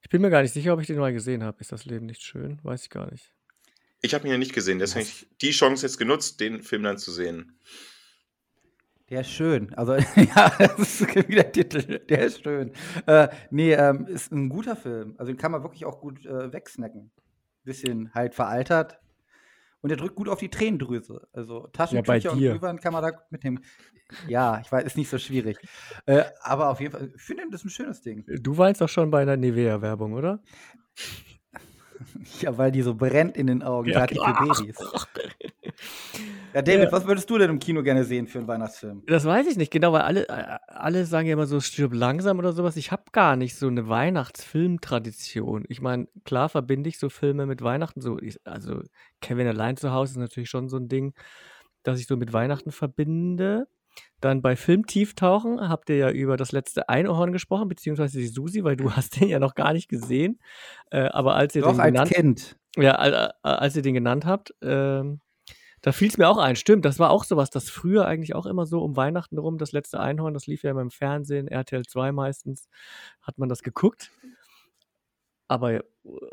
[0.00, 1.60] Ich bin mir gar nicht sicher, ob ich den mal gesehen habe.
[1.60, 2.58] Ist das Leben nicht schön?
[2.62, 3.32] Weiß ich gar nicht.
[4.00, 6.82] Ich habe ihn ja nicht gesehen, deswegen habe ich die Chance jetzt genutzt, den Film
[6.82, 7.56] dann zu sehen.
[9.10, 9.72] Der ist schön.
[9.74, 12.00] Also, ja, das ist wie der Titel.
[12.00, 12.72] Der ist schön.
[13.06, 15.14] Äh, nee, ähm, ist ein guter Film.
[15.18, 17.12] Also, den kann man wirklich auch gut äh, wegsnacken.
[17.62, 19.01] Bisschen halt veraltert.
[19.82, 21.28] Und der drückt gut auf die Tränendrüse.
[21.32, 22.52] Also, Taschentücher und dir.
[22.52, 23.64] Glühwein kann man da gut mitnehmen.
[24.28, 25.58] Ja, ich weiß, ist nicht so schwierig.
[26.06, 28.24] Äh, aber auf jeden Fall, ich finde, das ist ein schönes Ding.
[28.26, 30.40] Du weinst doch schon bei einer Nivea-Werbung, oder?
[32.40, 34.76] Ja, weil die so brennt in den Augen, Ja, gerade für Babys.
[36.54, 36.92] Ja, David, Ja.
[36.92, 39.02] was würdest du denn im Kino gerne sehen für einen Weihnachtsfilm?
[39.06, 42.38] Das weiß ich nicht genau, weil alle, äh, alle sagen ja immer so, stirb langsam
[42.38, 42.76] oder sowas.
[42.76, 45.64] Ich habe gar nicht so eine Weihnachtsfilmtradition.
[45.68, 48.02] Ich meine, klar verbinde ich so Filme mit Weihnachten.
[48.02, 48.82] So, ich, also
[49.22, 51.14] Kevin allein zu Hause ist natürlich schon so ein Ding,
[51.84, 53.66] das ich so mit Weihnachten verbinde.
[54.20, 58.62] Dann bei Film Tieftauchen habt ihr ja über das letzte Einhorn gesprochen, beziehungsweise die Susi,
[58.62, 60.38] weil du hast den ja noch gar nicht gesehen.
[60.90, 62.56] Äh, aber als ihr Doch, den als genannt Kind.
[62.76, 65.20] ja, al- al- als ihr den genannt habt, ähm,
[65.80, 66.54] da fiel es mir auch ein.
[66.54, 69.72] Stimmt, das war auch sowas, das früher eigentlich auch immer so um Weihnachten rum, das
[69.72, 72.68] letzte Einhorn, das lief ja immer im Fernsehen, RTL 2 meistens,
[73.20, 74.12] hat man das geguckt.
[75.52, 75.82] Aber äh,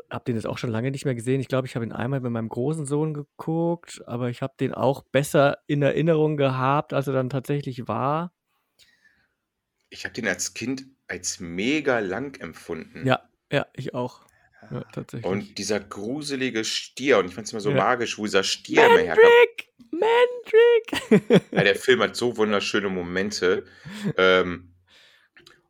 [0.08, 1.40] hab den jetzt auch schon lange nicht mehr gesehen.
[1.40, 4.72] Ich glaube, ich habe ihn einmal mit meinem großen Sohn geguckt, aber ich habe den
[4.72, 8.32] auch besser in Erinnerung gehabt, als er dann tatsächlich war.
[9.90, 13.06] Ich habe den als Kind als mega lang empfunden.
[13.06, 14.22] Ja, ja, ich auch.
[14.70, 15.30] Ja, tatsächlich.
[15.30, 17.76] Und dieser gruselige Stier, und ich fand es immer so Ja.
[17.76, 19.30] magisch, wo dieser Stier immer herkam.
[19.90, 21.10] Mandrick!
[21.10, 21.42] Mandrick!
[21.52, 23.64] Ja, der Film hat so wunderschöne Momente,
[24.16, 24.72] ähm,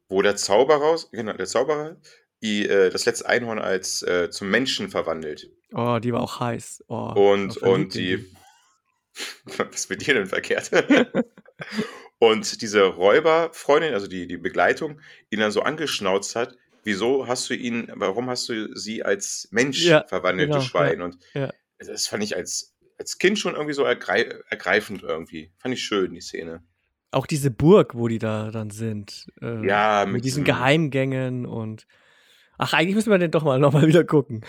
[0.09, 1.97] wo der Zauberer, genau, der Zauberer,
[2.43, 5.51] die, äh, das letzte Einhorn als äh, zum Menschen verwandelt.
[5.73, 6.85] oh, die war auch heiß.
[6.89, 8.27] Oh, Und, und die.
[9.57, 10.71] Was ist mit dir denn verkehrt?
[12.19, 17.55] und diese Räuberfreundin, also die, die Begleitung, ihn dann so angeschnauzt hat, wieso hast du
[17.55, 21.03] ihn, warum hast du sie als Mensch Ja, verwandelt, genau, du Schwein?
[21.03, 21.51] Und ja.
[21.79, 25.53] das fand ich als, als Kind schon irgendwie so ergrei ergreifend irgendwie.
[25.59, 26.63] Fand ich schön, die Szene.
[27.11, 29.27] Auch diese Burg, wo die da dann sind.
[29.43, 31.87] Äh, Ja, mit, mit diesen Geheimgängen und.
[32.61, 34.45] Ach, eigentlich müssen wir den doch mal nochmal wieder gucken.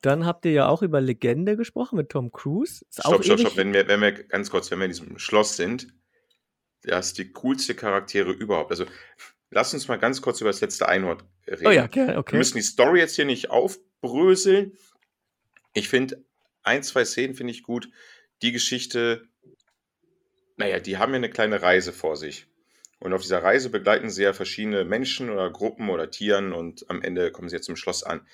[0.00, 2.84] Dann habt ihr ja auch über Legende gesprochen mit Tom Cruise.
[2.88, 3.56] Ist auch Stopp, stopp, stopp.
[3.56, 5.88] Wenn wir, wenn wir ganz kurz, wenn wir in diesem Schloss sind,
[6.82, 8.70] das ist die coolste Charaktere überhaupt.
[8.70, 8.86] Also
[9.50, 11.66] lass uns mal ganz kurz über das letzte Einhorn reden.
[11.66, 12.36] Oh ja, Wir okay.
[12.36, 14.72] müssen die Story jetzt hier nicht aufbröseln.
[15.74, 16.24] Ich finde,
[16.62, 17.90] ein, zwei Szenen finde ich gut.
[18.42, 19.28] Die Geschichte
[20.58, 22.48] naja, die haben ja eine kleine Reise vor sich.
[23.00, 27.00] Und auf dieser Reise begleiten sie ja verschiedene Menschen oder Gruppen oder Tieren und am
[27.02, 28.26] Ende kommen sie ja zum Schloss an.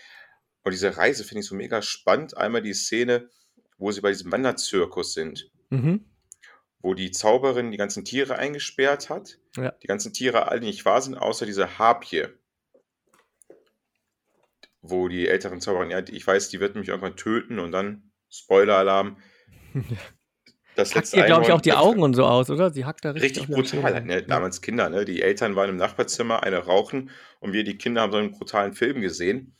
[0.62, 2.36] Und diese Reise finde ich so mega spannend.
[2.38, 3.28] Einmal die Szene,
[3.76, 6.06] wo sie bei diesem Wanderzirkus sind, Mhm.
[6.78, 9.38] wo die Zauberin die ganzen Tiere eingesperrt hat.
[9.56, 9.72] Ja.
[9.82, 12.28] Die ganzen Tiere alle nicht wahr sind, außer diese Harpie.
[14.80, 19.18] Wo die älteren Zauberin, ja, ich weiß, die wird mich irgendwann töten und dann, Spoiler-Alarm,
[20.76, 22.70] das Hackt ihr, glaube ich, auch die Augen und so aus, oder?
[22.72, 23.48] Sie hackt da richtig.
[23.48, 24.02] Richtig brutal.
[24.04, 24.22] Ne?
[24.22, 25.04] Damals Kinder, ne?
[25.04, 27.10] Die Eltern waren im Nachbarzimmer, eine rauchen
[27.40, 29.54] und wir, die Kinder, haben so einen brutalen Film gesehen.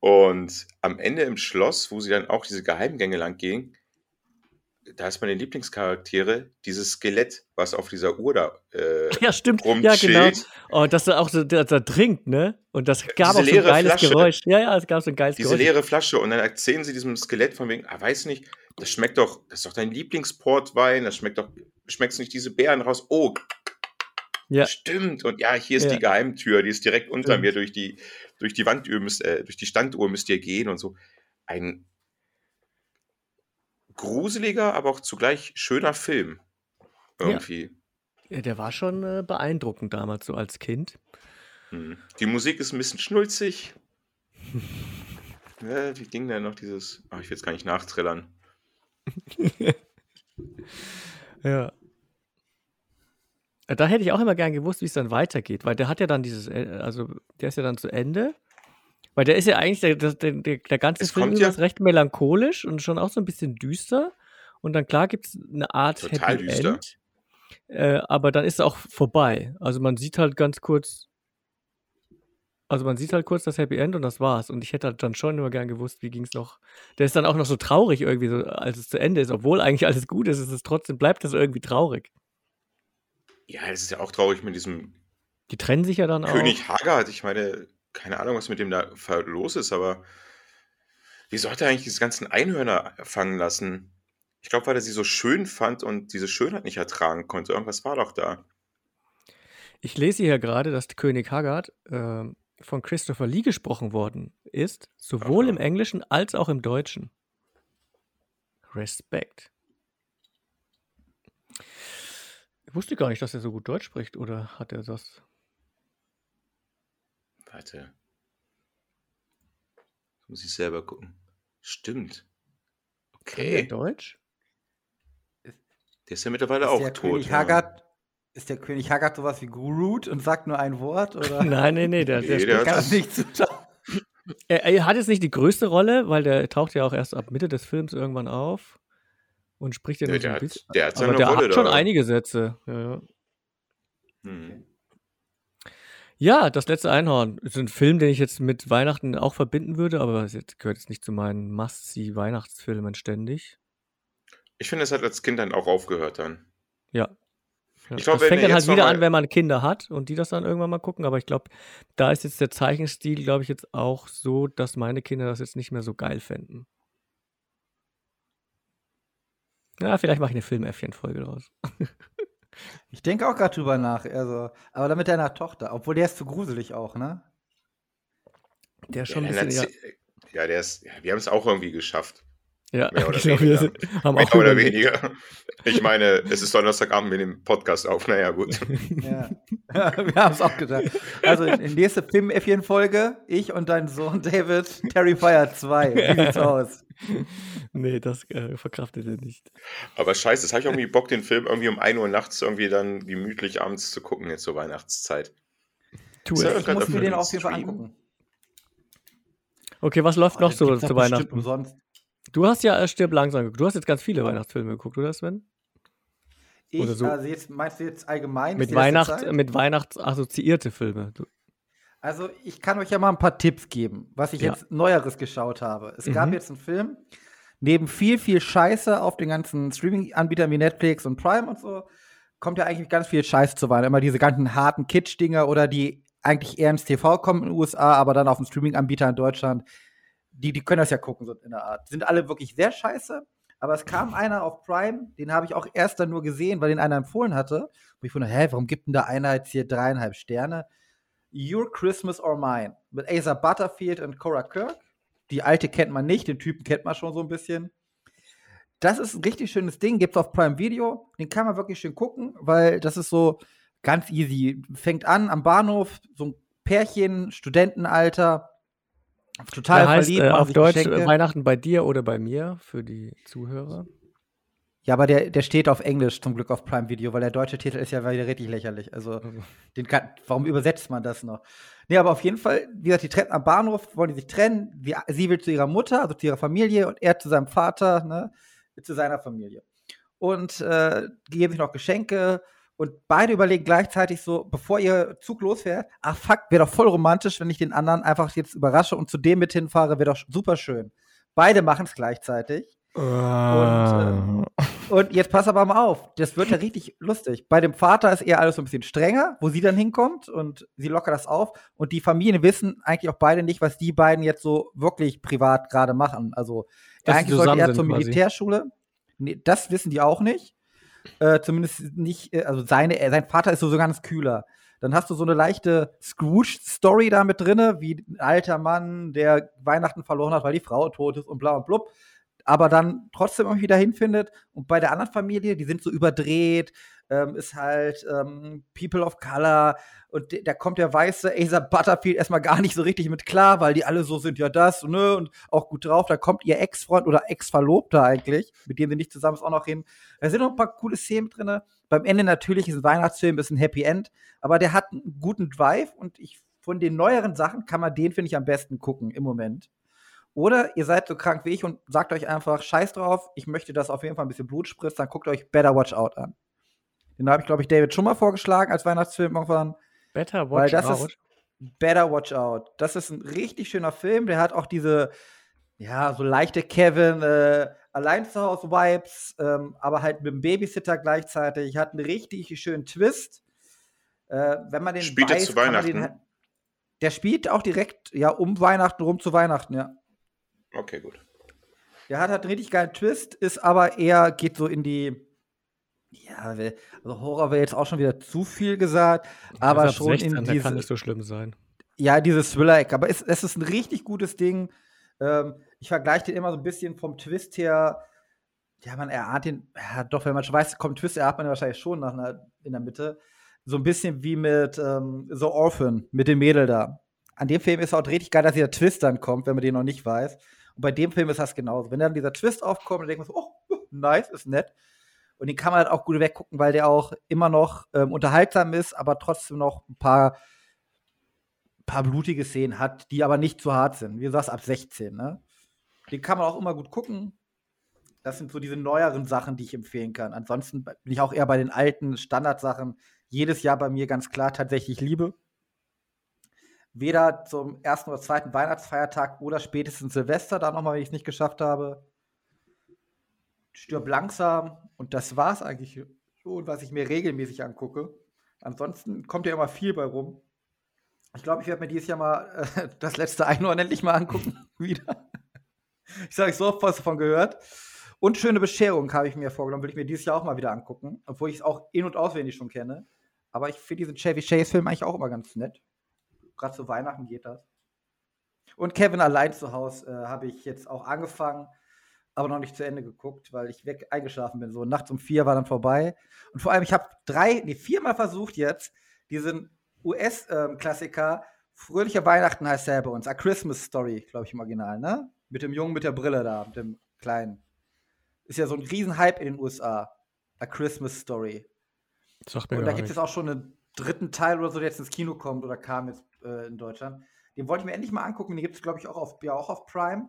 [0.00, 3.74] Und am Ende im Schloss, wo sie dann auch diese Geheimgänge lang gingen,
[4.96, 9.64] da ist meine Lieblingscharaktere, dieses Skelett, was auf dieser Uhr da äh, Ja, stimmt.
[9.64, 10.00] Ja, rumchillt.
[10.02, 10.30] genau.
[10.82, 12.58] Und dass er auch so dass er trinkt, ne?
[12.70, 14.08] Und das gab Diese auch so ein geiles Flasche.
[14.10, 14.40] Geräusch.
[14.44, 15.60] Ja, ja, es gab so ein geiles Diese Geräusch.
[15.62, 16.18] leere Flasche.
[16.18, 18.44] Und dann erzählen sie diesem Skelett von wegen, ah, weiß nicht,
[18.76, 21.48] das schmeckt doch, das ist doch dein Lieblingsportwein, das schmeckt doch,
[21.86, 23.06] schmeckst du nicht diese Beeren raus?
[23.08, 23.34] Oh,
[24.50, 24.66] Ja.
[24.66, 25.24] Stimmt.
[25.24, 25.94] Und ja, hier ist Ja.
[25.94, 27.42] die Geheimtür, die ist direkt unter Stimmt.
[27.42, 27.98] mir durch die,
[28.38, 30.96] durch die Wanduhr, müsst, äh, durch die Standuhr müsst ihr gehen und so.
[31.46, 31.86] Ein
[33.94, 36.40] gruseliger, aber auch zugleich schöner Film.
[37.18, 37.70] Irgendwie.
[38.28, 40.98] Ja, der war schon äh, beeindruckend damals, so als Kind.
[41.70, 41.96] Hm.
[42.18, 43.74] Die Musik ist ein bisschen schnulzig.
[45.62, 47.02] äh, wie ging denn noch dieses.
[47.10, 48.33] Ach, ich will jetzt gar nicht nachtrillern.
[51.42, 51.72] Ja.
[53.66, 56.06] Da hätte ich auch immer gern gewusst, wie es dann weitergeht, weil der hat ja
[56.06, 57.08] dann dieses, äh, also
[57.40, 58.34] der ist ja dann zu Ende.
[59.14, 61.80] Weil der ist ja eigentlich, der, der, der, der ganze Es Film ja- ist recht
[61.80, 64.12] melancholisch und schon auch so ein bisschen düster.
[64.60, 66.74] Und dann klar gibt es eine Art Total Happy düster.
[66.74, 66.98] End.
[67.68, 69.54] Äh, aber dann ist es auch vorbei.
[69.60, 71.08] Also man sieht halt ganz kurz,
[72.74, 74.50] also man sieht halt kurz das Happy End und das war's.
[74.50, 76.58] Und ich hätte halt dann schon immer gern gewusst, wie ging es noch.
[76.98, 79.30] Der ist dann auch noch so traurig irgendwie, so, als es zu Ende ist.
[79.30, 82.10] Obwohl eigentlich alles gut ist, ist es trotzdem, bleibt das irgendwie traurig.
[83.46, 84.94] Ja, es ist ja auch traurig mit diesem
[85.50, 86.32] Die trennen sich ja dann auch.
[86.32, 87.08] König Haggard.
[87.08, 88.90] Ich meine, keine Ahnung, was mit dem da
[89.26, 90.02] los ist, aber
[91.30, 93.92] wieso hat er eigentlich diese ganzen Einhörner fangen lassen?
[94.42, 97.52] Ich glaube, weil er sie so schön fand und diese Schönheit nicht ertragen konnte.
[97.52, 98.44] Irgendwas war doch da.
[99.80, 105.44] Ich lese hier gerade, dass König Haggard ähm, von Christopher Lee gesprochen worden ist, sowohl
[105.44, 105.50] Aha.
[105.50, 107.10] im Englischen als auch im Deutschen.
[108.74, 109.50] Respekt.
[112.66, 115.22] Ich wusste gar nicht, dass er so gut Deutsch spricht, oder hat er das?
[117.46, 117.94] Warte.
[120.26, 121.14] Muss ich selber gucken.
[121.60, 122.26] Stimmt.
[123.12, 123.66] Okay.
[123.66, 124.18] Deutsch?
[125.44, 125.54] Der
[126.08, 127.10] ist ja mittlerweile Ist auch der tot.
[127.12, 127.38] König ja.
[127.38, 127.83] Haggard,
[128.34, 131.16] ist der König Haggard sowas wie Groot und sagt nur ein Wort?
[131.16, 133.58] Oder Nein, nee, nee, der, der, Nee, spricht der kann hat- das nicht zutrauen?
[134.48, 137.30] Er, er hat jetzt nicht die größte Rolle, weil der taucht ja auch erst ab
[137.30, 138.78] Mitte des Films irgendwann auf
[139.58, 140.62] und spricht ja Der, nur so der, ein hat, bisschen.
[140.74, 141.72] der hat seine Aber der Rolle hat schon da.
[141.72, 142.58] einige Sätze.
[142.66, 143.02] Ja, ja.
[144.24, 144.64] Hm.
[146.16, 150.00] Ja, das letzte Einhorn ist ein Film, den ich jetzt mit Weihnachten auch verbinden würde,
[150.00, 153.58] aber es jetzt gehört jetzt nicht zu meinen Must-See-Weihnachtsfilmen ständig.
[154.58, 156.46] Ich finde, es hat als Kind dann auch aufgehört dann.
[156.92, 157.14] Ja.
[157.90, 157.96] Ja.
[157.96, 160.30] Ich glaub, das fängt dann halt wieder an, wenn man Kinder hat und die das
[160.30, 161.50] dann irgendwann mal gucken, aber ich glaube,
[161.96, 165.56] da ist jetzt der Zeichenstil, glaube ich, jetzt auch so, dass meine Kinder das jetzt
[165.56, 166.66] nicht mehr so geil fänden.
[169.80, 171.50] Ja, vielleicht mache ich eine Filmäffchen-Folge draus.
[172.90, 174.04] Ich denke auch gerade drüber nach.
[174.06, 175.72] Also, aber dann mit deiner Tochter.
[175.74, 177.22] Obwohl der ist zu gruselig auch, ne?
[178.88, 179.66] Der ist Ja, schon ein dann bisschen, ja,
[180.32, 182.24] ja, der ist, ja, wir haben es auch irgendwie geschafft.
[182.74, 183.80] Ja, mehr oder ich glaube, wir weniger.
[183.80, 185.12] sind, haben Mehr auch oder weniger.
[185.64, 188.08] Ich meine, es ist Donnerstagabend, wir nehmen Podcast auf.
[188.08, 188.58] Naja, gut.
[189.02, 189.30] Ja.
[189.74, 190.84] Wir haben es auch gedacht.
[191.22, 195.94] Also, in nächste Film-Folge, ich und dein Sohn David, Terrifier 2.
[195.94, 196.84] Wie sieht's aus?
[197.72, 199.50] Nee, das äh, verkraftet er nicht.
[199.96, 202.68] Aber scheiße, das habe ich irgendwie Bock, den Film irgendwie um 1 Uhr nachts irgendwie
[202.68, 205.32] dann gemütlich abends zu gucken, jetzt zur Weihnachtszeit.
[206.24, 206.60] Tu es.
[206.60, 207.96] Ich muss mir den auf jeden Fall angucken.
[209.80, 211.32] Okay, was läuft Oh, noch so zu Weihnachten?
[211.32, 211.74] Umsonst.
[212.32, 213.60] Du hast ja äh, Stirb langsam geguckt.
[213.60, 215.46] Du hast jetzt ganz viele Weihnachtsfilme geguckt, oder Sven?
[216.70, 217.06] Ich, so.
[217.06, 218.56] also jetzt meinst du jetzt allgemein?
[218.56, 221.12] Mit, Weihnacht, mit Weihnachts assoziierte Filme.
[221.14, 221.24] Du,
[222.00, 224.52] Also ich kann euch ja mal ein paar Tipps geben, was ich Ja.
[224.52, 225.94] jetzt Neueres geschaut habe.
[225.96, 226.32] Es gab Mhm.
[226.32, 226.96] jetzt einen Film,
[227.60, 231.84] neben viel, viel Scheiße auf den ganzen Streaming-Anbietern wie Netflix und Prime und so,
[232.40, 233.86] kommt ja eigentlich ganz viel Scheiß zu Weihnachten.
[233.86, 237.94] Immer diese ganzen harten Kitsch-Dinger oder die eigentlich eher ins TV kommen in den USA,
[237.94, 239.62] aber dann auf dem Streaming-Anbieter in Deutschland.
[240.36, 241.88] Die, die können das ja gucken, so in der Art.
[241.88, 243.26] Sind alle wirklich sehr scheiße.
[243.60, 246.68] Aber es kam einer auf Prime, den habe ich auch erst dann nur gesehen, weil
[246.68, 247.70] den einer empfohlen hatte.
[248.00, 250.66] Und ich wundere, hä, warum gibt denn da einer jetzt hier dreieinhalb Sterne?
[251.32, 254.76] Your Christmas or Mine mit Asa Butterfield und Cora Kirk.
[255.30, 257.70] Die alte kennt man nicht, den Typen kennt man schon so ein bisschen.
[258.80, 261.10] das ist ein richtig schönes Ding, gibt's auf Prime Video.
[261.18, 263.40] Den kann man wirklich schön gucken, weil das ist so
[263.82, 264.62] ganz easy.
[264.74, 268.50] Fängt an am Bahnhof, so ein Pärchen, Studentenalter,
[269.52, 270.26] total Der heißt verliebt.
[270.26, 271.02] äh, auf Deutsch Geschenke.
[271.02, 273.86] äh, Weihnachten bei dir oder bei mir für die Zuhörer.
[274.86, 277.56] Ja, aber der, der steht auf Englisch zum Glück auf Prime Video, weil der deutsche
[277.56, 278.92] Titel ist ja wieder richtig lächerlich.
[278.92, 279.18] Also,
[279.78, 281.40] den kann, warum übersetzt man das noch?
[281.88, 284.78] Nee, aber auf jeden Fall, wie gesagt, die trennen am Bahnhof, wollen die sich trennen.
[284.84, 288.04] Sie, sie will zu ihrer Mutter, also zu ihrer Familie, und er zu seinem Vater,
[288.04, 288.30] ne,
[288.82, 289.62] zu seiner Familie.
[290.18, 292.42] Und äh, die geben sich noch Geschenke.
[292.76, 297.38] Und beide überlegen gleichzeitig so, bevor ihr Zug losfährt, ach fuck, wäre doch voll romantisch,
[297.40, 300.56] wenn ich den anderen einfach jetzt überrasche und zu dem mit hinfahre, wäre doch super
[300.56, 300.90] schön.
[301.34, 302.66] Beide machen es gleichzeitig.
[302.94, 304.44] Und,
[304.88, 307.48] Und jetzt pass aber mal auf, das wird ja richtig lustig.
[307.48, 310.68] Bei dem Vater ist eher alles so ein bisschen strenger, wo sie dann hinkommt und
[310.76, 311.52] sie lockert das auf.
[311.74, 315.70] Und die Familien wissen eigentlich auch beide nicht, was die beiden jetzt so wirklich privat
[315.70, 316.32] gerade machen.
[316.34, 316.66] Also
[317.04, 318.04] Dass eigentlich sollte er zur quasi.
[318.04, 318.66] Militärschule.
[319.18, 320.54] Nee, das wissen die auch nicht.
[321.18, 324.44] Äh, zumindest nicht, äh, also seine, äh, sein Vater ist so, so ganz kühler.
[324.80, 329.50] Dann hast du so eine leichte Scrooge-Story da mit drinne, wie ein alter Mann, der
[329.62, 331.90] Weihnachten verloren hat, weil die Frau tot ist und bla und blub
[332.44, 334.30] aber dann trotzdem irgendwie dahin findet.
[334.52, 336.72] Und bei der anderen Familie, die sind so überdreht,
[337.10, 339.76] ähm, ist halt ähm, People of Color
[340.08, 343.74] und da kommt der weiße Asa Butterfield erstmal gar nicht so richtig mit klar, weil
[343.74, 346.06] die alle so sind, ja das, ne, und auch gut drauf.
[346.06, 349.64] Da kommt ihr Ex-Freund oder Ex-Verlobter eigentlich, mit dem sie nicht zusammen ist, auch noch
[349.64, 349.84] hin.
[350.20, 351.60] Da sind noch ein paar coole Szenen drin.
[351.88, 355.50] Beim Ende natürlich ist ein Weihnachtsfilm, ist ein Happy End, aber der hat einen guten
[355.50, 359.10] Drive und ich von den neueren Sachen kann man den, finde ich, am besten gucken
[359.10, 359.68] im Moment.
[360.32, 363.72] Oder ihr seid so krank wie ich und sagt euch einfach, scheiß drauf, ich möchte,
[363.72, 366.34] dass auf jeden Fall ein bisschen Blut spritzt, dann guckt euch Better Watch Out an.
[367.18, 369.74] Den habe ich, glaube ich, David schon mal vorgeschlagen als Weihnachtsfilm irgendwann.
[370.12, 371.10] Better Weil Watch das Out.
[371.10, 371.18] ist
[371.78, 372.70] Better Watch Out.
[372.78, 374.26] Das ist ein richtig schöner Film.
[374.26, 375.10] Der hat auch diese,
[375.78, 380.98] ja, so leichte Kevin äh, allein zu Hause Vibes, ähm, aber halt mit dem Babysitter
[380.98, 381.76] gleichzeitig.
[381.76, 383.42] Hat einen richtig schönen Twist.
[384.28, 386.00] Äh, wenn man den Spielt er weiß, zu den Weihnachten?
[386.00, 386.12] halt-
[387.02, 389.94] Der spielt auch direkt, ja, um Weihnachten rum zu Weihnachten, ja.
[390.74, 391.20] Okay, gut.
[392.08, 395.23] Der hat halt einen richtig geilen Twist, ist aber eher, geht so in die,
[396.14, 396.70] ja, also
[397.04, 399.26] Horror wäre jetzt auch schon wieder zu viel gesagt,
[399.60, 401.54] aber ab schon 16, in der kann diese, nicht so schlimm sein.
[401.96, 402.92] ja, dieses Thriller-Eck.
[402.92, 404.70] Aber es, es ist ein richtig gutes Ding.
[405.20, 408.00] Ähm, ich vergleiche den immer so ein bisschen vom Twist her.
[408.84, 411.50] Ja, man erahnt den, ja, doch, wenn man schon weiß, kommt Twist, erahnt man den
[411.50, 413.18] wahrscheinlich schon nach einer, in der Mitte.
[413.64, 417.00] So ein bisschen wie mit ähm, The Orphan, mit dem Mädel da.
[417.34, 419.74] An dem Film ist auch richtig geil, dass dieser Twist dann kommt, wenn man den
[419.74, 420.36] noch nicht weiß.
[420.76, 421.90] Und bei dem Film ist das genauso.
[421.90, 424.72] Wenn dann dieser Twist aufkommt, dann denkt man so, oh, nice, ist nett.
[425.44, 428.72] Und den kann man halt auch gut weggucken, weil der auch immer noch ähm, unterhaltsam
[428.72, 430.38] ist, aber trotzdem noch ein paar
[431.84, 434.18] paar blutige Szenen hat, die aber nicht zu hart sind.
[434.18, 435.42] Wie gesagt, ab 16, ne?
[436.10, 437.38] Den kann man auch immer gut gucken.
[438.22, 440.32] Das sind so diese neueren Sachen, die ich empfehlen kann.
[440.32, 444.50] Ansonsten bin ich auch eher bei den alten Standardsachen jedes Jahr bei mir ganz klar
[444.50, 445.34] tatsächlich liebe.
[446.94, 451.26] Weder zum ersten oder zweiten Weihnachtsfeiertag oder spätestens Silvester, da nochmal, wenn ich es nicht
[451.26, 452.02] geschafft habe.
[453.74, 456.00] Stirb langsam und das war's eigentlich
[456.42, 458.14] schon, was ich mir regelmäßig angucke.
[458.60, 460.40] Ansonsten kommt ja immer viel bei rum.
[461.36, 464.56] Ich glaube, ich werde mir dieses Jahr mal äh, das letzte Einhorn endlich mal angucken.
[464.78, 465.28] wieder.
[466.28, 467.58] Ich sage so oft was davon gehört.
[468.20, 470.70] Und schöne Bescherung habe ich mir vorgenommen, will ich mir dieses Jahr auch mal wieder
[470.70, 471.22] angucken.
[471.26, 473.06] Obwohl ich es auch in- und auswendig schon kenne.
[473.50, 475.82] Aber ich finde diesen Chevy Chase-Film eigentlich auch immer ganz nett.
[476.56, 477.60] Gerade zu Weihnachten geht das.
[478.76, 481.66] Und Kevin allein zu Hause äh, habe ich jetzt auch angefangen,
[482.34, 484.72] aber noch nicht zu Ende geguckt, weil ich weg eingeschlafen bin.
[484.72, 486.16] So nachts um vier war dann vorbei.
[486.52, 488.92] Und vor allem, ich habe drei, nee, viermal versucht jetzt,
[489.30, 489.70] diesen
[490.04, 493.26] US-Klassiker Fröhliche Weihnachten heißt der bei uns.
[493.26, 495.30] A Christmas Story, glaube ich, im Original, ne?
[495.48, 497.62] Mit dem Jungen mit der Brille da, mit dem Kleinen.
[498.44, 500.10] Ist ja so ein Riesenhype in den USA.
[500.60, 501.66] A Christmas Story.
[502.46, 505.00] Sagt mir Und da gibt es auch schon einen dritten Teil oder so, der jetzt
[505.00, 507.24] ins Kino kommt oder kam jetzt äh, in Deutschland.
[507.56, 508.54] Den wollte ich mir endlich mal angucken.
[508.54, 510.28] Den gibt es, glaube ich, auch auf, ja, auch auf Prime.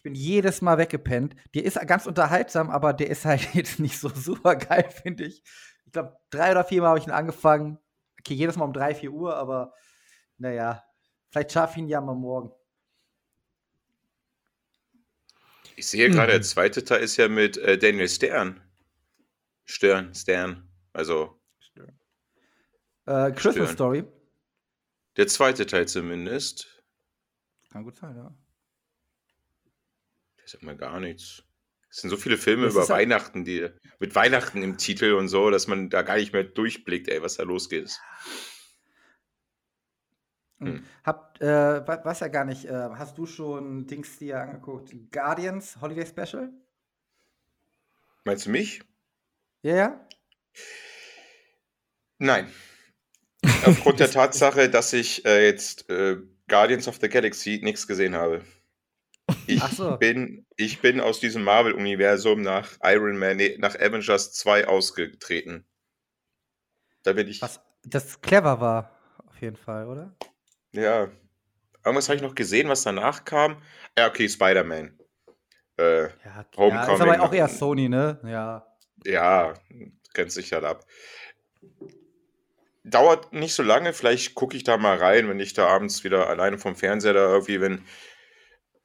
[0.00, 1.36] Ich bin jedes Mal weggepennt.
[1.54, 5.42] Der ist ganz unterhaltsam, aber der ist halt jetzt nicht so super geil, finde ich.
[5.84, 7.78] Ich glaube, drei oder vier Mal habe ich ihn angefangen.
[8.18, 9.74] Okay, jedes Mal um drei, vier Uhr, aber
[10.38, 10.82] naja,
[11.30, 12.50] vielleicht schaffe ich ihn ja mal morgen.
[15.76, 16.36] Ich sehe gerade, Mhm.
[16.36, 18.62] der zweite Teil ist ja mit äh, Daniel Stern.
[19.66, 20.68] Stern, Stern.
[20.94, 21.38] Also
[23.06, 23.74] Äh, Christmas Stören.
[23.74, 24.04] Story.
[25.16, 26.82] der zweite Teil zumindest.
[27.70, 28.34] Kann gut sein, ja.
[30.50, 31.44] Das sagt mir gar nichts.
[31.90, 33.68] Es sind so viele Filme Das über Weihnachten, die
[34.00, 37.36] mit Weihnachten im Titel und so, dass man da gar nicht mehr durchblickt, ey, was
[37.36, 38.00] da losgeht.
[40.58, 40.84] Hm.
[41.04, 44.92] Habt, äh, wa- was ja gar nicht, äh, hast du schon Dings dir angeguckt?
[45.12, 46.52] Guardians Holiday Special?
[48.24, 48.82] Meinst du mich?
[49.62, 50.08] Ja, ja.
[52.18, 52.52] Nein.
[53.64, 56.16] Aufgrund der Tatsache, dass ich äh, jetzt äh,
[56.48, 58.44] Guardians of the Galaxy nichts gesehen habe.
[59.50, 59.96] Ich, so.
[59.96, 65.66] bin, ich bin aus diesem Marvel-Universum nach Iron Man, nee, nach Avengers 2 ausgetreten.
[67.02, 67.40] Da bin ich.
[67.42, 68.90] Was das clever war,
[69.26, 70.14] auf jeden Fall, oder?
[70.72, 71.10] Ja.
[71.84, 73.62] Irgendwas habe ich noch gesehen, was danach kam.
[73.96, 74.98] Ja, okay, Spider-Man.
[75.78, 76.20] Äh, Ja, okay.
[76.24, 77.14] ja ist Homecoming.
[77.14, 78.20] aber auch eher Sony, ne?
[78.24, 78.66] Ja.
[79.04, 79.54] ja,
[80.12, 80.84] grenzt sich halt ab.
[82.84, 86.28] Dauert nicht so lange, vielleicht gucke ich da mal rein, wenn ich da abends wieder
[86.28, 87.84] alleine vom Fernseher da irgendwie, wenn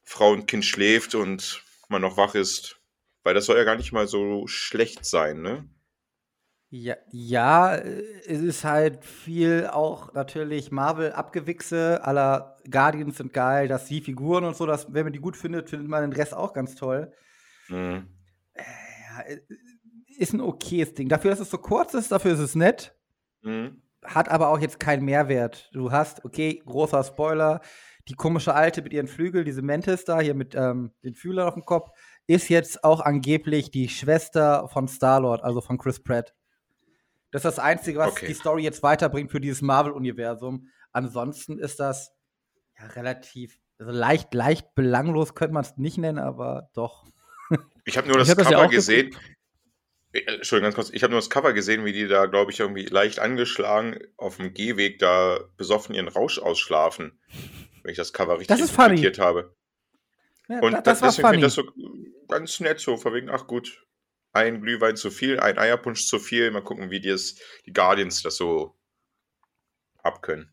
[0.06, 2.80] Frau und Kind schläft und man noch wach ist.
[3.24, 5.68] Weil das soll ja gar nicht mal so schlecht sein, ne?
[6.70, 14.02] Ja, ja, es ist halt viel auch natürlich Marvel-Abgewichse aller Guardians sind geil, dass die
[14.02, 16.76] Figuren und so, dass, wenn man die gut findet, findet man den Rest auch ganz
[16.76, 17.14] toll.
[17.70, 18.08] Mhm.
[18.56, 19.40] Ja, äh,
[20.18, 21.08] ist ein okayes Ding.
[21.08, 22.96] Dafür, dass es so kurz ist, dafür ist es nett.
[23.42, 23.82] Mhm.
[24.04, 25.70] Hat aber auch jetzt keinen Mehrwert.
[25.74, 27.62] Du hast, okay, großer Spoiler,
[28.08, 31.56] die komische Alte mit ihren Flügeln, diese Mantis da, hier mit ähm, den Fühlern auf
[31.56, 31.90] dem Kopf,
[32.28, 36.36] ist jetzt auch angeblich die Schwester von Star-Lord, also von Chris Pratt.
[37.32, 38.28] Das ist das Einzige, was Okay.
[38.28, 40.70] die Story jetzt weiterbringt für dieses Marvel-Universum.
[40.92, 42.14] Ansonsten ist das
[42.80, 47.06] ja relativ, also leicht, leicht belanglos könnte man es nicht nennen, aber doch.
[47.88, 49.16] Ich habe nur das hab das ja Cover auch gesehen.
[50.12, 50.90] Äh, Entschuldigung, ganz kurz.
[50.92, 54.38] Ich habe nur das Cover gesehen, wie die da, glaube ich, irgendwie leicht angeschlagen auf
[54.38, 57.20] dem Gehweg da besoffen ihren Rausch ausschlafen.
[57.86, 58.96] Wenn ich das Cover richtig Das funny.
[58.96, 59.56] interpretiert habe.
[60.50, 61.72] Ja, Und da- das, war deswegen finde ich das so
[62.28, 63.86] ganz nett, so von wegen, ach gut,
[64.34, 66.50] ein Glühwein zu viel, ein Eierpunsch zu viel.
[66.50, 68.76] Mal gucken, wie die, es, die Guardians das so
[70.02, 70.52] abkönnen.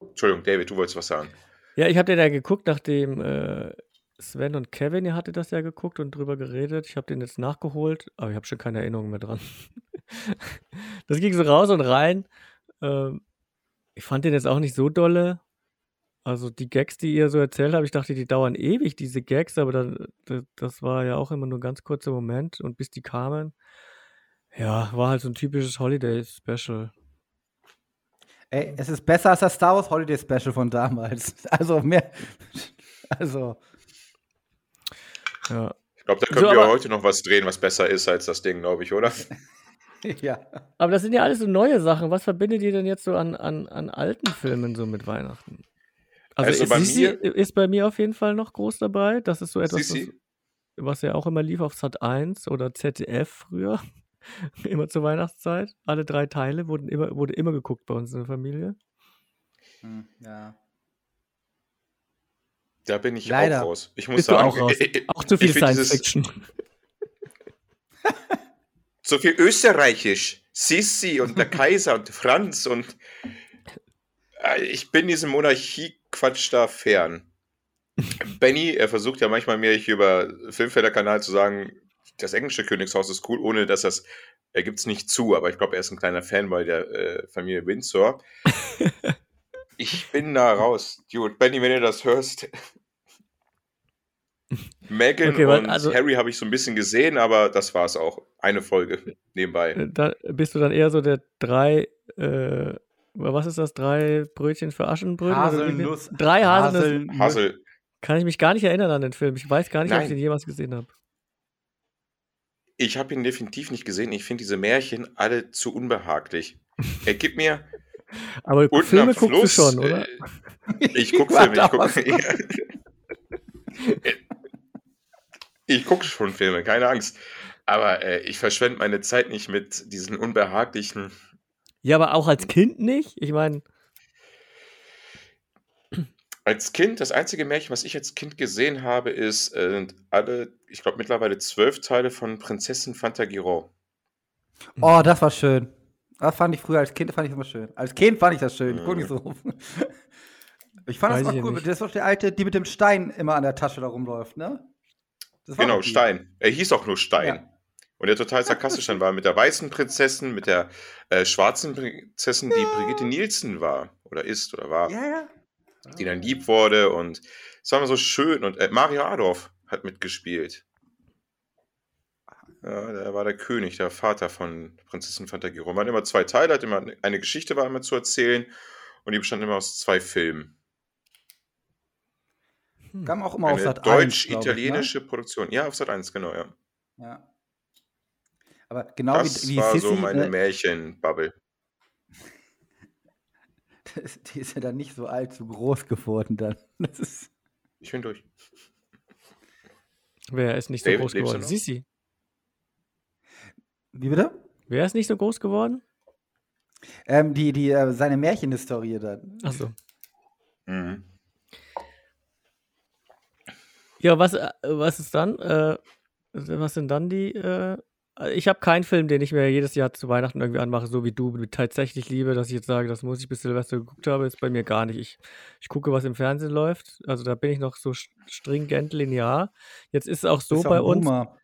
[0.00, 1.30] Entschuldigung, David, du wolltest was sagen.
[1.76, 3.72] Ja, ich habe den ja geguckt, nachdem äh,
[4.18, 6.88] Sven und Kevin, ihr hattet das ja geguckt und drüber geredet.
[6.88, 9.38] Ich habe den jetzt nachgeholt, aber ich habe schon keine Erinnerung mehr dran.
[11.06, 12.26] das ging so raus und rein.
[12.82, 13.22] Ähm,
[13.94, 15.40] ich fand den jetzt auch nicht so dolle.
[16.28, 19.56] Also die Gags, die ihr so erzählt habt, ich dachte, die dauern ewig, diese Gags,
[19.56, 22.90] aber dann, das, das war ja auch immer nur ein ganz kurzer Moment und bis
[22.90, 23.54] die kamen.
[24.54, 26.92] Ja, war halt so ein typisches Holiday-Special.
[28.50, 31.34] Ey, es ist besser als das Star Wars Holiday Special von damals.
[31.50, 32.10] Also mehr.
[33.18, 33.56] Also.
[35.48, 35.74] Ja.
[35.96, 38.26] Ich glaube, da können So, wir aber- heute noch was drehen, was besser ist als
[38.26, 39.10] das Ding, glaube ich, oder?
[40.20, 40.40] ja.
[40.76, 42.10] Aber das sind ja alles so neue Sachen.
[42.10, 45.64] Was verbindet ihr denn jetzt so an, an, an alten Filmen so mit Weihnachten?
[46.38, 49.20] Also, Also ist, bei Sissi mir- ist bei mir auf jeden Fall noch groß dabei.
[49.20, 50.08] Das ist so etwas, was,
[50.76, 53.82] was ja auch immer lief auf Sat 1 oder ZDF früher.
[54.64, 55.74] immer zur Weihnachtszeit.
[55.84, 58.76] Alle drei Teile wurden immer, wurde immer geguckt bei uns in der Familie.
[59.80, 60.56] Hm, ja.
[62.84, 63.62] Da bin ich Leider.
[63.62, 63.92] auch raus.
[63.96, 64.72] Ich muss Bist du sagen, auch raus?
[64.78, 66.26] äh, Auch zu viel Science Fiction.
[69.02, 70.42] so viel österreichisch.
[70.52, 72.96] Sissi und der Kaiser und Franz und
[74.56, 77.22] ich bin diesem Monarchie-Quatsch da fern.
[78.38, 81.72] Benny, er versucht ja manchmal mir hier über Filmfelder-Kanal zu sagen,
[82.18, 84.04] das englische Königshaus ist cool, ohne dass das,
[84.52, 87.26] er gibt es nicht zu, aber ich glaube, er ist ein kleiner Fanboy der äh,
[87.28, 88.22] Familie Windsor.
[89.76, 91.02] ich bin da raus.
[91.12, 92.48] Dude, Benny, wenn du das hörst.
[94.88, 97.96] Megan Okay, und also- Harry habe ich so ein bisschen gesehen, aber das war es
[97.96, 98.22] auch.
[98.40, 99.72] Eine Folge nebenbei.
[99.72, 102.74] Äh, Da bist du dann eher so der drei, äh,
[103.18, 103.74] was ist das?
[103.74, 106.10] Drei Brötchen für wie- Haselnuss.
[106.16, 107.18] Drei Haselnuss.
[107.18, 107.64] Hassel,
[108.00, 109.36] Kann ich mich gar nicht erinnern an den Film.
[109.36, 110.10] Ich weiß gar nicht, ob ich Nein.
[110.16, 110.86] den jemals gesehen habe.
[112.76, 114.12] Ich habe ihn definitiv nicht gesehen.
[114.12, 116.58] Ich finde diese Märchen alle zu unbehaglich.
[117.06, 117.64] Er gibt mir
[118.44, 119.56] Aber Filme guckst Fluss.
[119.56, 120.06] du schon, oder?
[120.08, 121.58] Äh, ich gucke Filme.
[122.06, 122.48] Ich gucke
[125.66, 127.16] ich guck schon Filme, keine Angst.
[127.66, 131.10] Aber äh, ich verschwende meine Zeit nicht mit diesen unbehaglichen.
[131.82, 133.14] Ja, aber auch als Kind nicht?
[133.16, 133.62] Ich meine,
[136.44, 140.54] Als Kind, das einzige Märchen, was ich als Kind gesehen habe, ist äh, sind alle,
[140.66, 143.70] ich glaube mittlerweile zwölf Teile von Prinzessin Fantagiro.
[144.80, 145.68] Oh, das war schön.
[146.18, 147.68] Das fand ich früher als Kind, fand ich immer schön.
[147.76, 148.78] Als Kind fand ich das schön.
[148.78, 149.34] Ich guck nicht so.
[150.86, 151.52] Ich fand Weiß das auch cool.
[151.52, 151.66] nicht.
[151.66, 154.38] Das ist doch der alte, die mit dem Stein immer an der Tasche da rumläuft,
[154.38, 154.64] ne?
[155.46, 155.82] Das war Genau.
[155.82, 156.34] Stein.
[156.38, 157.26] Er hieß auch nur Stein.
[157.26, 157.57] Ja.
[157.98, 160.70] Und der total sarkastisch dann war mit der weißen Prinzessin, mit der
[161.10, 165.28] äh, schwarzen Prinzessin, die Brigitte Nielsen war oder ist oder war, Ja, ja.
[165.98, 167.20] die dann lieb wurde und
[167.62, 170.64] es war immer so schön und äh, Mario Adorf hat mitgespielt.
[172.62, 175.72] Ja, der war der König, der Vater von Prinzessin Fantagiro.
[175.72, 178.46] Man hat immer zwei Teile, hat immer eine Geschichte war immer zu erzählen
[179.04, 180.56] und die bestand immer aus zwei Filmen.
[183.04, 185.50] Kam auch immer auf Eine Sat 1, glaub ich, deutsch-italienische Produktion.
[185.50, 186.44] Ja, auf Sat 1, genau, ja.
[186.44, 186.54] Ne?
[186.96, 187.28] Ja.
[188.68, 191.32] Aber genau das wie, wie war Sissy, so meine ne, Märchenbubble.
[194.34, 196.56] die ist ja dann nicht so allzu groß geworden dann.
[196.78, 197.30] Das ist,
[197.80, 198.22] Ich bin durch.
[200.30, 201.42] Wer ist nicht so David, groß geworden?
[201.42, 201.84] Sisi.
[203.92, 204.30] wie bitte?
[204.68, 205.82] Wer ist nicht so groß geworden?
[207.06, 209.38] Ähm, die, die, äh, seine Märchenhistorie dann.
[209.42, 209.72] Achso.
[210.66, 211.04] Mhm.
[214.00, 215.38] Ja, was, äh, was ist dann?
[215.38, 215.78] Äh,
[216.32, 217.34] was sind dann die?
[217.34, 217.78] Äh,
[218.32, 221.12] ich habe keinen Film, den ich mir jedes Jahr zu Weihnachten irgendwie anmache, so wie
[221.12, 224.26] du mit tatsächlich liebe, dass ich jetzt sage, das muss ich bis Silvester geguckt habe,
[224.26, 224.98] ist bei mir gar nicht.
[224.98, 225.18] Ich,
[225.60, 227.00] ich gucke, was im Fernsehen läuft.
[227.06, 229.52] Also da bin ich noch so st- stringent linear.
[229.92, 231.04] Jetzt ist es auch so ja bei uns.
[231.04, 231.36] Boomer.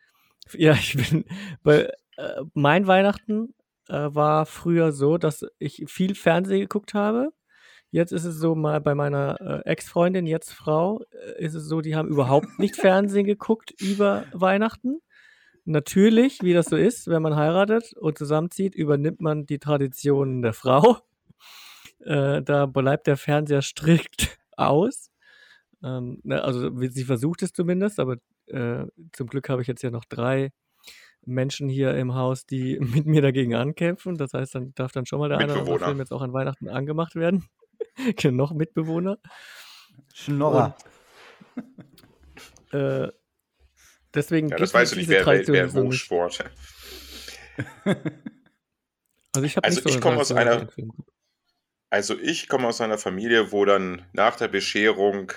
[0.53, 1.25] Ja, ich bin
[1.63, 3.55] bei äh, mein Weihnachten
[3.89, 7.33] äh, war früher so, dass ich viel Fernsehen geguckt habe.
[7.91, 11.81] Jetzt ist es so, mal bei meiner äh, Ex-Freundin, jetzt Frau, äh, ist es so,
[11.81, 15.01] die haben überhaupt nicht Fernsehen geguckt über Weihnachten.
[15.65, 20.53] Natürlich, wie das so ist, wenn man heiratet und zusammenzieht, übernimmt man die Traditionen der
[20.53, 20.99] Frau.
[22.01, 25.11] Äh, da bleibt der Fernseher strikt aus.
[25.83, 29.91] Ähm, ne, also sie versucht es zumindest, aber äh, zum Glück habe ich jetzt ja
[29.91, 30.51] noch drei
[31.25, 34.17] Menschen hier im Haus, die mit mir dagegen ankämpfen.
[34.17, 35.79] Das heißt, dann darf dann schon mal der eine oder andere.
[35.87, 37.49] Film jetzt auch an Weihnachten angemacht werden.
[38.17, 39.19] Genau, noch Mitbewohner.
[40.13, 40.75] Schnorrer.
[42.73, 43.09] Äh,
[44.15, 45.75] deswegen Ja, das weißt du nicht, diese wer, wer, Tradition wer nicht.
[45.75, 46.45] Hochsport.
[49.33, 50.69] Also ich Also so ich komme aus einer-.
[51.91, 55.33] Also ich komme aus einer Familie, wo dann nach der Bescherung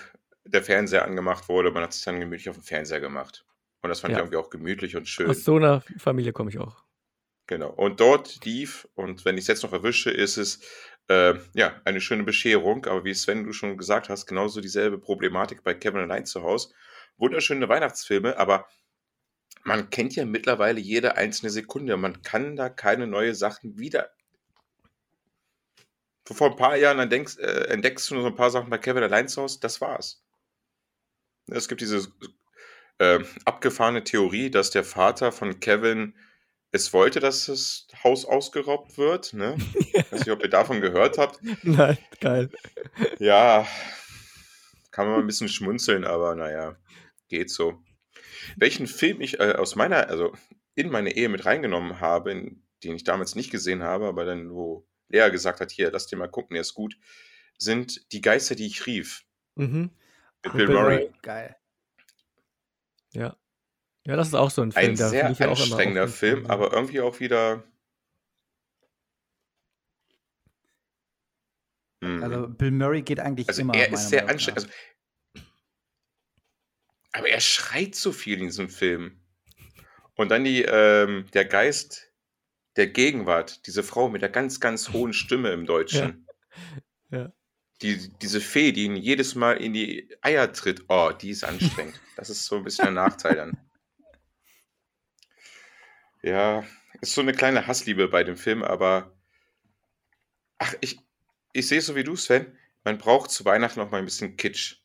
[0.45, 1.71] der Fernseher angemacht wurde.
[1.71, 3.45] Man hat sich dann gemütlich auf den Fernseher gemacht.
[3.81, 4.23] Und das fand ich Ja.
[4.23, 5.29] irgendwie auch gemütlich und schön.
[5.29, 6.83] Aus so einer Familie komme ich auch.
[7.47, 7.69] Genau.
[7.69, 10.59] Und dort lief, und wenn ich es jetzt noch erwische, ist es
[11.09, 12.85] äh, ja eine schöne Bescherung.
[12.85, 16.73] Aber wie Sven du schon gesagt hast, genauso dieselbe Problematik bei Kevin allein zu Hause.
[17.17, 18.67] Wunderschöne Weihnachtsfilme, aber
[19.63, 21.97] man kennt ja mittlerweile jede einzelne Sekunde.
[21.97, 24.11] Man kann da keine neue Sachen wieder.
[26.25, 29.03] Vor ein paar Jahren entdeckst, äh, entdeckst du nur so ein paar Sachen bei Kevin
[29.03, 30.23] allein Hause, das war's.
[31.47, 32.11] Es gibt diese
[32.97, 36.13] äh, abgefahrene Theorie, dass der Vater von Kevin
[36.71, 39.33] es wollte, dass das Haus ausgeraubt wird.
[39.33, 39.55] Ne?
[39.73, 41.39] Ich weiß nicht, ob ihr davon gehört habt.
[41.63, 42.49] Nein, geil.
[43.19, 43.65] Ja,
[44.91, 46.75] kann man ein bisschen schmunzeln, aber naja,
[47.27, 47.81] geht so.
[48.55, 50.33] Welchen Film ich äh, aus meiner, also
[50.75, 54.53] in meine Ehe mit reingenommen habe, in, den ich damals nicht gesehen habe, aber dann,
[54.53, 56.97] wo Lea gesagt hat, hier, lass dir mal gucken, der ist gut,
[57.57, 59.25] sind Die Geister, die ich rief.
[59.55, 59.91] Mhm.
[60.43, 61.13] Mit Bill Bill Murray.
[61.23, 61.55] Geil.
[63.13, 63.35] Ja.
[64.05, 64.91] Ja, das ist auch so ein Film.
[64.91, 66.51] Ein sehr anstrengender Film, Fernsehen.
[66.51, 67.63] aber irgendwie auch wieder.
[72.01, 72.23] Mhm.
[72.23, 73.75] Also Bill Murray geht eigentlich Also immer.
[73.75, 74.63] er ist sehr anstrengend.
[74.63, 74.73] Also,
[77.17, 79.19] aber er schreit so viel in diesem Film.
[80.15, 82.11] Und dann die, ähm, der Geist
[82.75, 86.23] der Gegenwart, diese Frau mit der ganz, ganz hohen Stimme im Deutschen.
[87.09, 87.31] Ja.
[87.81, 90.83] Die, diese Fee, die ihn jedes Mal in die Eier tritt.
[90.89, 92.01] Oh, die ist anstrengend.
[92.17, 93.57] Das ist so ein bisschen ein Nachteil dann.
[96.21, 96.65] Ja,
[96.99, 99.15] ist so eine kleine Hassliebe bei dem Film, aber
[100.57, 100.99] ach, ich,
[101.53, 102.57] ich sehe es so wie du, Sven.
[102.83, 104.81] Man braucht zu Weihnachten noch mal ein bisschen Kitsch.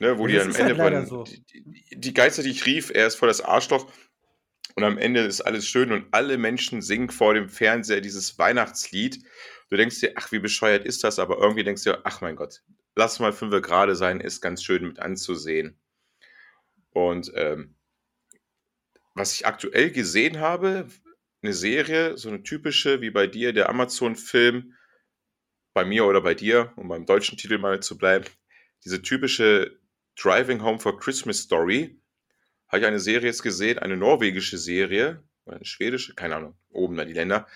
[0.00, 1.24] Ne, wo Ja, die das am Ende halt von, so.
[1.24, 3.90] die, die, die Geister, die ich rief, er ist voll das Arschloch.
[4.76, 9.24] Und am Ende ist alles schön und alle Menschen singen vor dem Fernseher dieses Weihnachtslied.
[9.70, 11.18] Du denkst dir, ach, wie bescheuert ist das?
[11.18, 12.62] Aber irgendwie denkst du dir, ach mein Gott,
[12.94, 15.80] lass mal fünf gerade sein, ist ganz schön mit anzusehen.
[16.90, 17.74] Und ähm,
[19.14, 20.86] was ich aktuell gesehen habe,
[21.42, 24.74] eine Serie, so eine typische, wie bei dir, der Amazon-Film,
[25.74, 28.24] bei mir oder bei dir, um beim deutschen Titel mal zu bleiben,
[28.84, 29.77] diese typische
[30.20, 32.00] Driving Home for Christmas Story,
[32.66, 37.04] habe ich eine Serie jetzt gesehen, eine norwegische Serie, eine schwedische, keine Ahnung, oben da
[37.04, 37.46] die Länder,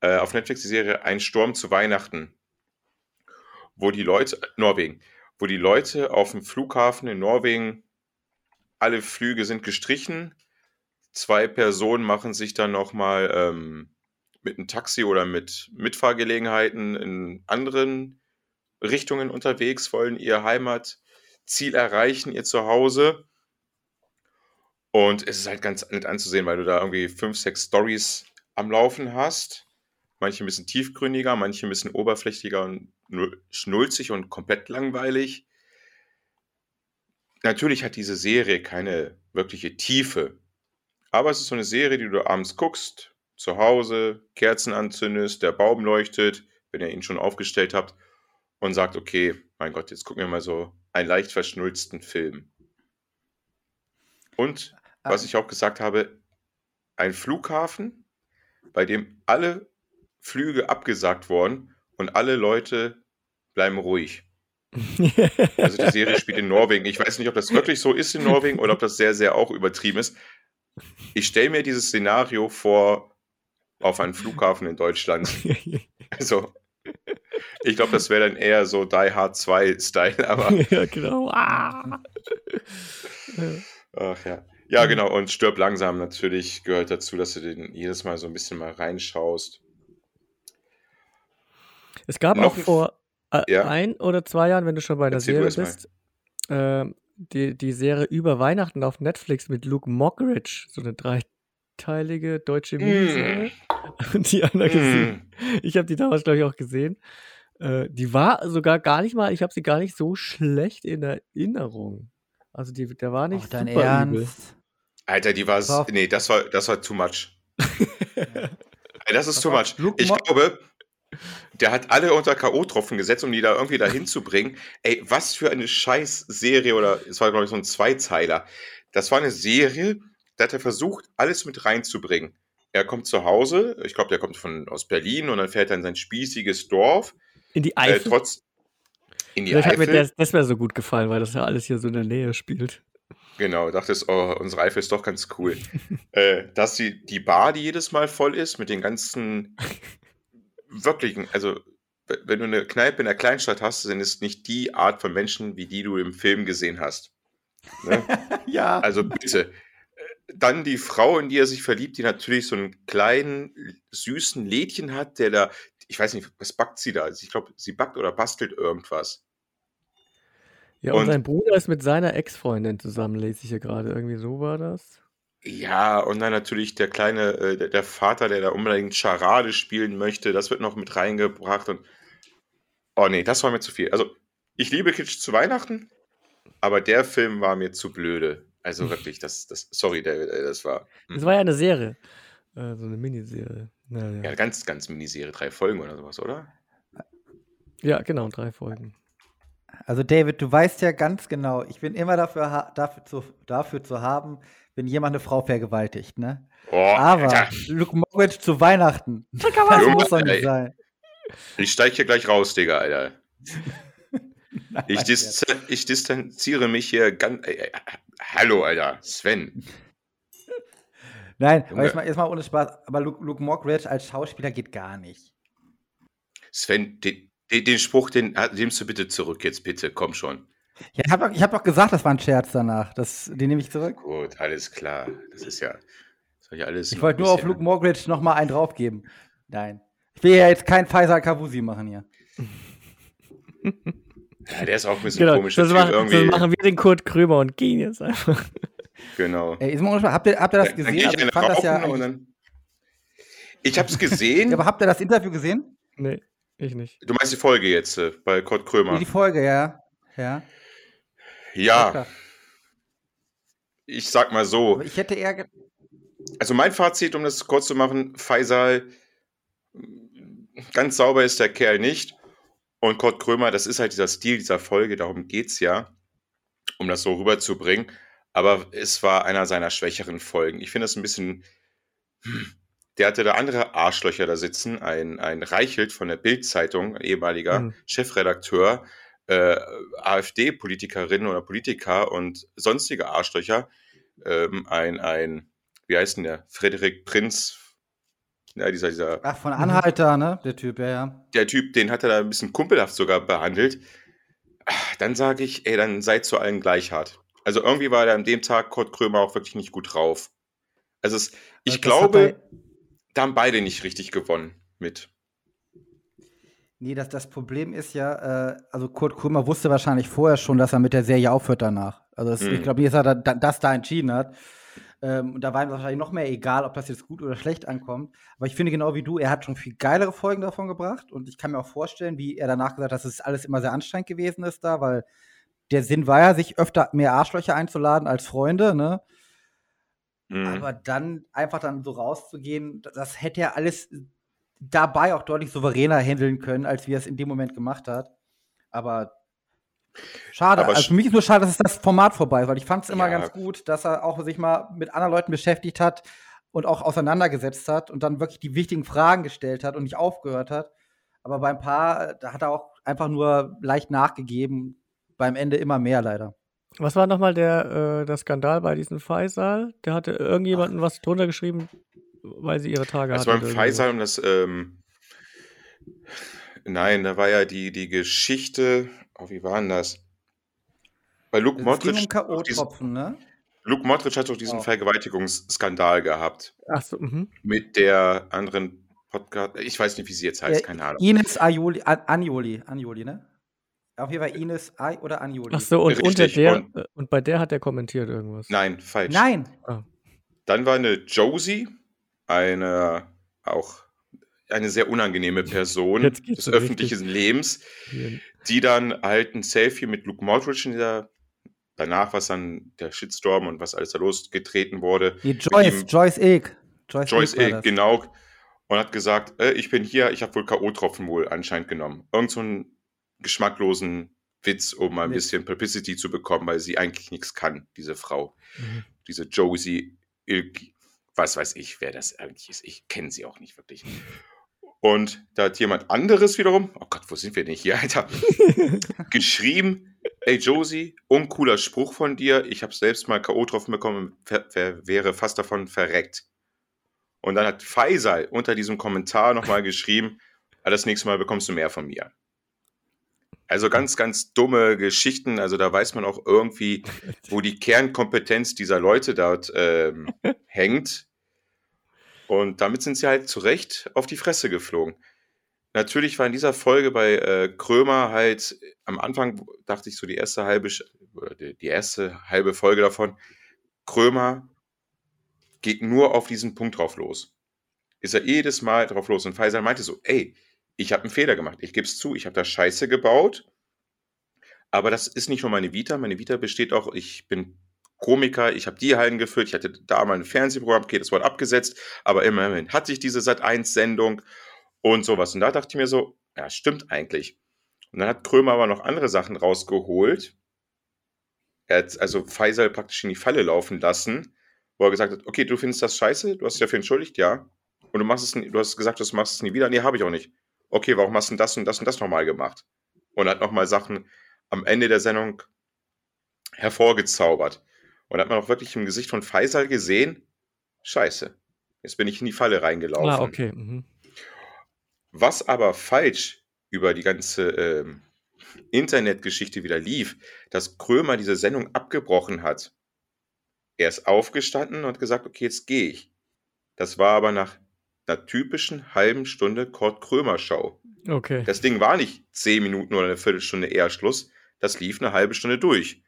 [0.00, 2.34] äh, auf Netflix die Serie Ein Sturm zu Weihnachten,
[3.76, 5.00] wo die Leute, Norwegen,
[5.38, 7.84] wo die Leute auf dem Flughafen in Norwegen,
[8.78, 10.34] alle Flüge sind gestrichen,
[11.12, 13.94] zwei Personen machen sich dann nochmal ähm,
[14.42, 18.22] mit einem Taxi oder mit Mitfahrgelegenheiten in anderen
[18.82, 20.42] Richtungen unterwegs, wollen ihr
[21.50, 23.24] Heimatziel erreichen, ihr Zuhause.
[24.92, 28.24] Und es ist halt ganz nett anzusehen, weil du da irgendwie fünf, sechs Stories
[28.54, 29.66] am Laufen hast.
[30.20, 32.92] Manche ein bisschen tiefgründiger, manche ein bisschen oberflächlicher und
[33.50, 35.46] schnulzig und komplett langweilig.
[37.42, 40.38] Natürlich hat diese Serie keine wirkliche Tiefe.
[41.10, 45.52] Aber es ist so eine Serie, die du abends guckst, zu Hause, Kerzen anzündest, der
[45.52, 47.94] Baum leuchtet, wenn ihr ihn schon aufgestellt habt,
[48.60, 52.50] und sagt, okay, mein Gott, jetzt gucken wir mal so einen leicht verschnulzten Film.
[54.36, 54.74] Und
[55.04, 56.18] was Ah, ich auch gesagt habe,
[56.96, 58.04] ein Flughafen,
[58.72, 59.70] bei dem alle
[60.18, 63.02] Flüge abgesagt wurden und alle Leute
[63.54, 64.24] bleiben ruhig.
[65.58, 66.86] Also die Serie spielt in Norwegen.
[66.86, 69.34] Ich weiß nicht, ob das wirklich so ist in Norwegen oder ob das sehr, sehr
[69.34, 70.16] auch übertrieben ist.
[71.14, 73.14] Ich stelle mir dieses Szenario vor
[73.80, 75.28] auf einem Flughafen in Deutschland.
[76.18, 76.52] Also,
[77.64, 80.52] ich glaube, das wäre dann eher so Die Hard 2-Style, aber.
[80.70, 81.28] ja, genau.
[81.30, 82.00] Ah.
[83.96, 84.44] Ach ja.
[84.68, 85.12] Ja, genau.
[85.12, 88.70] Und stirb langsam natürlich gehört dazu, dass du den jedes Mal so ein bisschen mal
[88.70, 89.60] reinschaust.
[92.06, 92.92] Es gab Noch auch vor
[93.32, 93.68] äh, Ja.
[93.68, 95.88] ein oder zwei Jahren, wenn du schon bei der Erzähl Serie bist,
[96.48, 100.96] ähm, die, die Serie über Weihnachten auf Netflix mit Luke Mockridge, so eine
[101.80, 103.50] dreiteilige deutsche Miniserie.
[104.14, 105.30] Und die Anna gesehen.
[105.38, 105.58] Mm.
[105.62, 106.98] Ich habe die damals, glaube ich, auch gesehen.
[107.58, 111.02] Äh, die war sogar gar nicht mal, ich habe sie gar nicht so schlecht in
[111.02, 112.10] Erinnerung.
[112.52, 114.22] Also die, der war nicht Auch dein super übel.
[114.22, 114.56] Ernst.
[115.06, 115.56] Alter, die war.
[115.56, 115.88] Pass auf.
[115.88, 117.36] Nee, das war, das war too much.
[118.16, 119.74] Ey, das ist too much.
[119.98, 120.58] Ich glaube,
[121.54, 124.56] der hat alle unter K.O.-Tropfen gesetzt, um die da irgendwie dahin zu bringen.
[124.82, 128.46] Ey, was für eine Scheiß-Serie oder es war, glaube ich, so ein Zweizeiler.
[128.92, 130.00] Das war eine Serie,
[130.40, 132.34] da hat er versucht, alles mit reinzubringen.
[132.72, 135.76] Er kommt zu Hause, ich glaube, der kommt von, aus Berlin und dann fährt er
[135.76, 137.14] in sein spießiges Dorf.
[137.52, 138.10] In die Äh, Eifel.
[138.10, 138.42] trotz
[139.34, 139.94] in die Vielleicht hat mir Eifel.
[139.94, 142.32] das, das wäre so gut gefallen, weil das ja alles hier so in der Nähe
[142.32, 142.82] spielt.
[143.38, 145.58] Genau, dachtest, oh, unsere Eifel ist doch ganz cool.
[146.12, 149.56] äh, dass die, die Bar, die jedes Mal voll ist, mit den ganzen
[150.68, 151.60] wirklichen, also
[152.24, 155.56] wenn du eine Kneipe in der Kleinstadt hast, sind es nicht die Art von Menschen,
[155.56, 157.12] wie die du im Film gesehen hast.
[157.84, 158.02] Ne?
[158.46, 158.80] Ja.
[158.80, 159.52] Also bitte.
[160.34, 163.54] Dann die Frau, in die er sich verliebt, die natürlich so einen kleinen,
[163.90, 165.50] süßen Lädchen hat, der da,
[165.88, 167.08] ich weiß nicht, was backt sie da?
[167.08, 169.24] Ich glaube, sie backt oder bastelt irgendwas.
[170.82, 173.90] Ja, und, Und- sein Bruder ist mit seiner Ex-Freundin zusammen, lese ich hier gerade.
[173.90, 175.00] Irgendwie so war das.
[175.42, 179.96] Ja, und dann natürlich der kleine, äh, der, der Vater, der da unbedingt Charade spielen
[179.96, 181.80] möchte, das wird noch mit reingebracht und
[182.96, 183.90] oh nee, das war mir zu viel.
[183.90, 184.14] Also,
[184.56, 185.90] ich liebe Kitsch zu Weihnachten,
[186.60, 188.46] aber der Film war mir zu blöde.
[188.62, 191.96] Also wirklich, das, das, sorry, der, äh, das war Das war ja eine Serie.
[192.54, 193.70] Äh, so eine Miniserie.
[193.88, 194.22] Naja.
[194.22, 196.46] ja ganz, ganz Miniserie, drei Folgen oder sowas, oder?
[197.82, 198.94] Ja, genau, drei Folgen.
[199.86, 204.02] Also David, du weißt ja ganz genau, ich bin immer dafür, dafür, zu, dafür zu
[204.02, 204.38] haben,
[204.74, 206.46] wenn jemand eine Frau vergewaltigt, ne?
[206.70, 210.74] Oh, Aber Alter, Luke Mockridge zu Weihnachten, das muss doch nicht sein.
[211.56, 213.12] ich steige hier gleich raus, Digga, Alter.
[214.86, 217.46] Ich, dis ich distanziere mich hier ganz.
[217.46, 217.70] Äh, äh,
[218.20, 219.64] hallo, Alter, Sven.
[221.38, 221.84] Nein, aber Junge.
[221.84, 222.86] jetzt mal, jetzt mal ohne Spaß.
[222.86, 225.32] Aber Luke, Luke Mockridge als Schauspieler geht gar nicht.
[226.52, 230.46] Sven, den, den, den Spruch, den ah, nimmst du bitte zurück jetzt, bitte, komm schon.
[230.92, 232.94] Ja, ich habe doch, hab doch gesagt, das war ein Scherz danach.
[232.94, 233.96] Das, den nehme ich zurück.
[233.96, 235.08] Gut, alles klar.
[235.32, 235.74] Das ist ja.
[236.40, 239.08] Soll ja alles Ich wollte nur auf Luke Mockridge noch mal einen draufgeben.
[239.48, 239.80] Nein.
[240.14, 242.04] Ich will ja jetzt kein Faisal Kavusi machen hier.
[244.48, 246.26] Ja, der ist auch ein bisschen Genau, komischer das, machen, irgendwie.
[246.26, 248.42] das machen wir den Kurt Krömer und gehen jetzt einfach.
[249.16, 249.56] Genau.
[249.56, 251.06] Ey, habt, ihr, habt ihr das Dann- dann gesehen?
[251.06, 252.26] Also, ich fand das ja dann.
[253.62, 254.48] Ich hab's gesehen.
[254.50, 255.76] ja, aber habt ihr das Interview gesehen?
[255.96, 256.22] Nee,
[256.56, 256.98] ich nicht.
[257.06, 258.98] du meinst die Folge jetzt äh, bei Kurt Krömer.
[258.98, 259.78] die Folge, ja.
[260.16, 260.42] Ja.
[261.54, 262.06] Ja,
[263.86, 264.74] ich sag mal so.
[264.74, 265.46] Aber ich hätte eher.
[266.38, 268.86] Also mein Fazit, um das kurz zu machen, Faisal,
[270.72, 272.14] ganz sauber ist der Kerl nicht.
[272.80, 275.94] Und Kurt Krömer, das ist halt dieser Stil dieser Folge, darum geht's ja,
[276.78, 277.90] um das so rüberzubringen.
[278.32, 280.60] Aber es war einer seiner schwächeren Folgen.
[280.60, 281.44] Ich finde es ein bisschen.
[282.24, 282.54] hm,
[282.98, 284.80] Der hatte da andere Arschlöcher da sitzen.
[284.82, 287.74] Ein, ein Reichelt von der Bild-Zeitung, ehemaliger Mhm.
[287.86, 288.84] Chefredakteur,
[289.26, 289.56] äh,
[289.98, 293.68] AfD-Politikerin oder Politiker und sonstige Arschlöcher.
[294.24, 295.50] Ähm, ein, ein,
[295.86, 296.44] wie heißt denn der?
[296.48, 297.58] Frederik Prinz.
[298.56, 300.40] Ja, dieser, dieser, Ach, von Anhalter, ne?
[300.44, 301.24] Der Typ, ja, ja.
[301.34, 303.80] der Typ, den hat er da ein bisschen kumpelhaft sogar behandelt.
[304.66, 307.20] Ah, Dann sage ich, ey, dann seid zu allen gleich hart.
[307.44, 310.30] Also irgendwie war er an dem Tag Kurt Krömer auch wirklich nicht gut drauf.
[311.00, 311.32] Also es,
[311.64, 312.42] ich Das glaube,
[313.14, 315.08] da haben beide nicht richtig gewonnen mit.
[316.78, 320.72] Nee, das, das Problem ist ja, äh, also Kurt Krömer wusste wahrscheinlich vorher schon, dass
[320.72, 322.02] er mit der Serie aufhört danach.
[322.16, 322.54] Also das, Mhm.
[322.54, 324.34] ich glaube nicht, dass er da, das da entschieden hat.
[325.02, 327.66] Ähm, und da war ihm wahrscheinlich noch mehr egal, ob das jetzt gut oder schlecht
[327.68, 328.14] ankommt.
[328.36, 331.10] Aber ich finde genau wie du, er hat schon viel geilere Folgen davon gebracht.
[331.12, 333.60] Und ich kann mir auch vorstellen, wie er danach gesagt hat, dass es alles immer
[333.60, 335.04] sehr anstrengend gewesen ist da, weil
[335.70, 339.02] der Sinn war ja, sich öfter mehr Arschlöcher einzuladen als Freunde, ne?
[340.28, 340.46] Mhm.
[340.46, 343.88] Aber dann einfach dann so rauszugehen, das- hätte er alles
[344.60, 348.10] dabei auch deutlich souveräner handeln können, als wie er es in dem Moment gemacht hat.
[348.70, 349.12] Aber
[350.32, 350.62] schade.
[350.62, 352.66] Aber also für mich ist nur schade, dass es das Format vorbei ist, weil ich
[352.66, 353.18] fand es immer Ja.
[353.18, 356.02] ganz gut, dass er auch sich mal mit anderen Leuten beschäftigt hat,
[356.52, 360.50] und auch auseinandergesetzt hat und dann wirklich die wichtigen Fragen gestellt hat und nicht aufgehört
[360.50, 360.72] hat.
[361.22, 364.82] Aber bei ein paar, da hat er auch einfach nur leicht nachgegeben.
[365.16, 366.34] Beim Ende immer mehr leider.
[366.78, 369.74] Was war nochmal der, äh, der Skandal bei diesem Faisal?
[369.84, 370.82] Der hatte irgendjemanden Ach.
[370.82, 371.68] was drunter geschrieben,
[372.22, 373.44] weil sie ihre Tage also hatten.
[373.44, 374.82] Also beim Faisal um das, ähm,
[376.64, 378.88] nein, da war ja die, die Geschichte,
[379.20, 379.98] oh, wie war denn das?
[381.30, 381.96] Bei Luke Modric.
[381.96, 383.16] Um K.O.-Tropfen, ne?
[383.64, 384.62] Luke Modric hat doch diesen oh.
[384.62, 386.54] Vergewaltigungsskandal gehabt.
[386.68, 387.30] Ach so, mhm.
[387.42, 389.58] Mit der anderen Podcast.
[389.58, 391.02] Ich weiß nicht, wie sie jetzt heißt, äh, keine Ahnung.
[391.02, 393.26] Ines Aioli, Anjoli, Anjoli, ne?
[393.96, 395.54] Auf jeden Fall Ines Ai oder Anjoli.
[395.54, 398.48] Ach so, und, unter der, und, äh, und, bei der hat er kommentiert irgendwas.
[398.48, 399.12] Nein, falsch.
[399.12, 399.48] Nein.
[399.64, 399.82] Ah.
[400.46, 401.68] Dann war eine Josie,
[402.26, 403.06] eine
[403.42, 403.84] auch
[404.52, 407.12] eine sehr unangenehme Person des öffentlichen richtig.
[407.12, 407.60] Lebens,
[408.48, 411.10] die dann halt ein Selfie mit Luke Modric in dieser
[411.80, 415.16] danach, was dann der Shitstorm und was alles da losgetreten wurde.
[415.22, 416.50] Die Joyce, ihm, Joyce Egg.
[416.88, 418.04] Joyce, Joyce Egg, genau.
[418.68, 422.06] Und hat gesagt, äh, ich bin hier, ich habe wohl K.O.-Tropfen wohl anscheinend genommen.
[422.12, 422.78] Irgend so einen
[423.18, 425.16] geschmacklosen Witz, um mal ein nee.
[425.16, 428.36] bisschen Publicity zu bekommen, weil sie eigentlich nichts kann, diese Frau.
[428.58, 428.84] Mhm.
[429.08, 430.60] Diese Josie Ilk,
[431.14, 432.64] was weiß ich, wer das eigentlich ist.
[432.64, 433.84] Ich kenne sie auch nicht wirklich.
[434.80, 438.08] Und da hat jemand anderes wiederum, oh Gott, wo sind wir denn hier, Alter?
[439.10, 443.40] geschrieben, ey Josie, uncooler Spruch von dir, ich habe selbst mal K.O.
[443.40, 446.24] getroffen bekommen, wäre fast davon verreckt.
[447.20, 450.18] Und dann hat Faisal unter diesem Kommentar nochmal geschrieben,
[450.62, 452.12] ah, das nächste Mal bekommst du mehr von mir.
[453.46, 455.40] Also ganz, ganz dumme Geschichten.
[455.40, 456.84] Also da weiß man auch irgendwie,
[457.28, 460.06] wo die Kernkompetenz dieser Leute dort ähm,
[460.46, 461.09] hängt.
[462.30, 464.94] Und damit sind sie halt zu Recht auf die Fresse geflogen.
[465.74, 470.14] Natürlich war in dieser Folge bei äh, Krömer halt am Anfang, dachte ich so, die
[470.14, 473.18] erste halbe, die erste halbe Folge davon,
[473.84, 474.48] Krömer
[475.60, 477.34] geht nur auf diesen Punkt drauf los.
[477.98, 479.26] Ist er jedes Mal drauf los.
[479.26, 480.36] Und Faisal meinte so, ey,
[480.76, 481.58] ich habe einen Fehler gemacht.
[481.60, 483.44] Ich gebe es zu, ich habe da Scheiße gebaut.
[484.70, 485.98] Aber das ist nicht nur meine Vita.
[485.98, 487.58] Meine Vita besteht auch, ich bin
[488.00, 491.24] Komiker, ich habe die Hallen geführt, ich hatte da mal ein Fernsehprogramm, okay, das wurde
[491.24, 494.22] abgesetzt, aber immerhin hatte ich diese Sat1-Sendung
[494.80, 495.34] und sowas.
[495.34, 497.38] Und da dachte ich mir so, ja, stimmt eigentlich.
[497.92, 500.34] Und dann hat Krömer aber noch andere Sachen rausgeholt.
[501.66, 504.34] Er hat also Faisal praktisch in die Falle laufen lassen,
[504.78, 507.48] wo er gesagt hat, okay, du findest das scheiße, du hast dich dafür entschuldigt, ja.
[507.92, 509.68] Und du machst es, du hast gesagt, du machst es nie wieder.
[509.68, 510.32] Nee, habe ich auch nicht.
[510.70, 512.64] Okay, warum hast du das und das und das nochmal gemacht?
[513.14, 514.08] Und hat nochmal Sachen
[514.48, 515.42] am Ende der Sendung
[516.54, 517.62] hervorgezaubert.
[518.10, 520.26] Und hat man auch wirklich im Gesicht von Faisal gesehen,
[520.82, 521.34] scheiße,
[521.82, 523.08] jetzt bin ich in die Falle reingelaufen.
[523.08, 523.52] Ah, okay.
[523.52, 523.84] Mhm.
[525.12, 528.02] Was aber falsch über die ganze ähm,
[528.70, 530.16] Internetgeschichte wieder lief,
[530.50, 532.74] dass Krömer diese Sendung abgebrochen hat.
[533.76, 536.10] Er ist aufgestanden und gesagt, okay, jetzt gehe ich.
[536.76, 537.58] Das war aber nach
[538.06, 540.80] einer typischen halben Stunde Kurt Krömer Show.
[541.08, 541.44] Okay.
[541.44, 544.30] Das Ding war nicht zehn Minuten oder eine Viertelstunde eher Schluss.
[544.58, 546.02] Das lief eine halbe Stunde durch.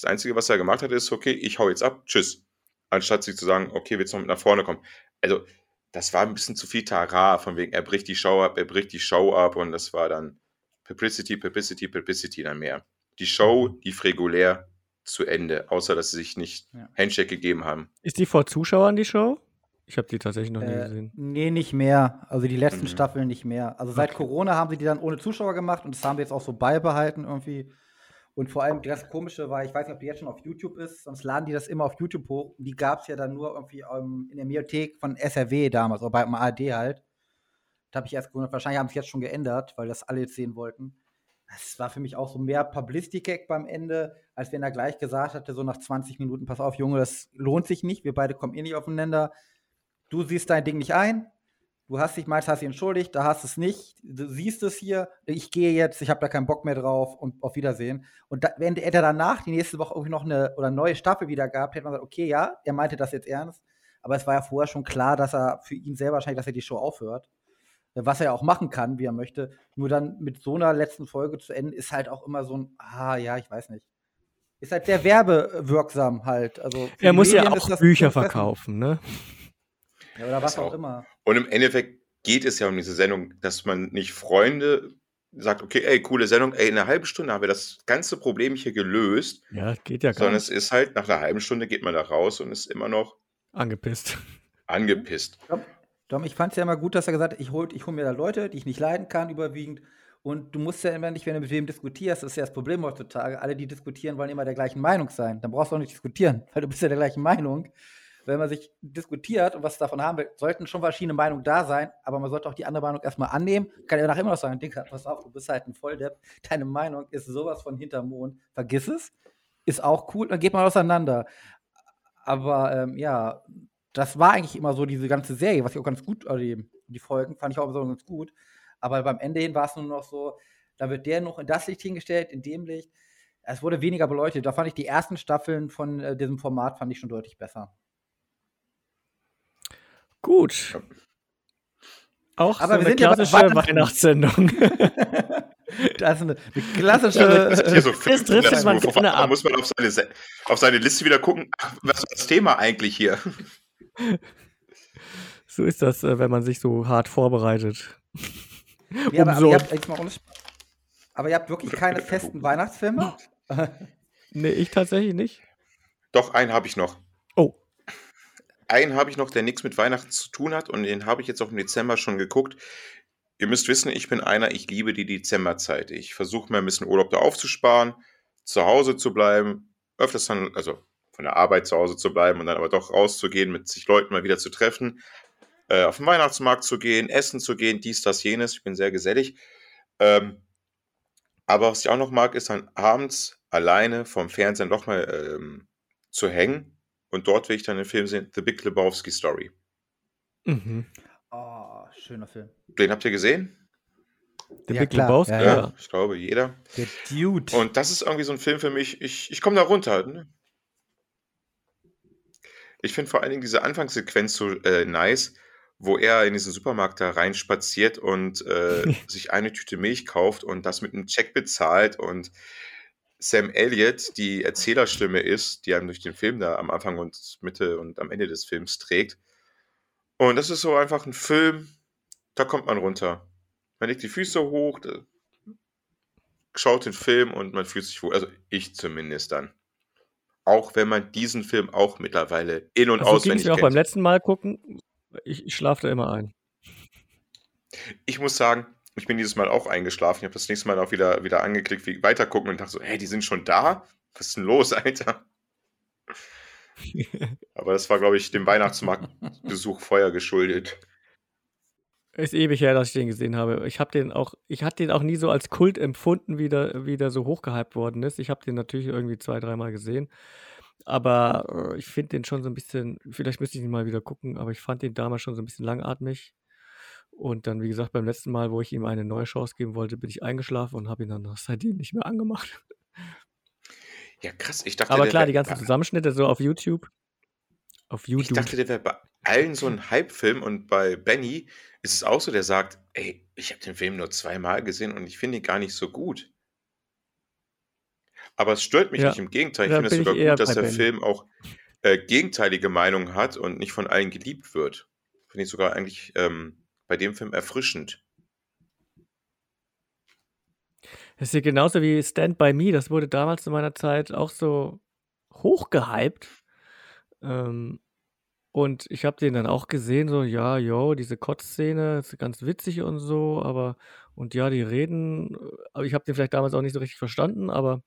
[0.00, 2.44] Das Einzige, was er gemacht hat, ist, okay, ich hau jetzt ab, tschüss.
[2.88, 4.78] Anstatt sich zu sagen, okay, willst du noch mit nach vorne kommen.
[5.20, 5.44] Also,
[5.92, 8.64] das war ein bisschen zu viel Tara, von wegen, er bricht die Show ab, er
[8.64, 10.38] bricht die Show ab und das war dann
[10.84, 12.84] Publicity, Publicity, Publicity dann mehr.
[13.18, 13.80] Die Show mhm.
[13.82, 14.68] lief regulär
[15.02, 16.88] zu Ende, außer dass sie sich nicht ja.
[16.96, 17.90] Handshake gegeben haben.
[18.02, 19.40] Ist die vor Zuschauern die Show?
[19.86, 21.12] Ich habe die tatsächlich noch nie äh, gesehen.
[21.16, 22.26] Nee, nicht mehr.
[22.28, 22.88] Also die letzten mhm.
[22.88, 23.80] Staffeln nicht mehr.
[23.80, 24.18] Also seit okay.
[24.18, 26.52] Corona haben sie die dann ohne Zuschauer gemacht und das haben wir jetzt auch so
[26.52, 27.72] beibehalten irgendwie.
[28.38, 30.78] Und vor allem das Komische war, ich weiß nicht, ob die jetzt schon auf YouTube
[30.78, 32.54] ist, sonst laden die das immer auf YouTube hoch.
[32.58, 36.02] Die gab es ja dann nur irgendwie um, ähm, in der Mediathek von SRW damals,
[36.02, 37.02] oder beim ARD halt.
[37.90, 40.20] Da habe ich erst gewundert, wahrscheinlich haben sie es jetzt schon geändert, weil das alle
[40.20, 40.94] jetzt sehen wollten.
[41.48, 45.34] Das war für mich auch so mehr Publicity-Gag beim Ende, als wenn er gleich gesagt
[45.34, 48.54] hatte, so nach 20 Minuten, pass auf, Junge, das lohnt sich nicht, wir beide kommen
[48.54, 49.32] eh nicht aufeinander.
[50.10, 51.26] Du siehst dein Ding nicht ein,
[51.88, 55.08] du hast dich meist hast dich entschuldigt, da hast es nicht, du siehst es hier,
[55.24, 58.04] ich gehe jetzt, ich habe da keinen Bock mehr drauf und auf Wiedersehen.
[58.28, 61.48] Und da, wenn er danach die nächste Woche irgendwie noch eine oder neue Staffel wieder
[61.48, 63.62] gab, hätte man gesagt, okay, ja, er meinte das jetzt ernst,
[64.02, 66.52] aber es war ja vorher schon klar, dass er für ihn selber wahrscheinlich, dass er
[66.52, 67.28] die Show aufhört.
[67.94, 69.50] Was er ja auch machen kann, wie er möchte.
[69.74, 72.74] Nur dann mit so einer letzten Folge zu enden, ist halt auch immer so ein,
[72.78, 73.84] ah ja, ich weiß nicht.
[74.60, 76.60] Ist halt sehr werbewirksam halt.
[76.60, 79.00] Also er muss Medien ja auch Bücher verkaufen, ne?
[80.18, 81.06] Ja, oder was auch, auch immer.
[81.24, 84.94] Und im Endeffekt geht es ja um diese Sendung, dass man nicht Freunde
[85.32, 88.54] sagt, okay, ey, coole Sendung, ey, in einer halben Stunde haben wir das ganze Problem
[88.54, 89.42] hier gelöst.
[89.50, 92.00] Ja, geht ja gar Sondern es ist halt, nach einer halben Stunde geht man da
[92.00, 93.16] raus und ist immer noch
[93.52, 94.18] angepisst.
[94.66, 95.38] Angepisst.
[95.48, 95.62] Dom,
[96.08, 97.94] Dom ich fand es ja immer gut, dass er gesagt hat, ich hole ich hol
[97.94, 99.80] mir da Leute, die ich nicht leiden kann, überwiegend.
[100.22, 102.52] Und du musst ja immer nicht, wenn du mit wem diskutierst, das ist ja das
[102.52, 105.40] Problem heutzutage, alle, die diskutieren, wollen immer der gleichen Meinung sein.
[105.40, 107.72] Dann brauchst du auch nicht diskutieren, weil du bist ja der gleichen Meinung.
[108.28, 111.90] Wenn man sich diskutiert und was davon haben will, sollten schon verschiedene Meinungen da sein,
[112.02, 113.70] aber man sollte auch die andere Meinung erstmal annehmen.
[113.86, 116.18] Kann ja nachher immer noch sagen, Digga, pass auf, du bist halt ein Volldepp,
[116.48, 119.12] deine Meinung ist sowas von hinterm Mond, vergiss es.
[119.64, 121.26] Ist auch cool, dann geht man auseinander.
[122.24, 123.42] Aber ähm, ja,
[123.94, 126.98] das war eigentlich immer so diese ganze Serie, was ich auch ganz gut, also die,
[126.98, 128.32] Folgen fand ich auch so ganz gut.
[128.80, 130.38] Aber beim Ende hin war es nur noch so,
[130.76, 132.90] da wird der noch in das Licht hingestellt, in dem Licht.
[133.42, 134.44] Es wurde weniger beleuchtet.
[134.44, 137.74] Da fand ich die ersten Staffeln von äh, diesem Format fand ich schon deutlich besser.
[140.22, 140.78] Gut.
[142.36, 143.68] Auch Aber so wir eine sind ja bei klassische Weihnachten.
[143.68, 144.52] Weihnachtssendung.
[145.98, 147.18] Das ist eine, eine klassische.
[147.50, 149.28] Das hier so Das fünf trifft man gerne da ab.
[149.28, 150.08] muss man auf seine, Se-
[150.46, 151.50] auf seine Liste wieder gucken,
[151.82, 153.18] was ist das Thema eigentlich hier?
[155.46, 158.00] so ist das, äh, wenn man sich so hart vorbereitet.
[159.12, 160.10] Ja, aber, aber, ihr habt, jetzt mal ohne
[161.12, 163.16] aber ihr habt wirklich keine festen Weihnachtsfilme?
[164.30, 165.40] Nee, ich tatsächlich nicht.
[166.12, 166.98] Doch, einen habe ich noch.
[168.68, 171.28] Einen habe ich noch, der nichts mit Weihnachten zu tun hat und den habe ich
[171.28, 172.56] jetzt auch im Dezember schon geguckt.
[173.38, 175.90] Ihr müsst wissen, ich bin einer, ich liebe die Dezemberzeit.
[175.90, 177.94] Ich versuche mir ein bisschen Urlaub da aufzusparen,
[178.44, 180.82] zu Hause zu bleiben, öfters dann, also
[181.12, 184.12] von der Arbeit zu Hause zu bleiben und dann aber doch rauszugehen, mit sich Leuten
[184.12, 185.02] mal wieder zu treffen,
[185.68, 188.52] äh, auf den Weihnachtsmarkt zu gehen, essen zu gehen, dies, das, jenes.
[188.52, 189.36] Ich bin sehr gesellig.
[189.98, 190.42] Ähm,
[191.46, 195.68] aber was ich auch noch mag, ist dann abends alleine vom Fernseher nochmal ähm,
[196.10, 196.77] zu hängen
[197.10, 199.50] und dort will ich dann den Film sehen, The Big Lebowski Story.
[200.44, 200.86] Mhm.
[201.30, 202.48] Oh, schöner Film.
[202.66, 203.56] Den habt ihr gesehen?
[204.68, 205.08] Der Ja, Big klar.
[205.08, 205.74] Lebowski, Ja, ja.
[205.78, 206.54] Ich glaube, jeder.
[206.76, 207.56] Der Dude.
[207.56, 210.06] Und das ist irgendwie so ein Film für mich, ich, ich komme da runter.
[210.06, 210.28] Ne?
[212.80, 215.34] Ich finde vor allen Dingen diese Anfangssequenz so äh, nice,
[215.78, 220.64] wo er in diesen Supermarkt da reinspaziert und äh, sich eine Tüte Milch kauft und
[220.64, 222.30] das mit einem Check bezahlt und
[223.18, 227.78] Sam Elliott die Erzählerstimme ist, die einem durch den Film da am Anfang und Mitte
[227.78, 229.18] und am Ende des Films trägt.
[230.18, 231.68] Und das ist so einfach ein Film,
[232.34, 233.28] da kommt man runter.
[233.80, 234.80] Man legt die Füße hoch,
[236.54, 239.52] schaut den Film und man fühlt sich wohl, also ich zumindest dann.
[240.44, 243.74] Auch wenn man diesen Film auch mittlerweile in- und Also auswendig mir auch beim kennt.
[243.74, 244.80] letzten Mal gucken.
[245.24, 246.32] Ich, ich schlafe da immer ein.
[248.06, 248.66] Ich muss sagen,
[248.98, 250.20] ich bin dieses Mal auch eingeschlafen.
[250.20, 252.82] Ich habe das nächste Mal auch wieder, wieder angeklickt, wie weiter gucken und dachte so,
[252.82, 253.86] hey, die sind schon da?
[254.14, 255.24] Was ist denn los, Alter?
[257.54, 260.78] Aber das war, glaube ich, dem Weihnachtsmarktbesuch vorher geschuldet.
[262.12, 263.66] Ist ewig her, dass ich den gesehen habe.
[263.68, 266.84] Ich habe den auch, ich hatte den auch nie so als Kult empfunden, wie der,
[266.84, 268.18] wie der so hochgehypt worden ist.
[268.18, 270.08] Ich habe den natürlich irgendwie zwei, dreimal gesehen.
[270.84, 274.00] Aber äh, ich finde den schon so ein bisschen, vielleicht müsste ich ihn mal wieder
[274.00, 276.34] gucken, aber ich fand den damals schon so ein bisschen langatmig.
[277.18, 279.96] Und dann, wie gesagt, beim letzten Mal, wo ich ihm eine neue Chance geben wollte,
[279.96, 282.62] bin ich eingeschlafen und habe ihn dann seitdem nicht mehr angemacht.
[284.22, 284.62] Ja, krass.
[284.64, 286.88] Ich dachte, Aber klar, die ganzen Zusammenschnitte so auf YouTube.
[287.88, 288.36] Auf Ich YouTube.
[288.36, 291.48] dachte, der wäre bei allen so ein Hype-Film und bei Benny
[291.82, 295.06] ist es auch so, der sagt, ey, ich habe den Film nur zweimal gesehen und
[295.06, 296.32] ich finde ihn gar nicht so gut.
[298.36, 299.68] Aber es stört mich Ja, nicht, im Gegenteil.
[299.68, 300.74] Ich finde es ich sogar gut, dass der Benny.
[300.74, 301.26] Film auch
[301.82, 304.88] äh, gegenteilige Meinungen hat und nicht von allen geliebt wird.
[305.26, 308.02] Finde ich sogar eigentlich ähm, bei dem Film erfrischend.
[311.18, 312.72] Das ist ja genauso wie Stand By Me.
[312.72, 314.80] Das wurde damals zu meiner Zeit auch so
[315.34, 316.28] hochgehypt.
[317.22, 317.80] Ähm,
[318.52, 322.82] und ich habe den dann auch gesehen, so, ja, yo, diese Kotzszene ist ganz witzig
[322.82, 323.76] und so, aber,
[324.14, 325.38] und ja, die reden, äh,
[325.74, 327.82] aber ich habe den vielleicht damals auch nicht so richtig verstanden, aber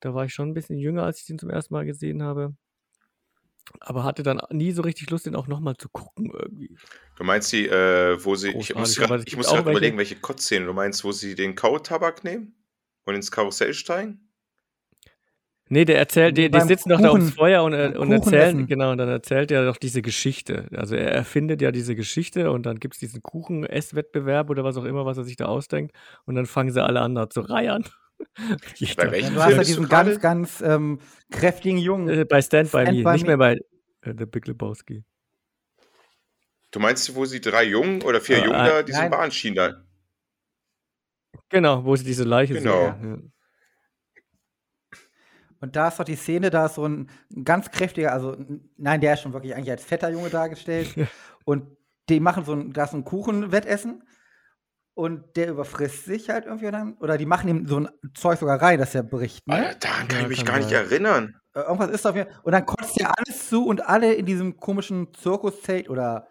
[0.00, 2.56] da war ich schon ein bisschen jünger, als ich den zum ersten Mal gesehen habe.
[3.80, 6.76] Aber hatte dann nie so richtig Lust, den auch nochmal zu gucken irgendwie.
[7.16, 10.66] Du meinst die, äh, wo sie, ich Großartig, muss gerade welche- überlegen, welche Kotzszene.
[10.66, 12.54] Du meinst, wo sie den Kautabak nehmen
[13.04, 14.28] und ins Karussell steigen?
[15.68, 18.66] Nee, der erzählt, die, die sitzen doch da ums Feuer und, und Kuchen erzählen, essen.
[18.66, 20.66] genau, und dann erzählt er doch diese Geschichte.
[20.74, 24.84] Also er erfindet ja diese Geschichte und dann gibt es diesen Kuchen-Esswettbewerb oder was auch
[24.84, 25.94] immer, was er sich da ausdenkt.
[26.26, 27.84] Und dann fangen sie alle an, da zu reiern.
[28.96, 31.00] Bei welchem du hast ja du diesen ganz, ganz ähm,
[31.30, 32.08] kräftigen Jungen.
[32.08, 33.28] Äh, bei Stand By Stand Me, By nicht Me.
[33.28, 33.52] mehr bei
[34.02, 35.04] äh, The Big Lebowski.
[36.70, 39.08] Du meinst, wo sie drei Jungen oder vier Äh, Jungen äh, da diese.
[39.10, 39.84] Bahnschienen da
[41.48, 42.92] Genau, wo sie diese Leiche Genau.
[42.92, 43.22] sehen.
[43.22, 43.28] Ja.
[45.60, 47.08] Und da ist doch die Szene, da ist so ein
[47.44, 48.36] ganz kräftiger, also
[48.76, 50.92] nein, der ist schon wirklich eigentlich als fetter Junge dargestellt.
[51.44, 51.76] und
[52.08, 54.02] die machen so ein, da ist so ein Kuchenwettessen
[54.94, 56.94] und der überfrisst sich halt irgendwie dann.
[57.00, 59.46] Oder die machen ihm so ein Zeug sogar rein, dass er bricht.
[59.48, 59.54] Ne?
[59.54, 60.84] Alter, daran kann Ja, ich mich kann gar nicht sein.
[60.84, 61.34] erinnern.
[61.54, 62.40] Äh, Irgendwas ist auf jeden Fall.
[62.42, 66.26] Und dann kotzt ja alles zu und alle in diesem komischen Zirkuszelt oder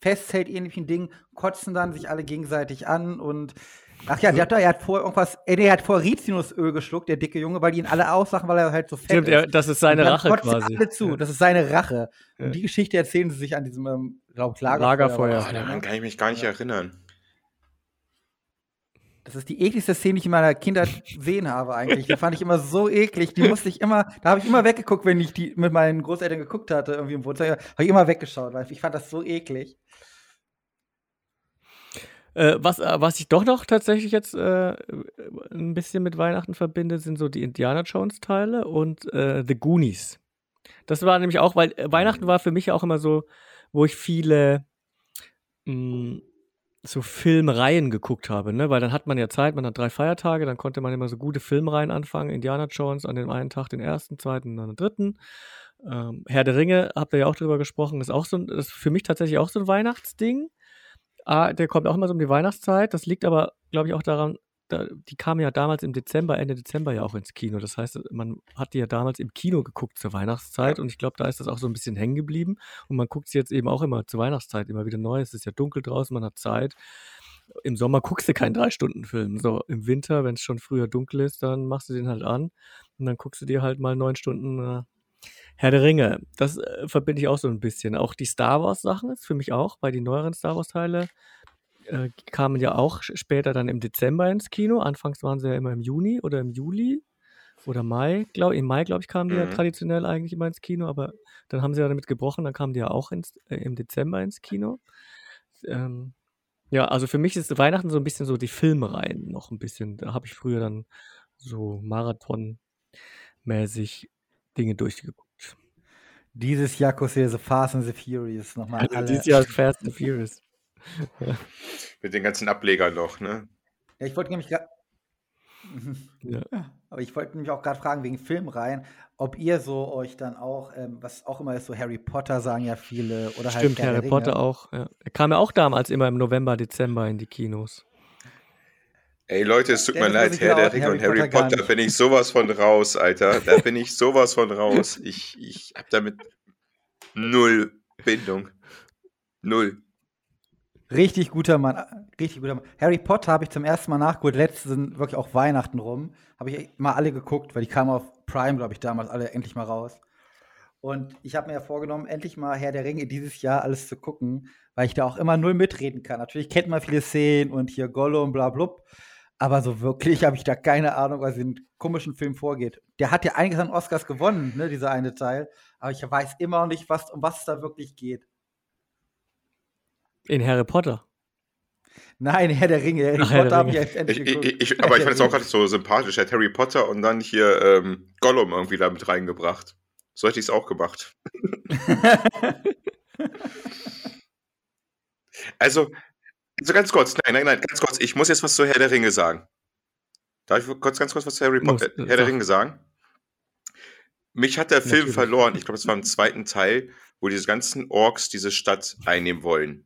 [0.00, 3.54] Festzelt ähnlichen Ding kotzen dann sich alle gegenseitig an und
[4.08, 7.16] Ach ja, der hat, er hat vor irgendwas, äh, der hat vor Rizinusöl geschluckt, der
[7.16, 9.32] dicke Junge, weil die ihn alle auslachen, weil er halt so fett Stimmt, ist.
[9.34, 10.76] er, das ist seine Rache kotzt quasi.
[10.76, 11.16] alle zu.
[11.16, 12.10] Das ist seine Rache.
[12.38, 12.44] Ja.
[12.44, 14.86] Und die Geschichte erzählen sie sich an diesem, ähm, glaub, Lagerfeuer.
[15.30, 15.46] Lagerfeuer.
[15.48, 16.94] Oh, daran kann ich mich gar nicht erinnern.
[19.26, 22.06] Das ist die ekligste Szene, die ich in meiner Kindheit gesehen habe eigentlich.
[22.06, 23.34] Die fand ich immer so eklig.
[23.34, 26.38] Die musste ich immer, da habe ich immer weggeguckt, wenn ich die mit meinen Großeltern
[26.38, 29.76] geguckt hatte, irgendwie im Wohnzimmer, habe ich immer weggeschaut, weil ich fand das so eklig.
[32.34, 34.76] Äh, was, äh, was ich doch noch tatsächlich jetzt äh,
[35.50, 40.20] ein bisschen mit Weihnachten verbinde, sind so die Indiana Jones Teile und äh, The Goonies.
[40.86, 43.24] Das war nämlich auch, weil äh, Weihnachten war für mich auch immer so,
[43.72, 44.66] wo ich viele
[45.64, 46.20] mh,
[46.86, 48.70] so Filmreihen geguckt habe, ne?
[48.70, 51.16] Weil dann hat man ja Zeit, man hat drei Feiertage, dann konnte man immer so
[51.16, 52.30] gute Filmreihen anfangen.
[52.30, 55.18] Indiana Jones an dem einen Tag den ersten, zweiten, dann den dritten.
[55.90, 58.72] Ähm, Herr der Ringe, habt ihr ja auch drüber gesprochen, ist auch so ein, ist
[58.72, 60.48] für mich tatsächlich auch so ein Weihnachtsding.
[61.24, 62.94] Ah, der kommt auch immer so um die Weihnachtszeit.
[62.94, 64.38] Das liegt aber, glaube ich, auch daran,
[64.68, 67.58] da, die kamen ja damals im Dezember, Ende Dezember ja auch ins Kino.
[67.58, 71.14] Das heißt, man hat die ja damals im Kino geguckt zur Weihnachtszeit und ich glaube,
[71.18, 72.56] da ist das auch so ein bisschen hängen geblieben.
[72.88, 75.20] Und man guckt sie jetzt eben auch immer zur Weihnachtszeit immer wieder neu.
[75.20, 76.74] Es ist ja dunkel draußen, man hat Zeit.
[77.62, 79.38] Im Sommer guckst du keinen Drei-Stunden-Film.
[79.38, 82.50] So, im Winter, wenn es schon früher dunkel ist, dann machst du den halt an
[82.98, 84.82] und dann guckst du dir halt mal neun Stunden äh,
[85.56, 86.20] Herr der Ringe.
[86.36, 87.94] Das äh, verbinde ich auch so ein bisschen.
[87.94, 91.08] Auch die Star Wars-Sachen ist für mich auch, weil die neueren Star Wars-Teile
[91.88, 94.80] äh, kamen ja auch später dann im Dezember ins Kino.
[94.80, 97.02] Anfangs waren sie ja immer im Juni oder im Juli
[97.66, 98.26] oder Mai.
[98.34, 99.48] Glaub, Im Mai, glaube ich, kamen die ja Mhm.
[99.50, 101.12] traditionell eigentlich immer ins Kino, aber
[101.48, 104.22] dann haben sie ja damit gebrochen, dann kamen die ja auch ins, äh, im Dezember
[104.22, 104.78] ins Kino.
[105.66, 106.12] Ähm,
[106.70, 109.96] ja, also für mich ist Weihnachten so ein bisschen so die Filmreihen noch ein bisschen.
[109.98, 110.86] Da habe ich früher dann
[111.36, 114.10] so Marathon-mäßig
[114.58, 115.56] Dinge durchgeguckt.
[116.34, 119.06] Dieses Jahr The Fast and the Furious nochmal alle.
[119.06, 120.42] Dieses Jahr ist Fast and Furious.
[122.02, 123.48] Mit den ganzen Ablegern noch, ne?
[123.98, 124.68] Ja, ich wollte nämlich gerade.
[126.22, 126.42] Ja.
[126.90, 128.84] Aber ich wollte nämlich auch gerade fragen wegen Filmreihen,
[129.16, 132.64] ob ihr so euch dann auch, ähm, was auch immer ist, so Harry Potter sagen
[132.64, 134.40] ja viele oder halt Stimmt, Harry Potter Ringe.
[134.40, 134.72] auch.
[134.72, 134.88] Ja.
[135.04, 137.84] Er kam ja auch damals immer im November, Dezember in die Kinos.
[139.28, 141.56] Ey Leute, es tut mir leid, Herr ja der Ringe Harry und Harry Potter Potter
[141.56, 141.66] nicht.
[141.68, 143.40] bin ich sowas von raus, Alter.
[143.40, 145.00] Da bin ich sowas von raus.
[145.02, 146.16] Ich, ich hab damit
[147.14, 147.72] null
[148.04, 148.50] Bindung.
[149.42, 149.82] Null.
[150.90, 151.76] Richtig guter Mann,
[152.20, 152.64] richtig guter Mann.
[152.80, 156.12] Harry Potter habe ich zum ersten Mal nachgeholt, sind wirklich auch Weihnachten rum.
[156.38, 159.56] Habe ich mal alle geguckt, weil die kamen auf Prime, glaube ich, damals alle endlich
[159.56, 159.98] mal raus.
[160.80, 163.96] Und ich habe mir ja vorgenommen, endlich mal Herr der Ringe dieses Jahr alles zu
[163.96, 166.20] gucken, weil ich da auch immer null mitreden kann.
[166.20, 168.84] Natürlich kennt man viele Szenen und hier Gollum, bla blub.
[169.38, 172.80] Aber so wirklich habe ich da keine Ahnung, was in komischen Film vorgeht.
[173.00, 175.48] Der hat ja einiges an Oscars gewonnen, ne, dieser eine Teil.
[175.80, 178.24] Aber ich weiß immer noch nicht, was, um was es da wirklich geht.
[180.28, 181.06] In Harry Potter.
[182.18, 183.04] Nein, Herr der Ringe.
[183.06, 184.46] Harry Ach, der Potter habe ich endlich Ich, geguckt.
[184.46, 186.18] ich, ich, aber ich fand es auch gerade so sympathisch.
[186.18, 189.76] Er hat Harry Potter und dann hier ähm, Gollum irgendwie da mit reingebracht.
[190.14, 191.14] So hätte ich es auch gemacht.
[195.58, 195.90] Also,
[196.60, 197.98] also ganz kurz, nein, nein, nein, ganz kurz.
[198.00, 199.46] Ich muss jetzt was zu Herr der Ringe sagen.
[200.46, 202.26] Darf ich kurz, ganz kurz was zu Harry Potter, äh, Herr der sag.
[202.26, 202.80] Ringe sagen?
[204.32, 205.14] Mich hat der Film Natürlich.
[205.14, 205.54] verloren.
[205.56, 206.90] Ich glaube, es war im zweiten Teil,
[207.20, 209.84] wo diese ganzen Orks diese Stadt einnehmen wollen.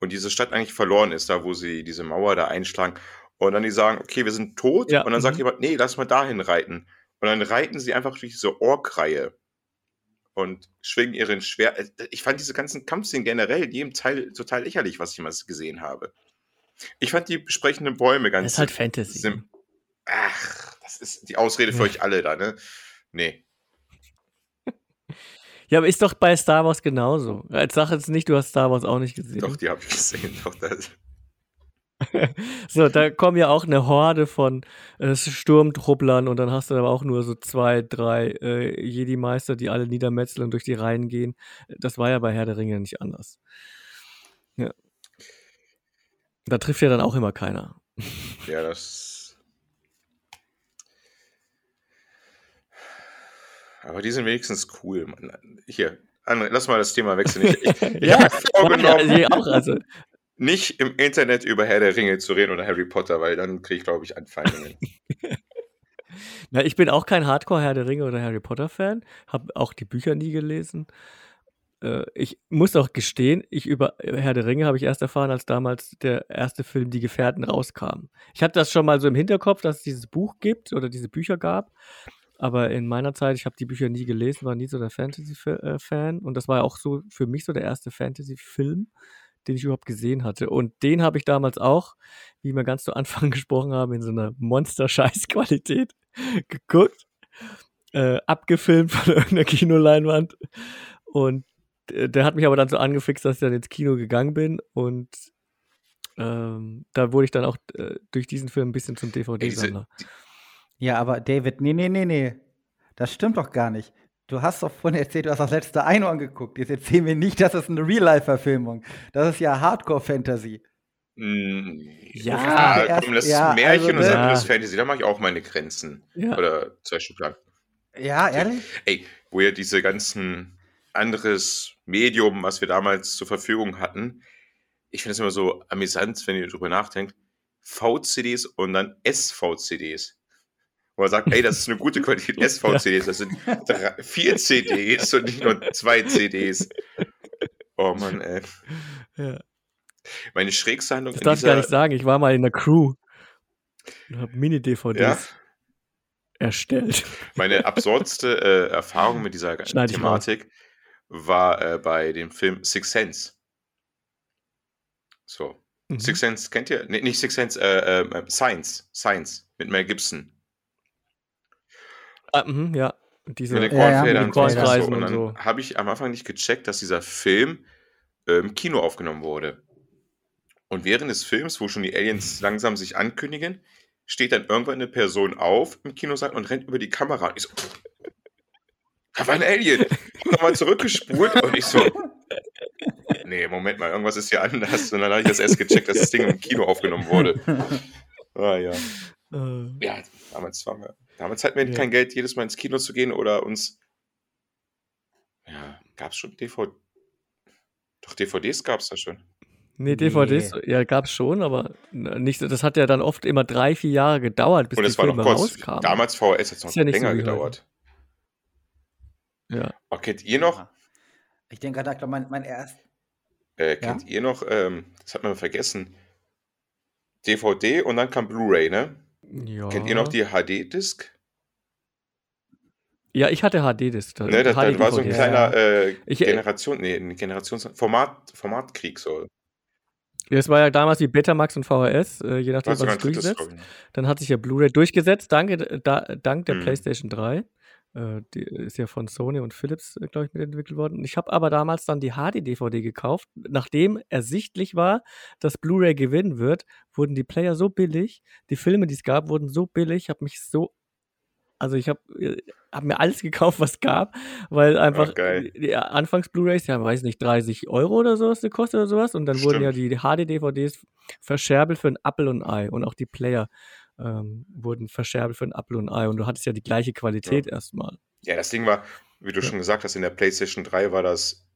[0.00, 2.94] Und diese Stadt eigentlich verloren ist, da wo sie diese Mauer da einschlagen.
[3.38, 4.90] Und dann die sagen, okay, wir sind tot.
[4.90, 5.40] Ja, Und dann sagt mhm.
[5.40, 6.86] jemand, nee, lass mal dahin reiten.
[7.20, 9.36] Und dann reiten sie einfach durch diese Ork-Reihe
[10.34, 11.92] und schwingen ihren Schwert.
[12.10, 15.80] Ich fand diese ganzen Kampfszenen generell in jedem Teil total lächerlich, was ich mal gesehen
[15.80, 16.12] habe.
[17.00, 19.32] Ich fand die besprechenden Bäume ganz Das ist halt Fantasy.
[20.04, 22.54] Ach, das ist die Ausrede für euch alle da, ne?
[23.10, 23.44] Nee.
[25.68, 27.44] Ja, aber ist doch bei Star Wars genauso.
[27.50, 29.40] Jetzt sag jetzt nicht, du hast Star Wars auch nicht gesehen.
[29.40, 30.34] Doch, die habe ich gesehen.
[30.44, 30.90] Doch, das,
[32.68, 34.62] So, da kommen ja auch eine Horde von
[34.98, 39.70] äh, Sturmtrupplern und dann hast du aber auch nur so zwei, drei äh, Jedi-Meister, die
[39.70, 41.34] alle niedermetzeln und durch die Reihen gehen.
[41.68, 43.38] Das war ja bei Herr der Ringe nicht anders.
[44.56, 44.72] Ja.
[46.46, 47.80] Da trifft ja dann auch immer keiner.
[48.46, 49.17] ja, das.
[53.82, 55.06] Aber die sind wenigstens cool.
[55.06, 55.30] Mann.
[55.66, 57.46] Hier, André, lass mal das Thema wechseln.
[57.46, 59.76] Ich, ich, ich Ja, habe mir vorgenommen, ja, auch, also,
[60.36, 63.78] nicht im Internet über Herr der Ringe zu reden oder Harry Potter, weil dann kriege
[63.78, 64.76] ich, glaube ich, Anfeindungen.
[66.50, 70.14] na, ich bin auch kein Hardcore-Herr der Ringe oder Harry Potter-Fan, habe auch die Bücher
[70.14, 70.86] nie gelesen.
[71.82, 75.44] Äh, ich muss auch gestehen, ich über Herr der Ringe habe ich erst erfahren, als
[75.44, 78.08] damals der erste Film Die Gefährten rauskam.
[78.34, 81.08] Ich hatte das schon mal so im Hinterkopf, dass es dieses Buch gibt oder diese
[81.08, 81.72] Bücher gab.
[82.38, 86.20] Aber in meiner Zeit, ich habe die Bücher nie gelesen, war nie so der Fantasy-Fan.
[86.20, 88.86] Und das war ja auch so für mich so der erste Fantasy-Film,
[89.48, 90.48] den ich überhaupt gesehen hatte.
[90.48, 91.96] Und den habe ich damals auch,
[92.42, 95.92] wie wir ganz zu Anfang gesprochen haben, in so einer Monster-Scheiß-Qualität
[96.48, 97.06] geguckt.
[97.92, 100.36] Äh, abgefilmt von irgendeiner Kinoleinwand.
[101.06, 101.44] Und
[101.90, 104.60] äh, der hat mich aber dann so angefixt, dass ich dann ins Kino gegangen bin.
[104.74, 105.08] Und
[106.18, 109.88] ähm, da wurde ich dann auch äh, durch diesen Film ein bisschen zum DVD-Sammler.
[109.98, 110.06] Ja,
[110.98, 112.34] aber David, nee, nee, nee, nee.
[112.96, 113.92] Das stimmt doch gar nicht.
[114.28, 116.58] Du hast doch vorhin erzählt, du hast das letzte Einhorn geguckt.
[116.58, 118.84] Jetzt erzähl mir nicht, das ist eine Real-Life-Verfilmung.
[119.12, 120.62] Das ist ja Hardcore-Fantasy.
[121.16, 121.80] Mm,
[122.12, 124.28] Ja, ja, komm, das ist ja, ein Märchen also, und ne?
[124.28, 126.04] das Fantasy, da mache ich auch meine Grenzen.
[126.14, 126.36] Ja.
[126.36, 127.36] Oder zwei Schubladen.
[127.96, 128.62] Ja, ehrlich?
[128.84, 130.58] Ey, wo ja diese ganzen
[130.92, 134.22] anderes Medium, was wir damals zur Verfügung hatten,
[134.90, 137.14] ich finde es immer so amüsant, wenn ihr drüber nachdenkt,
[137.62, 140.17] VCDs und dann SVCDs.
[140.98, 143.32] Wo man sagt, ey, das ist eine gute Qualität SVCDs, das sind
[143.68, 146.68] drei, vier CDs und nicht nur zwei CDs.
[147.76, 148.42] Oh Mann, ey.
[149.16, 149.38] Ja.
[150.34, 151.92] Meine schrägste Handlung Das darf ich gar nicht sagen.
[151.94, 152.94] Ich war mal in der Crew
[154.10, 155.18] und habe Mini-DVDs ja,
[156.40, 157.04] erstellt.
[157.36, 159.90] meine absurdste äh, Erfahrung mit dieser ganzen Schneid.
[159.90, 160.50] Thematik
[161.06, 163.34] war äh, bei dem Film Six Sense.
[165.26, 165.64] So.
[165.86, 166.00] Mhm.
[166.00, 166.86] Six Sense kennt ihr?
[166.88, 168.90] Nee, nicht Six Sense, äh, äh, Science.
[168.92, 170.34] Science mit Mel Gibson.
[172.32, 172.94] Ah, mhm, ja.
[173.26, 174.86] Diese, mit den Ja, ja, Kornfeldern und so.
[174.94, 175.34] Und dann so.
[175.36, 177.64] habe ich am Anfang nicht gecheckt, dass dieser Film
[178.26, 179.62] äh, im Kino aufgenommen wurde.
[180.68, 183.60] Und während des Films, wo schon die Aliens langsam sich ankündigen,
[184.06, 187.32] steht dann irgendwann eine Person auf im Kinosaal und rennt über die Kamera.
[187.36, 187.50] Ich so,
[189.14, 189.84] da war ein Alien.
[190.30, 191.80] Nochmal zurückgespult und ich so,
[193.24, 194.92] nee, Moment mal, irgendwas ist hier anders.
[194.92, 197.40] Und dann habe ich das erst gecheckt, dass das Ding im Kino aufgenommen wurde.
[198.34, 198.70] Ah ja.
[199.32, 200.02] äh, Ja,
[200.32, 200.94] damals waren wir.
[201.18, 201.74] Damals hatten wir Ja.
[201.74, 203.78] kein Geld, jedes Mal ins Kino zu gehen oder uns.
[205.46, 206.72] Ja, gab es schon DVD?
[208.02, 209.22] Doch, DVDs gab es da schon.
[209.76, 213.74] nee, DVDs, ja, gab es schon, aber nicht, das hat ja dann oft immer drei,
[213.74, 215.40] vier Jahre gedauert, bis Und die es war noch Filme kurz.
[215.40, 215.80] rauskamen.
[215.82, 217.16] Damals VHS hat es noch ja so länger heute.
[217.18, 217.66] gedauert.
[219.50, 219.74] Ja.
[219.90, 220.66] Oh, kennt ihr noch?
[221.48, 222.78] Ich denke gerade, mein, mein erst.
[223.56, 224.44] Äh, kennt ihr noch?
[224.48, 225.96] Ähm, das hat man vergessen.
[227.26, 228.94] DVD und dann kam Blu-ray, ne?
[229.32, 229.68] Ja.
[229.68, 231.10] Kennt ihr noch die HD-Disc?
[233.14, 234.20] Ja, ich hatte HD-Disc.
[234.20, 238.30] Ne, das, das war so ein kleiner äh, Ich- äh, Generation, nee, ein Generations Format,
[238.34, 239.26] Formatkrieg so.
[240.30, 243.50] Das war ja damals wie Betamax und VHS, äh, je nachdem, was drittes, durchsetzt.
[243.54, 243.60] ich.
[243.94, 246.60] Dann hat sich ja Blu-ray durchgesetzt, dank, da, dank der Mhm.
[246.60, 247.44] PlayStation 3.
[247.98, 251.04] Äh, die ist ja von Sony und Philips, äh, glaube ich, mitentwickelt worden.
[251.04, 253.28] Ich habe aber damals dann die HD-DVD gekauft.
[253.34, 255.02] Nachdem ersichtlich war,
[255.40, 256.64] dass Blu-ray gewinnen wird,
[256.94, 260.04] wurden die Player so billig, die Filme, die es gab, wurden so billig.
[260.04, 260.72] Ich habe mich so.
[261.60, 261.98] Also ich habe
[262.70, 264.14] hab mir alles gekauft, was gab,
[264.48, 265.50] weil einfach geil.
[265.56, 269.16] die Anfangs-Blu-rays, ja, weiß nicht, 30 Euro oder sowas gekostet oder sowas.
[269.16, 269.90] Und dann wurden ja Stimmt.
[269.90, 270.86] die HD-DVDs
[271.20, 272.70] verscherbelt für ein Apple und ein Ei.
[272.70, 273.48] Und auch die Player
[273.98, 276.08] ähm, wurden verscherbelt für ein Apple und ein Ei.
[276.08, 277.98] Und du hattest ja die gleiche Qualität erstmal.
[278.22, 278.84] Ja, das Ding war,
[279.20, 279.46] wie du Ja.
[279.46, 281.46] schon gesagt hast, in der PlayStation 3 war das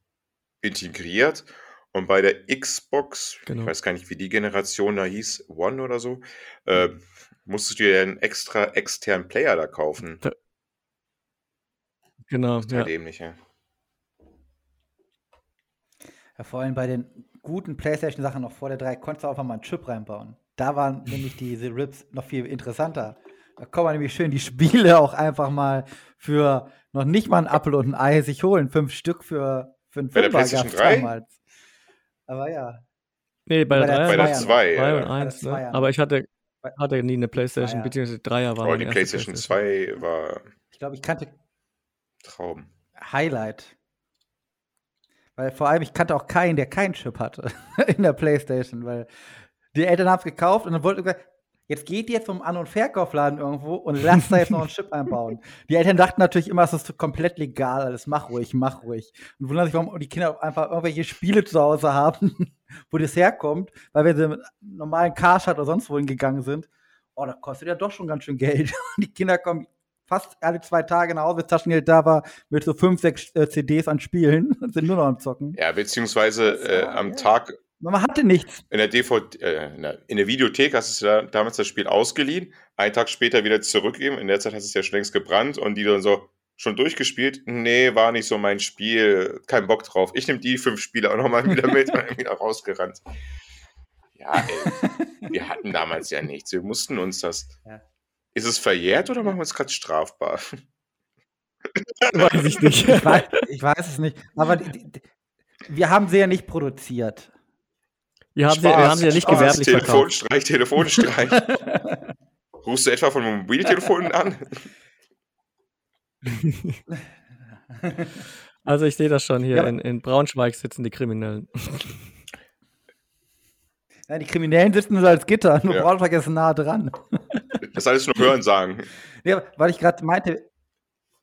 [0.63, 1.45] integriert
[1.93, 3.63] und bei der Xbox, Genau.
[3.63, 6.21] ich weiß gar nicht, wie die Generation da hieß, One oder so,
[6.67, 6.89] äh,
[7.45, 10.21] musstest du dir einen extra externen Player da kaufen.
[12.29, 12.85] Genau, Total ja.
[12.85, 13.35] dämlich, ja.
[16.39, 17.05] Ja, vor allem bei den
[17.43, 20.37] guten PlayStation-Sachen noch vor der 3 konntest du einfach mal einen Chip reinbauen.
[20.63, 23.17] Da waren nämlich diese Rips noch viel interessanter.
[23.57, 25.87] Da kann man nämlich schön die Spiele auch einfach mal
[26.19, 28.69] für noch nicht mal ein Apfel und ein Ei sich holen.
[28.69, 30.97] Fünf Stück für, für einen Bei der Fünfer 3?
[30.99, 31.43] damals.
[32.27, 32.79] Aber ja.
[33.47, 34.45] Nee, bei, Bei der der Dreier Bei der Zweier noch.
[34.45, 35.01] 2, Zwei und ja.
[35.01, 35.75] Bei der eins, ne?
[35.75, 36.29] Aber ich hatte,
[36.79, 37.83] hatte nie eine Playstation, Zweier.
[37.83, 41.27] beziehungsweise Dreier war Aber Oh, die PlayStation 2 war Ich glaube, ich kannte
[42.23, 42.71] Traum.
[43.11, 43.77] Highlight.
[45.35, 47.51] Weil vor allem, ich kannte auch keinen, der keinen Chip hatte
[47.89, 49.09] in der Playstation, weil
[49.77, 51.27] die Eltern haben es gekauft und dann wollten gesagt,
[51.69, 54.93] jetzt geht ihr zum An- und Verkaufladen irgendwo und lasst da jetzt noch einen Chip
[54.93, 55.41] einbauen.
[55.69, 59.13] Die Eltern dachten natürlich immer, es ist komplett legal, alles mach ruhig, mach ruhig.
[59.41, 62.53] Und wundern sich, warum die Kinder einfach irgendwelche Spiele zu Hause haben,
[62.91, 66.69] wo das herkommt, weil wenn sie mit normalen Carshot oder sonst wohin gegangen sind,
[67.15, 68.73] oh, das kostet ja doch schon ganz schön Geld.
[68.97, 69.67] Und die Kinder kommen
[70.07, 73.49] fast alle zwei Tage nach Hause, wenn Taschengeld da war, mit so fünf, sechs äh,
[73.49, 75.55] CDs an Spielen und sind nur noch am Zocken.
[75.59, 77.17] Ja, beziehungsweise Das äh, am.
[77.17, 77.53] Tag
[77.83, 78.65] Man hatte nichts.
[78.71, 81.89] in der DVD, äh, in, der, in der Videothek hast du da, damals das Spiel
[81.89, 84.19] ausgeliehen, einen Tag später wieder zurückgegeben.
[84.19, 86.77] In der Zeit hast du es ja schon längst gebrannt und die dann so schon
[86.77, 87.43] durchgespielt.
[87.47, 90.13] Nee, war nicht so mein Spiel, kein Bock drauf.
[90.15, 93.03] Ich nehme die fünf Spiele auch nochmal wieder mit und wieder rausgerannt.
[94.15, 96.53] Ja, ey, wir hatten damals ja nichts.
[96.53, 97.49] Wir mussten uns das.
[97.67, 97.83] Ja.
[98.35, 100.39] Ist es verjährt oder machen wir es gerade strafbar?
[102.13, 102.89] Weiß ich nicht.
[102.89, 104.17] Ich weiß, ich weiß es nicht.
[104.37, 105.03] Aber die, die,
[105.69, 107.32] wir haben sie ja nicht produziert.
[108.35, 110.21] Wir haben, sie, wir haben sie ja nicht Spaß, gewerblich verkauft.
[110.21, 111.31] Telefonstreich, Telefonstreich.
[112.67, 114.37] Rufst du etwa von einem Mobiltelefon an?
[118.65, 119.57] Also ich sehe das schon hier.
[119.57, 119.67] Ja.
[119.67, 121.49] In, in Braunschweig sitzen die Kriminellen.
[124.09, 125.83] Ja, die Kriminellen sitzen so als Gitter, nur Ja.
[125.83, 126.91] Braunschweig ist nah dran.
[127.73, 128.83] Das alles nur hören sagen.
[129.25, 130.51] Ja, weil ich gerade meinte,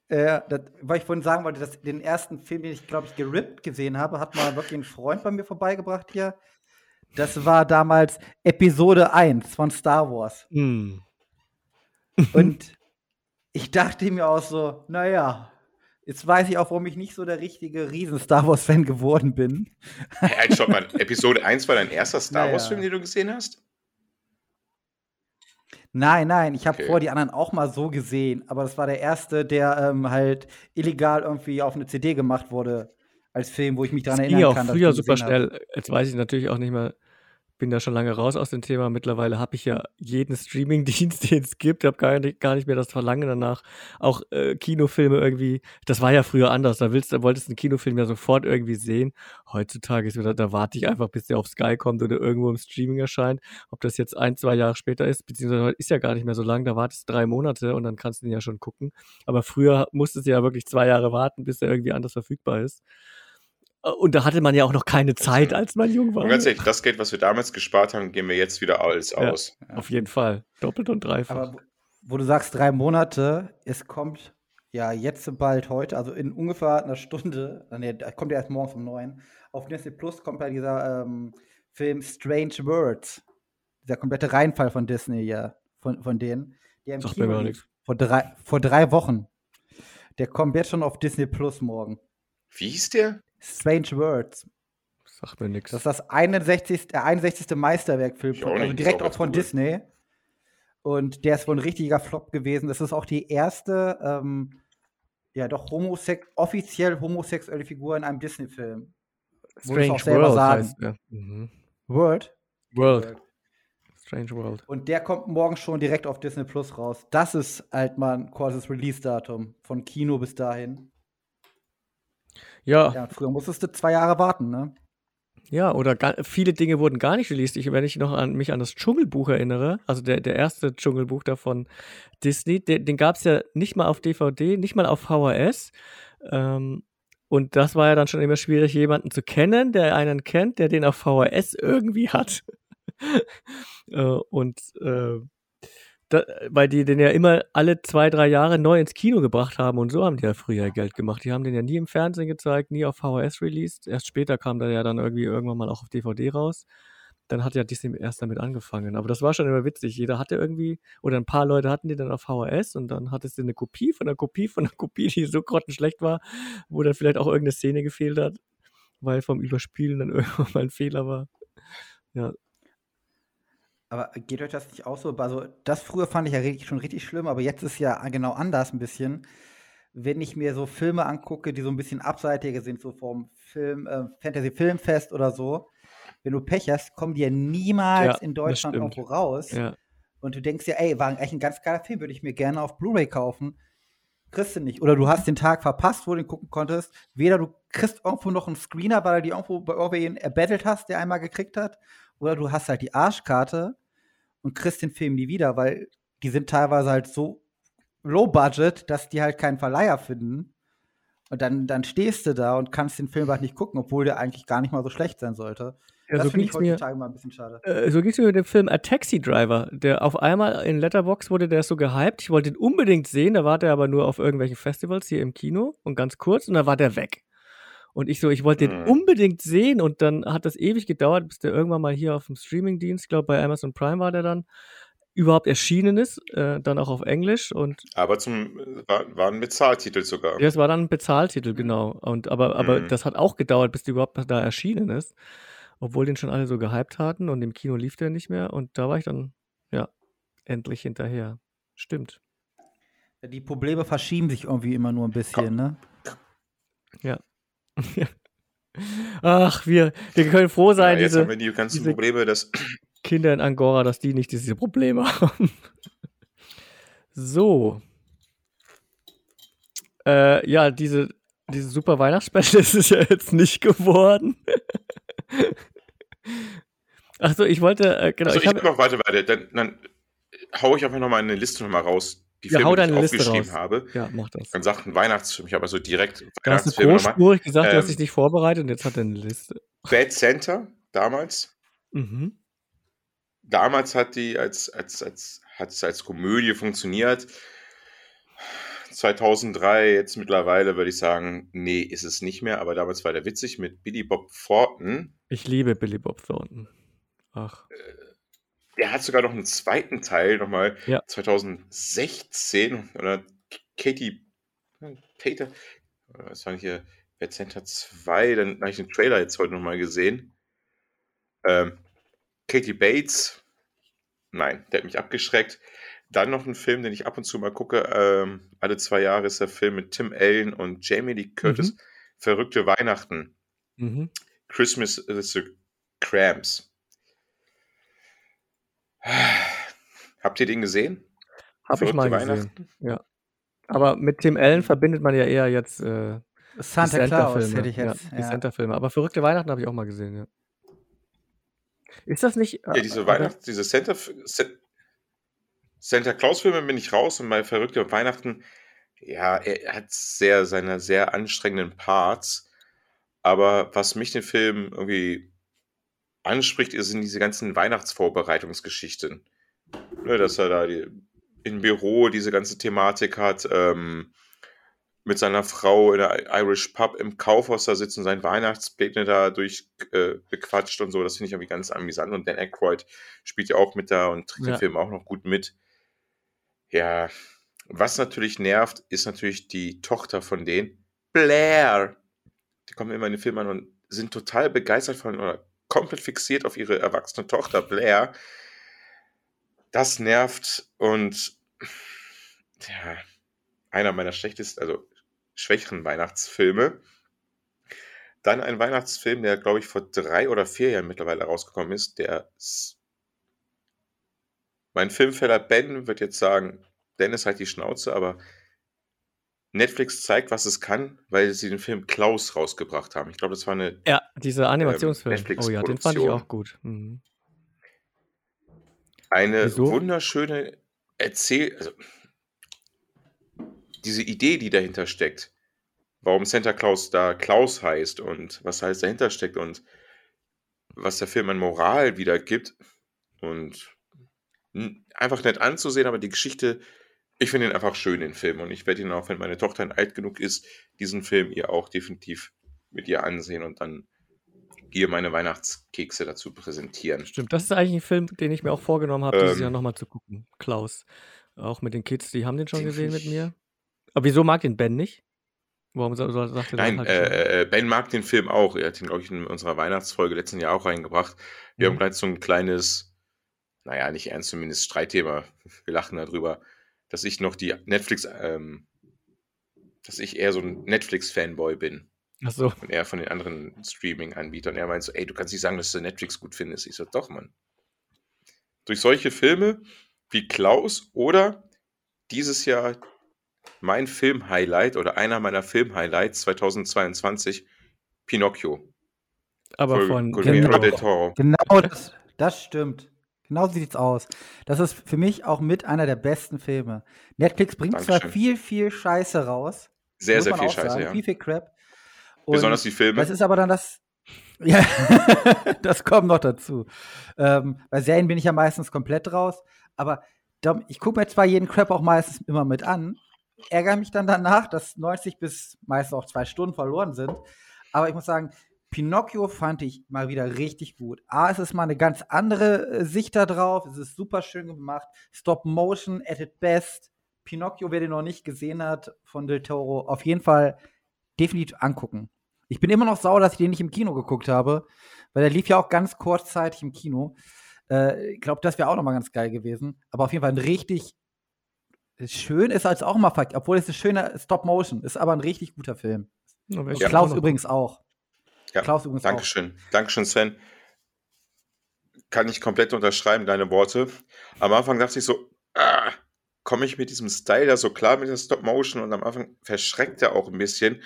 [0.08, 3.16] äh, das, weil ich vorhin sagen wollte, dass den ersten Film, den ich, glaube ich,
[3.16, 6.36] gerippt gesehen habe, hat mal wirklich ein Freund bei mir vorbeigebracht hier.
[7.16, 10.46] Das war damals Episode 1 von Star Wars.
[10.52, 11.02] Hm.
[12.34, 12.74] Und
[13.54, 15.52] ich dachte mir auch so, naja,
[16.06, 19.70] jetzt weiß ich auch, warum ich nicht so der richtige Riesen-Star Wars-Fan geworden bin.
[20.20, 20.88] Hey, halt, stopp mal.
[21.00, 22.54] Episode 1 war dein erster Star Naja.
[22.54, 23.64] Wars-Film, den du gesehen hast?
[25.92, 26.88] Nein, nein, ich habe Okay.
[26.88, 30.48] vor die anderen auch mal so gesehen, aber das war der erste, der ähm, halt
[30.76, 32.94] illegal irgendwie auf eine CD gemacht wurde
[33.40, 34.68] als Film, wo ich mich daran erinnern auch kann.
[34.68, 35.60] dass früher super schnell.
[35.76, 36.94] Jetzt weiß ich natürlich auch nicht mehr,
[37.60, 38.90] bin da schon lange raus aus dem Thema.
[38.90, 41.84] Mittlerweile habe ich ja jeden Streaming-Dienst, den es gibt.
[41.84, 43.62] Ich habe gar nicht, gar nicht mehr das Verlangen danach.
[44.00, 45.62] Auch äh, Kinofilme irgendwie.
[45.86, 46.78] Das war ja früher anders.
[46.78, 49.14] Da willst, da wolltest du einen Kinofilm ja sofort irgendwie sehen.
[49.52, 52.58] Heutzutage ist wieder, da warte ich einfach, bis der auf Sky kommt oder irgendwo im
[52.58, 53.42] Streaming erscheint.
[53.70, 56.36] Ob das jetzt ein, zwei Jahre später ist, beziehungsweise heute ist ja gar nicht mehr
[56.36, 56.64] so lang.
[56.64, 58.94] Da wartest du drei Monate und dann kannst du den ja schon gucken.
[59.26, 62.84] Aber früher musstest du ja wirklich zwei Jahre warten, bis der irgendwie anders verfügbar ist.
[63.84, 66.24] Äh, Und da hatte man ja auch noch keine Zeit, als man jung war.
[66.24, 69.12] Und ganz ehrlich, das Geld, was wir damals gespart haben, geben wir jetzt wieder alles
[69.12, 69.32] Ja.
[69.32, 69.58] aus.
[69.76, 70.44] Auf jeden Fall.
[70.62, 71.36] Doppelt und dreifach.
[71.36, 71.56] Aber
[72.02, 74.34] wo- du sagst drei Monate, es kommt
[74.72, 78.76] ja jetzt bald heute, also in ungefähr einer Stunde, nee, da kommt ja erst morgens
[78.76, 81.34] um neun, auf Disney Plus kommt ja dieser ähm,
[81.72, 83.24] Film Strange Words.
[83.84, 86.56] Dieser komplette Reinfall von Disney, ja, von, von denen.
[86.86, 87.66] Der im Sagt mir gar nichts.
[87.84, 89.26] Vor drei, vor drei Wochen.
[90.20, 91.98] Der kommt jetzt schon auf Disney Plus morgen.
[92.52, 93.22] Wie hieß der?
[93.40, 94.48] Strange Words.
[95.06, 95.72] Sagt mir nichts.
[95.72, 96.88] Das ist das 61.
[96.88, 97.56] Der 61.
[97.56, 99.34] Meisterwerkfilm, also nicht, direkt auch von cool.
[99.34, 99.80] Disney.
[100.82, 102.68] Und der ist wohl ein richtiger Flop gewesen.
[102.68, 104.62] Das ist auch die erste, ähm,
[105.34, 108.94] ja doch, homosex offiziell homosexuelle Figur in einem Disney-Film.
[109.56, 110.64] Es auch selber sagen.
[110.64, 110.96] heißt der.
[111.10, 111.50] Mhm.
[111.88, 112.34] World.
[112.76, 113.18] World.
[113.96, 114.64] Strange World.
[114.68, 117.06] Und der kommt morgen schon direkt auf Disney Plus raus.
[117.12, 119.56] Das ist halt mal ein kurzes Release-Datum.
[119.62, 120.92] Von Kino bis dahin.
[122.66, 124.74] Ja, Ja, früher musstest du zwei Jahre warten, ne?
[125.50, 127.58] ja, oder ga, viele Dinge wurden gar nicht released.
[127.58, 131.24] Ich, wenn ich noch an mich an das Dschungelbuch erinnere, also der, der erste Dschungelbuch
[131.24, 131.68] da von
[132.24, 135.72] Disney, den, den gab es ja nicht mal auf DVD, nicht mal auf VHS.
[136.32, 136.84] Ähm,
[137.30, 140.68] und das war ja dann schon immer schwierig, jemanden zu kennen, der einen kennt, der
[140.68, 142.44] den auf VHS irgendwie hat.
[143.92, 145.20] äh, und äh,
[146.10, 149.78] da, weil die den ja immer alle zwei, drei Jahre neu ins Kino gebracht haben
[149.78, 151.24] und so haben die ja früher Geld gemacht.
[151.24, 153.88] Die haben den ja nie im Fernsehen gezeigt, nie auf VHS released.
[153.88, 156.66] Erst später kam der ja dann irgendwie irgendwann mal auch auf DVD raus.
[157.28, 158.96] Dann hat ja Disney erst damit angefangen.
[158.96, 159.96] Aber das war schon immer witzig.
[159.96, 163.38] Jeder hatte irgendwie, oder ein paar Leute hatten die dann auf VHS und dann hattest
[163.38, 166.22] du eine Kopie von einer Kopie von einer Kopie, die so grottenschlecht war,
[166.70, 168.38] wo dann vielleicht auch irgendeine Szene gefehlt hat,
[169.02, 171.28] weil vom Überspielen dann irgendwann mal ein Fehler war.
[172.14, 172.34] Ja,
[173.90, 175.16] Aber geht euch das nicht auch so?
[175.18, 178.34] Also, das früher fand ich ja richtig, schon richtig schlimm, aber jetzt ist ja genau
[178.34, 179.26] anders ein bisschen.
[179.94, 183.88] Wenn ich mir so Filme angucke, die so ein bisschen abseitiger sind, so vom Film,
[183.88, 185.68] äh, Fantasy Filmfest oder so,
[186.24, 189.52] wenn du Pech hast, kommen die ja niemals Ja, in Deutschland irgendwo raus.
[189.52, 189.76] ja.
[190.22, 192.62] Und du denkst ja, ey, war eigentlich ein ganz geiler Film, würde ich mir gerne
[192.62, 193.58] auf Blu-ray kaufen.
[194.32, 194.82] Kriegst du nicht.
[194.82, 196.94] Oder du hast den Tag verpasst, wo du den gucken konntest.
[197.14, 200.90] Weder du kriegst irgendwo noch einen Screener, weil du die irgendwo bei irgendwen erbettelt hast,
[200.90, 201.80] der einmal gekriegt hat.
[202.20, 203.76] Oder du hast halt die Arschkarte
[204.42, 205.88] und kriegst den Film nie wieder, weil
[206.24, 207.42] die sind teilweise halt so
[208.04, 210.54] low budget, dass die halt keinen Verleiher finden.
[211.30, 214.18] Und dann, dann stehst du da und kannst den Film halt nicht gucken, obwohl der
[214.18, 215.78] eigentlich gar nicht mal so schlecht sein sollte.
[216.10, 217.62] Ja, das so finde ich ging's mir- heutzutage mal ein bisschen schade.
[217.64, 219.70] Äh, so ging es mir mit dem Film A Taxi Driver.
[219.72, 222.24] Der auf einmal in Letterbox wurde der so gehypt.
[222.24, 223.36] Ich wollte ihn unbedingt sehen.
[223.36, 226.56] Da war der aber nur auf irgendwelchen Festivals hier im Kino und ganz kurz und
[226.56, 227.24] dann war der weg.
[228.00, 228.88] Und ich so, ich wollte den Hm.
[228.88, 232.38] unbedingt sehen und dann hat das ewig gedauert, bis der irgendwann mal hier auf dem
[232.38, 234.46] Streamingdienst, ich glaube bei Amazon Prime war der dann,
[235.14, 238.56] überhaupt erschienen ist, äh, dann auch auf Englisch und Aber zum,
[238.88, 240.40] war, war ein Bezahltitel sogar.
[240.40, 241.92] ja, es war dann ein Bezahltitel, genau.
[241.92, 242.88] Und aber, aber Mhm.
[242.88, 245.14] das hat auch gedauert, bis der überhaupt da erschienen ist.
[245.82, 248.54] Obwohl den schon alle so gehypt hatten und im Kino lief der nicht mehr.
[248.54, 249.34] Und da war ich dann,
[249.72, 249.90] ja,
[250.46, 251.38] endlich hinterher.
[251.76, 252.22] Stimmt.
[253.26, 255.76] Die Probleme verschieben sich irgendwie immer nur ein bisschen, ne?
[259.22, 262.52] Ach, wir, wir können froh Ja, sein, jetzt diese haben wir die ganzen Probleme, dass
[263.04, 265.52] Kinder in Angora, dass die nicht diese Probleme haben.
[267.14, 267.82] so.
[270.06, 271.10] Äh, ja, diese,
[271.50, 274.38] diese super Weihnachtsspecial ist es ja jetzt nicht geworden.
[277.20, 278.30] Achso, ich wollte, äh, genau.
[278.30, 279.80] Also ich ich hab noch, warte, warte, dann, dann
[280.62, 283.52] hau ich einfach nochmal eine Liste nochmal raus, die Ja, Filme, die ich aufgeschrieben raus.
[283.52, 283.88] habe.
[283.94, 284.50] Ja, mach das.
[284.52, 287.78] Dann sagt ein Weihnachtsfilm, ich habe also direkt Da hast du Weihnachtsfilme großspurig gesagt, du
[287.78, 289.62] hast Ähm, dich nicht vorbereitet und jetzt hat er eine Liste.
[289.90, 291.58] Bad Center, damals.
[291.92, 292.38] Mhm.
[293.44, 297.28] Damals hat die als, als, als, hat es als Komödie funktioniert.
[298.92, 303.26] 2003, jetzt mittlerweile würde ich sagen, nee, ist es nicht mehr, aber damals war der
[303.26, 305.14] witzig mit Billy Bob Thornton.
[305.30, 306.68] Ich liebe Billy Bob Thornton.
[307.32, 307.66] Ach,
[308.80, 311.04] Der hat sogar noch einen zweiten Teil, nochmal Ja.
[311.06, 312.90] 2016.
[312.96, 313.24] Oder
[313.78, 314.26] Katie
[315.18, 315.52] Tater.
[316.30, 316.86] Das war nicht hier
[317.20, 318.36] Bad Center 2.
[318.36, 320.34] Dann habe ich den Trailer jetzt heute nochmal gesehen.
[321.46, 321.78] Ähm,
[322.48, 323.44] Katie Bates.
[324.32, 325.60] Nein, der hat mich abgeschreckt.
[326.10, 327.80] Dann noch ein Film, den ich ab und zu mal gucke.
[327.94, 331.76] Ähm, alle zwei Jahre ist der Film mit Tim Allen und Jamie Lee Curtis.
[332.18, 333.36] Verrückte Weihnachten.
[333.76, 334.10] mhm.
[334.48, 335.44] Christmas is the
[336.00, 336.69] Cramps.
[340.24, 341.04] Habt ihr den gesehen?
[341.68, 342.50] Hab ich mal gesehen.
[343.68, 346.20] Aber mit Tim Allen verbindet man ja eher jetzt äh,
[346.56, 347.58] die Santa Claus Santa-Filme.
[347.58, 348.04] hätte ich jetzt.
[348.06, 348.74] Ja, die Ja, Santa-Filme.
[348.76, 350.28] Aber verrückte Weihnachten habe ich auch mal gesehen, ja.
[352.06, 352.62] Ist das nicht.
[352.66, 353.94] Ja, diese äh, Weihnachts-, diese Santa,
[354.26, 354.46] Sa-
[355.80, 358.44] Santa Claus-Filme bin ich raus und bei Verrückte Weihnachten,
[359.00, 362.50] ja, er hat sehr, seine sehr anstrengenden Parts.
[363.22, 365.32] Aber was mich den Film irgendwie
[366.30, 369.26] anspricht, sind diese ganzen Weihnachtsvorbereitungsgeschichten.
[370.04, 370.88] Ne, dass er da die,
[371.44, 374.14] im Büro diese ganze Thematik hat, ähm,
[375.04, 379.30] mit seiner Frau in der Irish Pub im Kaufhaus da sitzt und seinen Weihnachtspläne da
[379.30, 381.04] durch äh, bequatscht und so.
[381.04, 382.14] Das finde ich irgendwie ganz amüsant.
[382.14, 382.86] Und Dan Aykroyd
[383.24, 384.54] spielt ja auch mit da und trägt Ja.
[384.56, 385.56] den Film auch noch gut mit.
[386.72, 387.10] Ja,
[387.68, 391.96] was natürlich nervt, ist natürlich die Tochter von denen, Blair.
[392.70, 396.46] Die kommen immer in den Film an und sind total begeistert von oder komplett fixiert
[396.46, 398.14] auf ihre erwachsene Tochter Blair.
[399.72, 401.38] Das nervt und
[402.68, 402.98] ja,
[403.70, 404.90] einer meiner schlechtesten, also
[405.36, 406.82] schwächeren Weihnachtsfilme.
[408.24, 412.30] Dann ein Weihnachtsfilm, der, glaube ich, vor drei oder vier Jahren mittlerweile rausgekommen ist, der
[414.74, 416.66] mein Filmfeller Ben wird jetzt sagen,
[417.00, 418.18] Dennis halt die Schnauze, aber
[419.52, 423.10] Netflix zeigt, was es kann, weil sie den Film Klaus rausgebracht haben.
[423.10, 425.16] Ich glaube, das war eine Ja, dieser Animationsfilm.
[425.28, 426.60] Ähm, oh ja, den fand ich auch gut.
[426.62, 427.02] Mhm.
[429.10, 429.72] Eine Wieso?
[429.72, 430.58] wunderschöne
[430.98, 431.56] Erzähl...
[431.58, 431.72] Also,
[433.86, 435.32] diese Idee, die dahinter steckt,
[436.02, 439.64] warum Santa Claus da Klaus heißt und was alles dahinter steckt und
[440.76, 442.56] was der Film an Moral wiedergibt
[443.22, 443.76] und
[444.94, 446.60] einfach nett anzusehen, aber die Geschichte,
[447.20, 449.70] ich finde ihn einfach schön, den Film und ich werde ihn auch, wenn meine Tochter
[449.78, 450.46] alt genug ist,
[450.80, 452.32] diesen Film ihr auch definitiv
[452.72, 453.88] mit ihr ansehen und dann
[454.72, 457.06] ihr meine Weihnachtskekse dazu präsentieren.
[457.06, 459.42] Stimmt, das ist eigentlich ein Film, den ich mir auch vorgenommen habe, dieses Ähm.
[459.44, 460.28] Jahr nochmal zu gucken.
[460.38, 460.86] Klaus.
[461.36, 463.34] Auch mit den Kids, die haben den schon Den gesehen mit mir.
[463.94, 465.04] Aber wieso mag den Ben nicht?
[465.74, 468.56] Warum sagt er das Nein, halt äh, Ben mag den Film auch.
[468.56, 471.16] Er hat ihn, glaube ich, in unserer Weihnachtsfolge letzten Jahr auch reingebracht.
[471.58, 471.74] Wir Mhm.
[471.74, 472.94] haben gleich so ein kleines,
[473.64, 475.24] naja, nicht ernst, zumindest Streitthema.
[475.66, 476.42] Wir lachen darüber,
[476.90, 478.68] dass ich noch die Netflix, ähm,
[479.86, 481.90] dass ich eher so ein Netflix-Fanboy bin
[482.26, 482.52] Ach so.
[482.62, 484.56] und er von den anderen Streaming-Anbietern.
[484.56, 486.68] Er meint so, ey, du kannst nicht sagen, dass du Netflix gut findest.
[486.68, 487.34] Ich so, doch, Mann.
[488.66, 489.62] Durch solche Filme
[490.10, 491.50] wie Klaus oder
[492.12, 492.78] dieses Jahr
[493.62, 497.46] mein Film-Highlight oder einer meiner Film-Highlights 2022,
[498.06, 498.68] Pinocchio.
[499.58, 500.58] Aber von Guillermo Genau.
[500.60, 501.14] del Toro.
[501.16, 502.92] Genau, das, das stimmt.
[503.30, 504.08] Genau so sieht's aus.
[504.46, 506.84] Das ist für mich auch mit einer der besten Filme.
[507.18, 508.12] Netflix bringt zwar Dankeschön.
[508.12, 509.70] viel, viel Scheiße raus.
[510.00, 510.92] Sehr, sehr viel Scheiße, sagen, ja.
[510.92, 511.52] Viel, viel Crap.
[512.26, 513.00] Und Besonders die Filme.
[513.00, 513.80] Das ist aber dann das.
[514.42, 514.64] Ja,
[515.62, 516.66] das kommt noch dazu.
[517.18, 519.44] Ähm, bei Serien bin ich ja meistens komplett raus.
[519.76, 520.02] Aber
[520.70, 522.96] ich gucke mir zwar jeden Crap auch meistens immer mit an,
[523.50, 527.14] ärgere mich dann danach, dass 90 bis meist auch zwei Stunden verloren sind.
[527.74, 528.32] Aber ich muss sagen,
[528.72, 531.02] Pinocchio fand ich mal wieder richtig gut.
[531.08, 533.66] A, es ist mal eine ganz andere äh, Sicht da drauf.
[533.66, 534.88] Es ist super schön gemacht.
[535.12, 536.92] Stop Motion at its best.
[537.24, 540.58] Pinocchio, wer den noch nicht gesehen hat, von Del Toro, auf jeden Fall
[541.20, 542.10] definitiv angucken.
[542.48, 544.66] Ich bin immer noch sauer, dass ich den nicht im Kino geguckt habe,
[545.14, 547.16] weil der lief ja auch ganz kurzzeitig im Kino.
[547.70, 549.80] Äh, ich glaube, das wäre auch noch mal ganz geil gewesen.
[549.92, 550.96] Aber auf jeden Fall ein richtig
[552.06, 555.54] schön ist als auch mal, obwohl es ein schöner Stop Motion ist, aber ein richtig
[555.54, 556.10] guter Film.
[556.48, 557.82] Ja, Klaus übrigens auch.
[558.54, 559.10] Ja, Klaus übrigens auch.
[559.10, 559.58] Dankeschön.
[559.72, 560.40] Dankeschön, Sven.
[562.10, 563.88] Kann ich komplett unterschreiben, deine Worte.
[564.40, 565.92] Am Anfang dachte ich so, ah,
[566.44, 570.02] komme ich mit diesem Style da so klar mit der Stop-Motion und am Anfang verschreckt
[570.02, 570.82] er auch ein bisschen.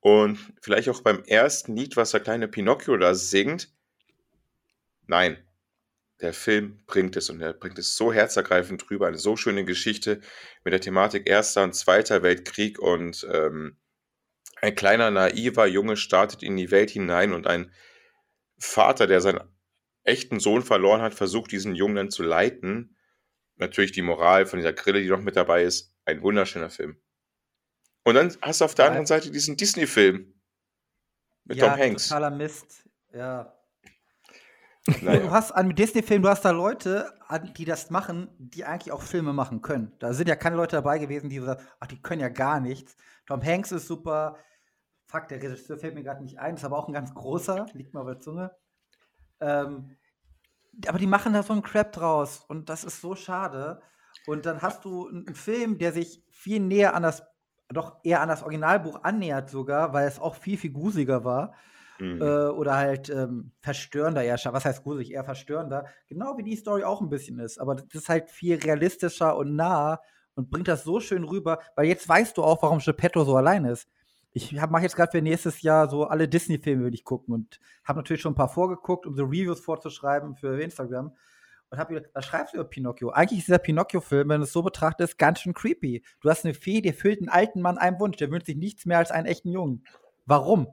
[0.00, 3.72] Und vielleicht auch beim ersten Lied, was der kleine Pinocchio da singt.
[5.06, 5.44] Nein,
[6.20, 9.08] der Film bringt es und er bringt es so herzergreifend drüber.
[9.08, 10.20] Eine so schöne Geschichte
[10.64, 13.76] mit der Thematik Erster und Zweiter Weltkrieg und ähm,
[14.62, 17.72] ein kleiner, naiver Junge startet in die Welt hinein und ein
[18.58, 19.40] Vater, der seinen
[20.04, 22.96] echten Sohn verloren hat, versucht diesen Jungen dann zu leiten.
[23.56, 25.94] Natürlich die Moral von dieser Grille, die noch mit dabei ist.
[26.04, 26.96] Ein wunderschöner Film.
[28.04, 30.32] Und dann hast du auf der anderen Seite diesen Disney-Film
[31.44, 32.08] mit ja, Tom Hanks.
[32.08, 32.88] totaler Mist.
[33.12, 33.52] Ja.
[35.00, 35.20] Naja.
[35.20, 37.12] Du hast an Disney-Filmen, du hast da Leute,
[37.56, 39.92] die das machen, die eigentlich auch Filme machen können.
[39.98, 42.58] Da sind ja keine Leute dabei gewesen, die so sagen, ach, die können ja gar
[42.58, 42.96] nichts.
[43.26, 44.38] Tom Hanks ist super.
[45.12, 47.92] Fuck, der Regisseur fällt mir gerade nicht ein, ist aber auch ein ganz großer, liegt
[47.94, 48.50] mir auf der Zunge.
[49.40, 49.96] Ähm,
[50.86, 53.82] aber die machen da so einen Crap draus und das ist so schade.
[54.26, 57.22] Und dann hast du einen Film, der sich viel näher an das,
[57.68, 61.54] doch eher an das Originalbuch annähert sogar, weil es auch viel, viel gruseliger war
[61.98, 62.22] Mhm.
[62.22, 64.38] äh, oder halt ähm, verstörender eher.
[64.38, 65.12] scha- Was heißt gruselig?
[65.12, 65.84] Eher verstörender.
[66.08, 67.60] Genau wie die Story auch ein bisschen ist.
[67.60, 70.00] Aber das ist halt viel realistischer und nah
[70.34, 73.66] und bringt das so schön rüber, weil jetzt weißt du auch, warum Geppetto so allein
[73.66, 73.88] ist.
[74.34, 77.98] Ich mache jetzt gerade für nächstes Jahr so alle Disney-Filme will ich gucken und habe
[77.98, 81.14] natürlich schon ein paar vorgeguckt, um so Reviews vorzuschreiben für Instagram.
[81.70, 83.10] Und habe gedacht, was schreibst du über Pinocchio?
[83.10, 86.04] Eigentlich ist dieser Pinocchio-Film, wenn du es so betrachtest, ganz schön creepy.
[86.20, 88.18] Du hast eine Fee, die erfüllt einen alten Mann einen Wunsch.
[88.18, 89.84] Der wünscht sich nichts mehr als einen echten Jungen.
[90.26, 90.68] Warum?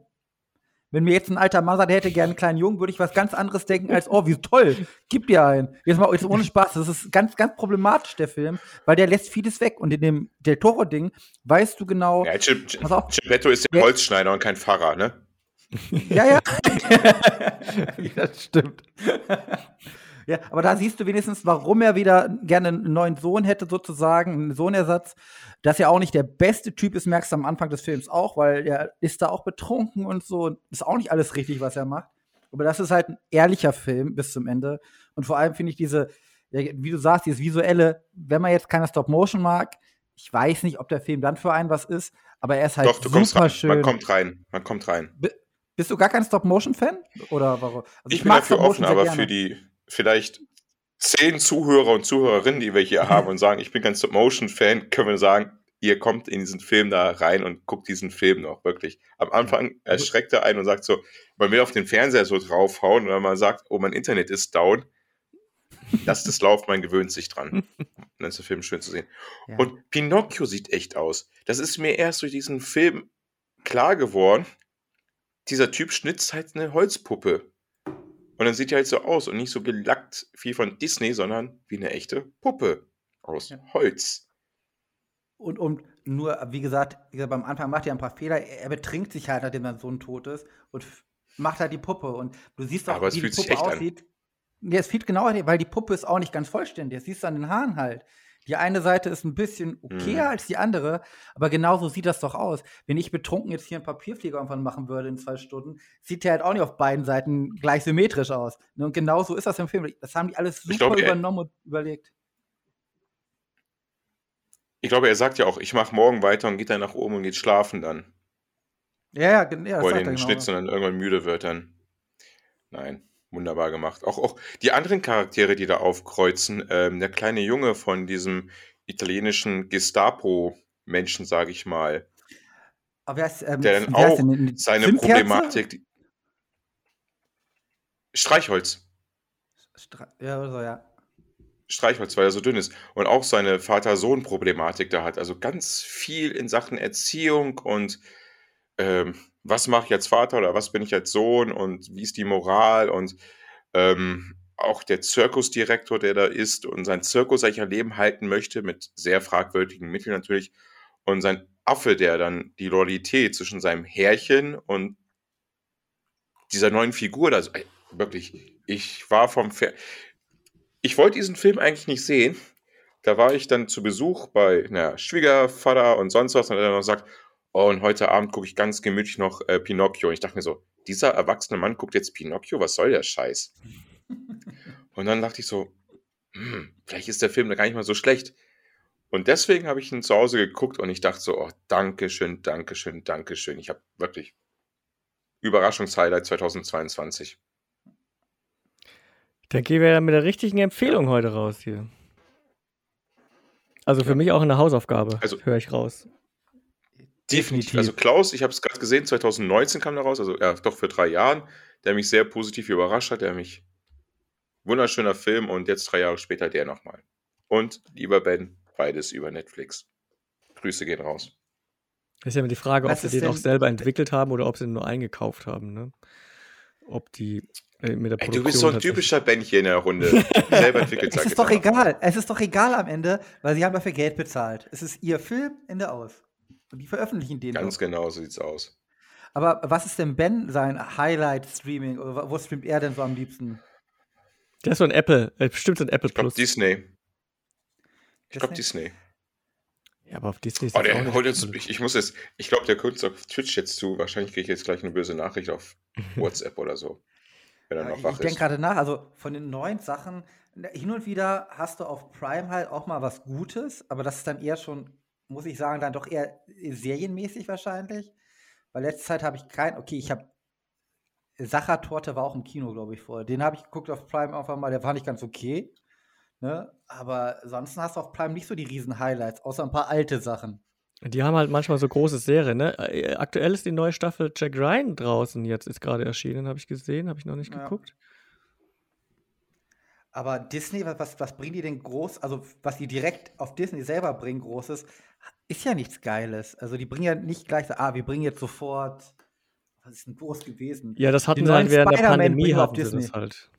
[0.92, 3.00] Wenn mir jetzt ein alter Mann sagt, der hätte gerne einen kleinen Jungen, würde ich
[3.00, 4.76] was ganz anderes denken als, oh, wie toll,
[5.10, 5.76] gib dir einen.
[5.86, 9.30] Jetzt mal jetzt ohne Spaß, das ist ganz, ganz problematisch, der Film, weil der lässt
[9.30, 9.80] vieles weg.
[9.80, 11.12] Und in dem Del Toro-Ding
[11.44, 13.16] weißt du genau, Ja, Chip, Pass auf.
[13.16, 13.84] Geppetto ist der.
[13.84, 15.14] Holzschneider und kein Pfarrer, ne?
[15.92, 16.40] Ja, ja.
[17.98, 18.82] ja, das stimmt.
[20.30, 24.34] Ja, aber da siehst du wenigstens, warum er wieder gerne einen neuen Sohn hätte, sozusagen,
[24.34, 25.16] einen Sohnersatz.
[25.64, 28.38] Dass er auch nicht der beste Typ ist, merkst du am Anfang des Films auch,
[28.38, 30.44] weil er ist da auch betrunken und so.
[30.44, 32.10] und Ist auch nicht alles richtig, was er macht.
[32.52, 34.80] Aber das ist halt ein ehrlicher Film bis zum Ende.
[35.16, 36.10] Und vor allem finde ich diese,
[36.52, 39.78] wie du sagst, dieses visuelle, wenn man jetzt keine Stop-Motion mag,
[40.14, 42.88] ich weiß nicht, ob der Film dann für einen was ist, aber er ist halt
[42.88, 43.50] Doch, du kommst super rein.
[43.50, 43.70] schön.
[43.70, 44.46] Man kommt rein.
[44.52, 45.12] Man kommt rein.
[45.76, 47.00] Bist du gar kein Stop-Motion-Fan?
[47.32, 47.82] Oder warum?
[48.04, 49.58] Also ich, bin dafür Stop-Motion offen, aber für die
[49.90, 50.42] vielleicht
[50.98, 55.10] zehn Zuhörer und Zuhörerinnen, die wir hier haben und sagen, ich bin kein Stop-Motion-Fan, können
[55.10, 55.52] wir sagen,
[55.82, 59.00] ihr kommt in diesen Film da rein und guckt diesen Film noch wirklich.
[59.18, 61.02] Am Anfang erschreckt er einen und sagt so,
[61.38, 64.56] man will auf den Fernseher so draufhauen und dann man sagt, oh, mein Internet ist
[64.56, 64.86] down.
[66.06, 67.68] Lasst es laufen, man gewöhnt sich dran.
[68.20, 69.08] Dann ist der Film schön zu sehen.
[69.48, 69.58] Ja.
[69.58, 71.30] Und Pinocchio sieht echt aus.
[71.46, 73.10] Das ist mir erst durch diesen Film
[73.64, 74.46] klar geworden.
[75.48, 77.52] Dieser Typ schnitzt halt eine Holzpuppe.
[78.40, 81.60] Und dann sieht er halt so aus und nicht so gelackt wie von Disney, sondern
[81.68, 82.88] wie eine echte Puppe
[83.22, 83.60] aus Ja.
[83.74, 84.30] Holz.
[85.38, 88.42] Und, und nur, wie gesagt, wie gesagt, beim Anfang macht er ein paar Fehler.
[88.42, 90.86] Er, betrinkt sich halt, nachdem sein Sohn tot ist und
[91.36, 92.08] macht halt die Puppe.
[92.14, 93.78] Und du siehst auch, Aber es wie fühlt die sich Puppe echt an.
[93.78, 94.06] aussieht.
[94.62, 97.00] Ja, es fühlt genau, weil die Puppe ist auch nicht ganz vollständig.
[97.00, 98.06] Das siehst du an den Haaren halt.
[98.50, 100.30] Die eine Seite ist ein bisschen okayer Mhm.
[100.32, 101.02] als die andere,
[101.36, 102.64] aber genauso sieht das doch aus.
[102.88, 106.32] Wenn ich betrunken jetzt hier einen Papierflieger irgendwann machen würde in zwei Stunden, sieht der
[106.32, 108.58] halt auch nicht auf beiden Seiten gleich symmetrisch aus.
[108.76, 109.94] Ne, Und genauso ist das im Film.
[110.02, 112.12] Das haben die alles super glaube, er- übernommen und überlegt.
[114.82, 117.16] Ich glaube, er sagt ja auch, ich mache morgen weiter und geht dann nach oben
[117.16, 118.14] und geht schlafen dann.
[119.12, 120.18] Ja, ja, ja wo er den genau.
[120.18, 121.74] schnitzt und dann irgendwann müde wird dann.
[122.72, 124.04] Nein, wunderbar gemacht.
[124.04, 128.50] Auch, auch die anderen Charaktere, die da aufkreuzen, ähm, der kleine Junge von diesem
[128.86, 132.08] italienischen Gestapo-Menschen, sage ich mal,
[133.06, 135.08] Aber wer ist, ähm, der dann auch denn eine seine Zündkerze?
[135.08, 135.82] Problematik.
[138.14, 138.88] Streichholz.
[139.76, 140.86] Stra ja, oder so, ja.
[141.68, 142.74] Streichholz, weil er so dünn ist.
[142.96, 145.20] Und auch seine Vater-Sohn-Problematik da hat.
[145.20, 148.00] Also ganz viel in Sachen Erziehung und
[148.80, 149.14] ähm,
[149.44, 152.26] was mache ich als Vater oder was bin ich als Sohn und wie ist die
[152.26, 153.16] Moral und
[153.74, 158.90] ähm, auch der Zirkusdirektor, der da ist und sein Zirkus eigentlich Leben halten möchte, mit
[158.96, 160.52] sehr fragwürdigen Mitteln natürlich.
[161.06, 164.98] Und sein Affe, der dann die Loyalität zwischen seinem Herrchen und
[166.52, 169.74] dieser neuen Figur, da, ey, wirklich, ich war vom Fer
[170.82, 172.38] ich wollte diesen Film eigentlich nicht sehen.
[173.02, 176.72] Da war ich dann zu Besuch bei na, Schwiegervater und sonst was und er dann
[176.72, 180.10] noch gesagt, oh, und heute Abend gucke ich ganz gemütlich noch äh, Pinocchio.
[180.10, 183.54] Und ich dachte mir so, dieser erwachsene Mann guckt jetzt Pinocchio, was soll der Scheiß?
[184.94, 185.72] und dann dachte ich so,
[186.34, 188.34] hm, vielleicht ist der Film da gar nicht mal so schlecht.
[189.10, 193.04] Und deswegen habe ich ihn zu Hause geguckt und ich dachte so, oh, Dankeschön, Dankeschön,
[193.04, 193.58] Dankeschön.
[193.58, 194.36] Ich habe wirklich
[195.42, 197.40] Überraschungshighlight 2022.
[199.50, 201.90] Dann gehen wir ja mit der richtigen Empfehlung heute raus hier.
[203.86, 204.16] Also für Ja.
[204.16, 206.08] mich auch eine Hausaufgabe, Also- höre ich raus.
[207.32, 207.78] Definitiv.
[207.78, 210.88] Also Klaus, ich habe es gerade gesehen, 2019 kam der raus, also ja, doch für
[210.88, 211.44] drei Jahren,
[211.84, 213.64] der mich sehr positiv überrascht hat, der mich
[214.64, 217.02] Wunderschöner Film und jetzt drei Jahre später der nochmal.
[217.48, 219.88] Und lieber Ben, beides über Netflix.
[220.56, 221.32] Grüße gehen raus.
[222.26, 224.46] Ist ja immer die Frage, Was ob sie ist den auch selber entwickelt haben oder
[224.46, 225.74] ob sie den nur eingekauft haben.
[225.74, 225.92] Ne?
[226.86, 227.42] Ob die
[227.82, 230.08] äh, mit der Ey, Produktion du bist so ein typischer Ben hier in der Runde.
[230.52, 231.98] Selber entwickelt, Es sag ist jetzt doch egal.
[232.02, 234.68] Es ist doch egal am Ende, weil sie haben dafür Geld bezahlt.
[234.72, 236.29] Es ist ihr Film, Ende aus.
[236.72, 237.58] Und die veröffentlichen den.
[237.58, 237.78] Ganz doch.
[237.78, 238.80] genau, so sieht's aus.
[239.34, 241.98] Aber was ist denn Ben sein Highlight-Streaming?
[242.00, 243.60] Oder wo streamt er denn so am liebsten?
[244.64, 246.34] Der ist so ein Apple, äh, bestimmt so ein Apple Ich glaube Plus.
[246.34, 246.84] Disney.
[248.30, 248.92] Ich glaube Disney?
[250.04, 252.14] Ja, aber auf Disney ist Oh, auch der nicht holt jetzt, ich, ich muss jetzt,
[252.38, 253.98] ich glaube, der guckt auf Twitch jetzt zu.
[253.98, 255.78] Wahrscheinlich kriege ich jetzt gleich eine böse Nachricht auf
[256.16, 257.04] WhatsApp oder so.
[257.70, 258.40] Wenn er Ja, noch ich wach denke ist.
[258.40, 260.24] gerade nach, also von den neuen Sachen,
[260.74, 264.28] hin und wieder hast du auf Prime halt auch mal was Gutes, aber das ist
[264.28, 264.90] dann eher schon,
[265.30, 268.14] muss ich sagen, dann doch eher serienmäßig wahrscheinlich.
[268.74, 270.30] Weil letzte Zeit habe ich kein, okay, ich habe
[271.38, 273.26] Sachertorte war auch im Kino, glaube ich, vorher.
[273.26, 275.74] Den habe ich geguckt auf Prime einfach mal, der fand ich ganz okay.
[276.42, 276.72] Ne?
[276.88, 280.20] Aber ansonsten hast du auf Prime nicht so die riesen Highlights, außer ein paar alte
[280.20, 280.62] Sachen.
[281.02, 282.78] Die haben halt manchmal so große Serien, ne?
[282.78, 286.68] Äh, Aktuell ist die neue Staffel Jack Ryan draußen jetzt, ist gerade erschienen, habe ich
[286.68, 287.64] gesehen, habe ich noch nicht Ja.
[287.64, 287.96] geguckt.
[290.12, 292.18] Aber Disney, was, was, was bringen die denn groß?
[292.18, 294.86] Also, was die direkt auf Disney selber bringen, Großes,
[295.48, 296.56] ist ja nichts Geiles.
[296.56, 299.16] Also, die bringen ja nicht gleich so, ah, wir bringen jetzt sofort.
[299.84, 300.94] Was ist denn groß gewesen?
[300.98, 303.12] Ja, das hatten sie halt während der Spider-Man Pandemie, hatten sie das Disney.
[303.12, 303.52] halt.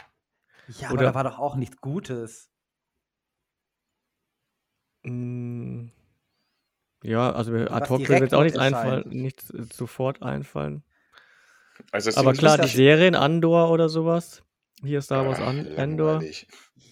[0.69, 2.51] Ja, aber Oder- da war doch auch nichts Gutes.
[5.03, 5.89] Mm,
[7.03, 9.63] Ja, also mir ad was hoc würde direkt jetzt auch noch nichts einfallen, nichts äh,
[9.73, 10.83] sofort einfallen.
[11.93, 14.43] Also, Aber klar, ist, die Serien, Andor oder sowas.
[14.83, 16.13] Hier Star Wars Ah, An Andor.
[16.15, 16.47] langweilig.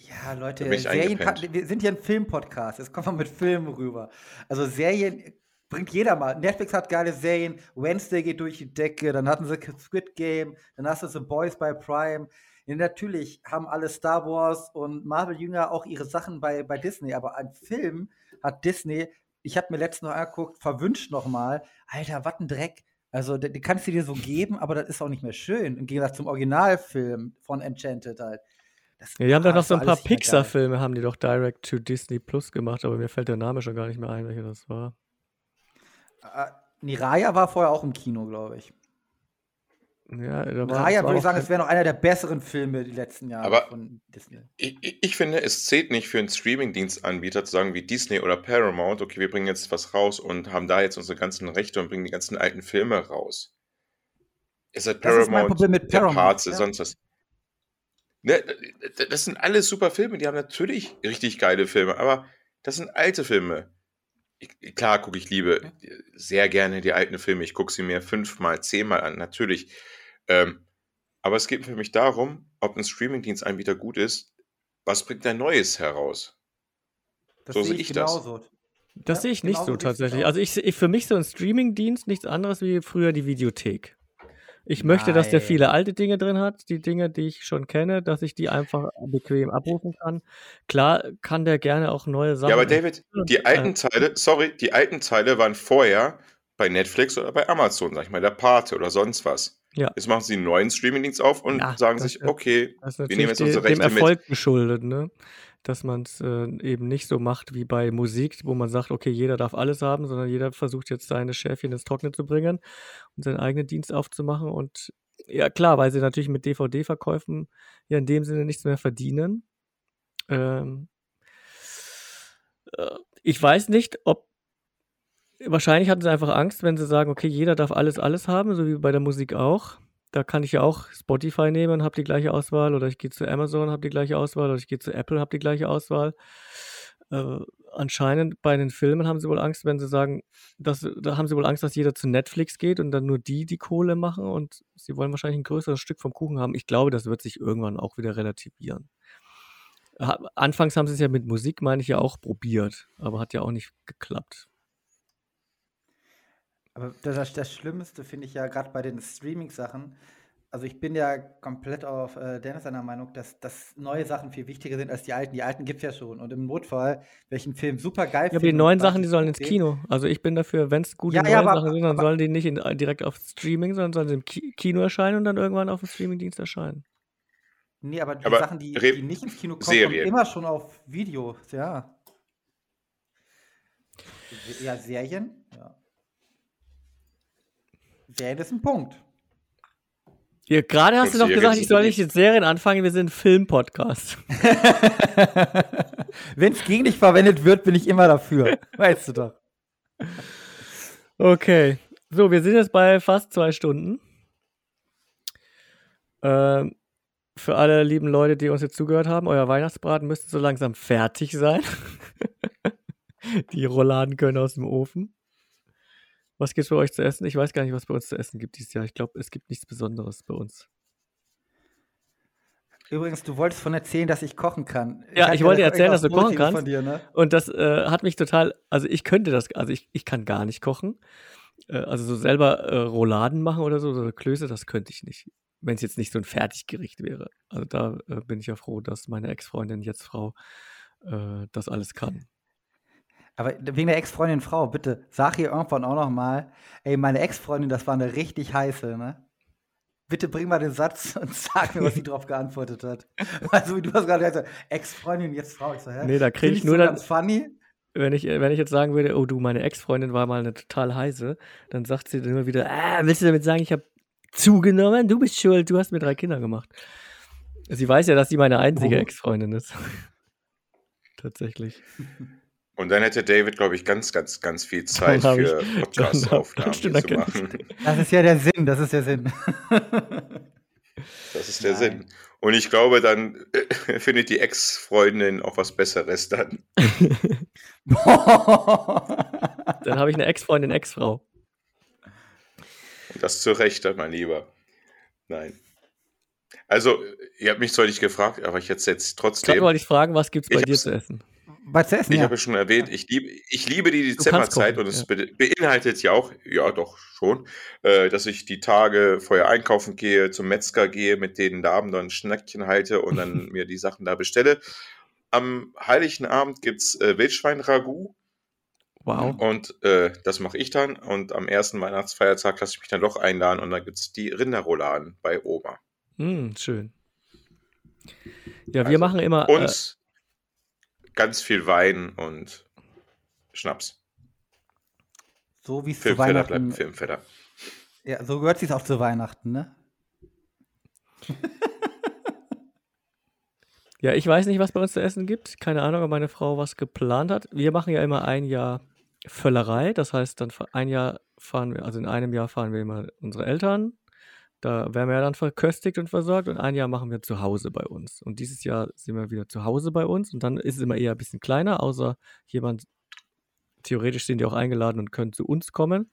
[0.09, 2.79] Ja, Leute, Serien kann, wir sind hier ein Filmpodcast.
[2.79, 4.09] Jetzt kommen wir mit Filmen rüber.
[4.49, 5.35] Also Serien
[5.69, 6.39] bringt jeder mal.
[6.39, 7.61] Netflix hat geile Serien.
[7.75, 9.13] Wednesday geht durch die Decke.
[9.13, 10.57] Dann hatten sie Squid Game.
[10.77, 12.29] Dann hast du The Boys bei Prime.
[12.67, 17.15] Ja, natürlich haben alle Star Wars und Marvel-Jünger auch ihre Sachen bei, bei Disney.
[17.15, 18.11] Aber an Film
[18.43, 19.09] hat Disney,
[19.43, 21.63] ich habe mir letztens noch angeguckt, verwünscht noch mal.
[21.87, 22.85] Alter, was ein Dreck.
[23.11, 25.79] Also, den kannst du dir so geben, aber das ist auch nicht mehr schön.
[25.79, 28.41] Im Gegensatz zum Originalfilm von Enchanted halt.
[28.99, 29.97] Das, Ja, die haben doch noch so ein paar.
[29.97, 33.75] Pixar-Filme, haben die doch direct to Disney Plus gemacht, aber mir fällt der Name schon
[33.75, 34.95] gar nicht mehr ein, welcher das war.
[36.23, 36.47] Äh,
[36.81, 38.73] Niraya war vorher auch im Kino, glaube ich.
[40.11, 42.41] Ja, da war, Niraya das war würde ich sagen, es wäre noch einer der besseren
[42.41, 44.41] Filme die letzten Jahre Aber- von Disney.
[44.57, 49.03] Ich, ich finde, es zählt nicht für einen Streaming-Dienstanbieter zu sagen wie Disney oder Paramount,
[49.03, 52.05] okay, wir bringen jetzt was raus und haben da jetzt unsere ganzen Rechte und bringen
[52.05, 53.55] die ganzen alten Filme raus.
[54.73, 56.57] Ist halt Das ist mein Paramount, Problem mit der Paramount, Parze, ja.
[56.57, 56.95] sonst was.
[58.23, 58.43] Ne,
[59.11, 62.27] das sind alles super Filme, die haben natürlich richtig geile Filme, aber
[62.63, 63.73] das sind alte Filme.
[64.41, 65.73] Ich, klar gucke ich liebe
[66.15, 67.45] sehr gerne die alten Filme.
[67.45, 69.73] Ich gucke sie mir fünfmal, zehnmal an, natürlich.
[70.29, 70.67] Ähm,
[71.23, 74.35] aber es geht für mich darum, ob ein Streamingdienstanbieter gut ist,
[74.85, 76.39] was bringt ein Neues heraus?
[77.45, 78.23] Das So sehe sehe ich das.
[78.23, 78.45] genauso.
[78.95, 80.25] Das Ja, sehe ich nicht genau so tatsächlich.
[80.25, 83.98] Also ich, ich für mich so ein Streamingdienst nichts anderes wie früher die Videothek.
[84.71, 85.47] Ich möchte, dass der Nein.
[85.47, 88.91] viele alte Dinge drin hat, die Dinge, die ich schon kenne, dass ich die einfach
[89.07, 90.21] bequem abrufen kann.
[90.69, 92.51] Klar kann der gerne auch neue Sachen.
[92.51, 96.19] Ja, aber David, die äh, alten Teile, sorry, die alten Teile waren vorher
[96.59, 99.59] bei Netflix oder bei Amazon, sag ich mal, der Pate oder sonst was.
[99.73, 99.91] Ja.
[99.97, 103.41] Jetzt machen sie einen neuen Streamingdienst auf und Ja, sagen sich, okay, wir nehmen jetzt
[103.41, 104.03] unsere dem Rechte mit.
[104.03, 105.11] Erfolg geschuldet, ne?
[105.63, 109.11] Dass man es äh, eben nicht so macht wie bei Musik, wo man sagt, okay,
[109.11, 112.61] jeder darf alles haben, sondern jeder versucht jetzt seine Schäfchen ins Trockene zu bringen
[113.17, 114.49] und seinen eigenen Dienst aufzumachen.
[114.51, 114.93] Und
[115.27, 117.49] ja, klar, weil sie natürlich mit DVD-Verkäufen
[117.89, 119.45] ja in dem Sinne nichts mehr verdienen.
[120.29, 120.89] Ähm,
[122.77, 122.91] äh,
[123.23, 124.29] ich weiß nicht, ob
[125.45, 128.67] wahrscheinlich hatten sie einfach Angst, wenn sie sagen, okay, jeder darf alles, alles haben, so
[128.67, 129.79] wie bei der Musik auch.
[130.11, 133.11] Da kann ich ja auch Spotify nehmen und habe die gleiche Auswahl oder ich gehe
[133.11, 136.15] zu Amazon, habe die gleiche Auswahl oder ich gehe zu Apple, habe die gleiche Auswahl.
[137.11, 137.39] Äh,
[137.73, 140.23] anscheinend bei den Filmen haben sie wohl Angst, wenn sie sagen,
[140.59, 143.47] dass, da haben sie wohl Angst, dass jeder zu Netflix geht und dann nur die
[143.47, 146.55] die Kohle machen und sie wollen wahrscheinlich ein größeres Stück vom Kuchen haben.
[146.55, 148.89] Ich glaube, das wird sich irgendwann auch wieder relativieren.
[149.99, 153.43] Anfangs haben sie es ja mit Musik, meine ich, ja auch probiert, aber hat ja
[153.43, 154.49] auch nicht geklappt.
[156.79, 159.97] Aber das, das Schlimmste finde ich ja gerade bei den Streaming-Sachen.
[160.51, 164.47] Also ich bin ja komplett auf äh, Dennis seiner Meinung, dass, dass neue Sachen viel
[164.47, 165.35] wichtiger sind als die alten.
[165.35, 166.21] Die alten gibt es ja schon.
[166.21, 169.39] Und im Notfall, welchen Film super geil Ja, aber die neuen Sachen, die sollen ins
[169.41, 169.79] Kino.
[169.89, 172.03] Also ich bin dafür, wenn es gute Ja, neue ja, aber- Sachen sind, dann aber-
[172.03, 175.25] sollen die nicht in, direkt auf Streaming, sondern sollen sie im Ki Kino erscheinen und
[175.25, 176.85] dann irgendwann auf dem Streamingdienst erscheinen.
[177.81, 180.81] Nee, aber die Aber Sachen, die, die nicht ins Kino kommen, kommen immer schon auf
[180.87, 181.95] Videos, ja.
[184.63, 185.38] Ja, Serien,
[188.09, 188.15] ja.
[188.17, 188.95] Serien ist ein Punkt.
[190.49, 193.11] Ja, gerade hast du doch gesagt, ich soll nicht mit Serien anfangen, wir sind ein
[193.11, 194.17] Film-Podcast.
[196.37, 198.59] Wenn es gegen dich verwendet wird, bin ich immer dafür.
[198.79, 199.35] Weißt du doch.
[201.19, 201.77] Okay.
[202.09, 204.01] So, wir sind jetzt bei fast zwei Stunden.
[206.23, 206.77] Ähm,
[207.37, 211.33] für alle lieben Leute, die uns jetzt zugehört haben, euer Weihnachtsbraten müsste so langsam fertig
[211.33, 211.61] sein.
[213.53, 215.15] die Rouladen können aus dem Ofen.
[216.39, 217.27] Was gibt's bei euch zu essen?
[217.27, 218.85] Ich weiß gar nicht, was bei uns zu essen gibt dieses Jahr.
[218.85, 220.69] Ich glaube, es gibt nichts Besonderes bei uns.
[222.91, 225.05] Übrigens, du wolltest von erzählen, dass ich kochen kann.
[225.15, 226.67] Ja, ich, wollte erzählen, dass du kochen kannst.
[226.67, 227.03] Dir, ne?
[227.13, 230.47] Und das äh, hat mich total, also ich könnte das, also ich, ich kann gar
[230.47, 230.99] nicht kochen.
[231.69, 235.31] Äh, also so selber äh, Rouladen machen oder so, oder Klöße, das könnte ich nicht.
[235.61, 237.29] Wenn es jetzt nicht so ein Fertiggericht wäre.
[237.51, 240.35] Also da äh, bin ich ja froh, dass meine Ex-Freundin, jetzt Frau,
[241.05, 242.27] äh, das alles kann.
[243.39, 246.51] Aber wegen der Ex-Freundin Frau, bitte sag ihr irgendwann auch noch mal,
[246.83, 249.25] ey, meine Ex-Freundin, das war eine richtig heiße, ne?
[250.09, 253.07] Bitte bring mal den Satz und sag mir, was sie darauf geantwortet hat.
[253.53, 255.73] Also wie du hast gerade gesagt, Ex-Freundin, jetzt Frau.
[255.73, 256.05] Ich so, hä?
[256.05, 257.49] Nee, da kriege ich nur so dann, ganz funny.
[257.95, 260.95] wenn ich, wenn ich jetzt sagen würde, oh du, meine Ex-Freundin war mal eine total
[260.97, 261.37] heiße,
[261.71, 263.85] dann sagt sie dann immer wieder, ah, willst du damit sagen, ich habe
[264.33, 265.07] zugenommen?
[265.07, 266.69] Du bist schuld, du hast mir drei Kinder gemacht.
[267.69, 268.99] Sie weiß ja, dass sie meine einzige Oh.
[268.99, 269.75] Ex-Freundin ist.
[271.19, 271.83] Tatsächlich.
[272.89, 276.89] Und dann hätte David, glaube ich, ganz, ganz, ganz viel Zeit für ich- Podcast-Aufnahmen zu
[276.89, 277.59] machen.
[277.85, 279.31] Das ist ja der Sinn, das ist der Sinn.
[281.35, 281.79] Das ist der Nein.
[281.81, 282.07] Sinn.
[282.41, 286.61] Und ich glaube, dann äh, findet die Ex-Freundin auch was Besseres dann.
[287.85, 287.99] Dann
[289.99, 291.21] habe ich eine Ex-Freundin, Ex-Frau.
[293.21, 294.47] Das zu Recht, mein Lieber.
[295.29, 295.61] Nein.
[296.69, 297.05] Also,
[297.39, 299.61] ihr habt mich zwar nicht gefragt, aber ich jetzt jetzt trotzdem.
[299.61, 301.23] wollte ich fragen, was gibt's bei Ich dir zu essen?
[301.71, 302.13] Was essen?
[302.13, 302.25] Ich ja.
[302.25, 305.15] habe schon erwähnt, ich liebe, ich liebe die Dezemberzeit und es ja.
[305.15, 307.47] be beinhaltet ja auch, ja doch schon,
[307.83, 312.07] äh, dass ich die Tage vorher einkaufen gehe, zum Metzger gehe, mit den Damen dann
[312.07, 314.61] ein Schnackchen halte und dann mir die Sachen da bestelle.
[315.31, 318.15] Am Heiligen Abend gibt es äh, Wildschwein-Ragout
[319.05, 319.41] Wow.
[319.41, 320.97] und äh, das mache ich dann.
[320.97, 324.29] Und am ersten Weihnachtsfeiertag lasse ich mich dann doch einladen und dann gibt es die
[324.29, 325.79] Rinderrouladen bei Oma.
[326.19, 326.93] Hm, schön.
[328.67, 329.49] Ja, wir Also, machen immer.
[329.49, 329.98] Äh, Und
[331.19, 332.65] ganz viel Wein und
[333.53, 334.01] Schnaps.
[335.63, 336.69] So wie es zu Filmfeder Weihnachten.
[336.69, 337.23] bleibt Filmfeder.
[338.05, 339.75] Ja, so gehört es auch zu Weihnachten, ne?
[344.01, 345.59] Ja, ich weiß nicht, was bei uns zu essen gibt.
[345.59, 347.49] Keine Ahnung, ob meine Frau was geplant hat.
[347.51, 348.87] Wir machen ja immer ein Jahr
[349.27, 349.93] Völlerei.
[349.93, 353.45] Das heißt, dann ein Jahr fahren wir, also in einem Jahr fahren wir immer unsere
[353.45, 353.98] Eltern.
[354.61, 356.49] Da werden wir dann verköstigt und versorgt.
[356.49, 358.23] Und ein Jahr machen wir zu Hause bei uns.
[358.23, 360.35] Und dieses Jahr sind wir wieder zu Hause bei uns.
[360.35, 362.17] Und dann ist es immer eher ein bisschen kleiner, außer
[362.47, 362.85] jemand,
[363.85, 366.11] theoretisch sind die auch eingeladen und können zu uns kommen.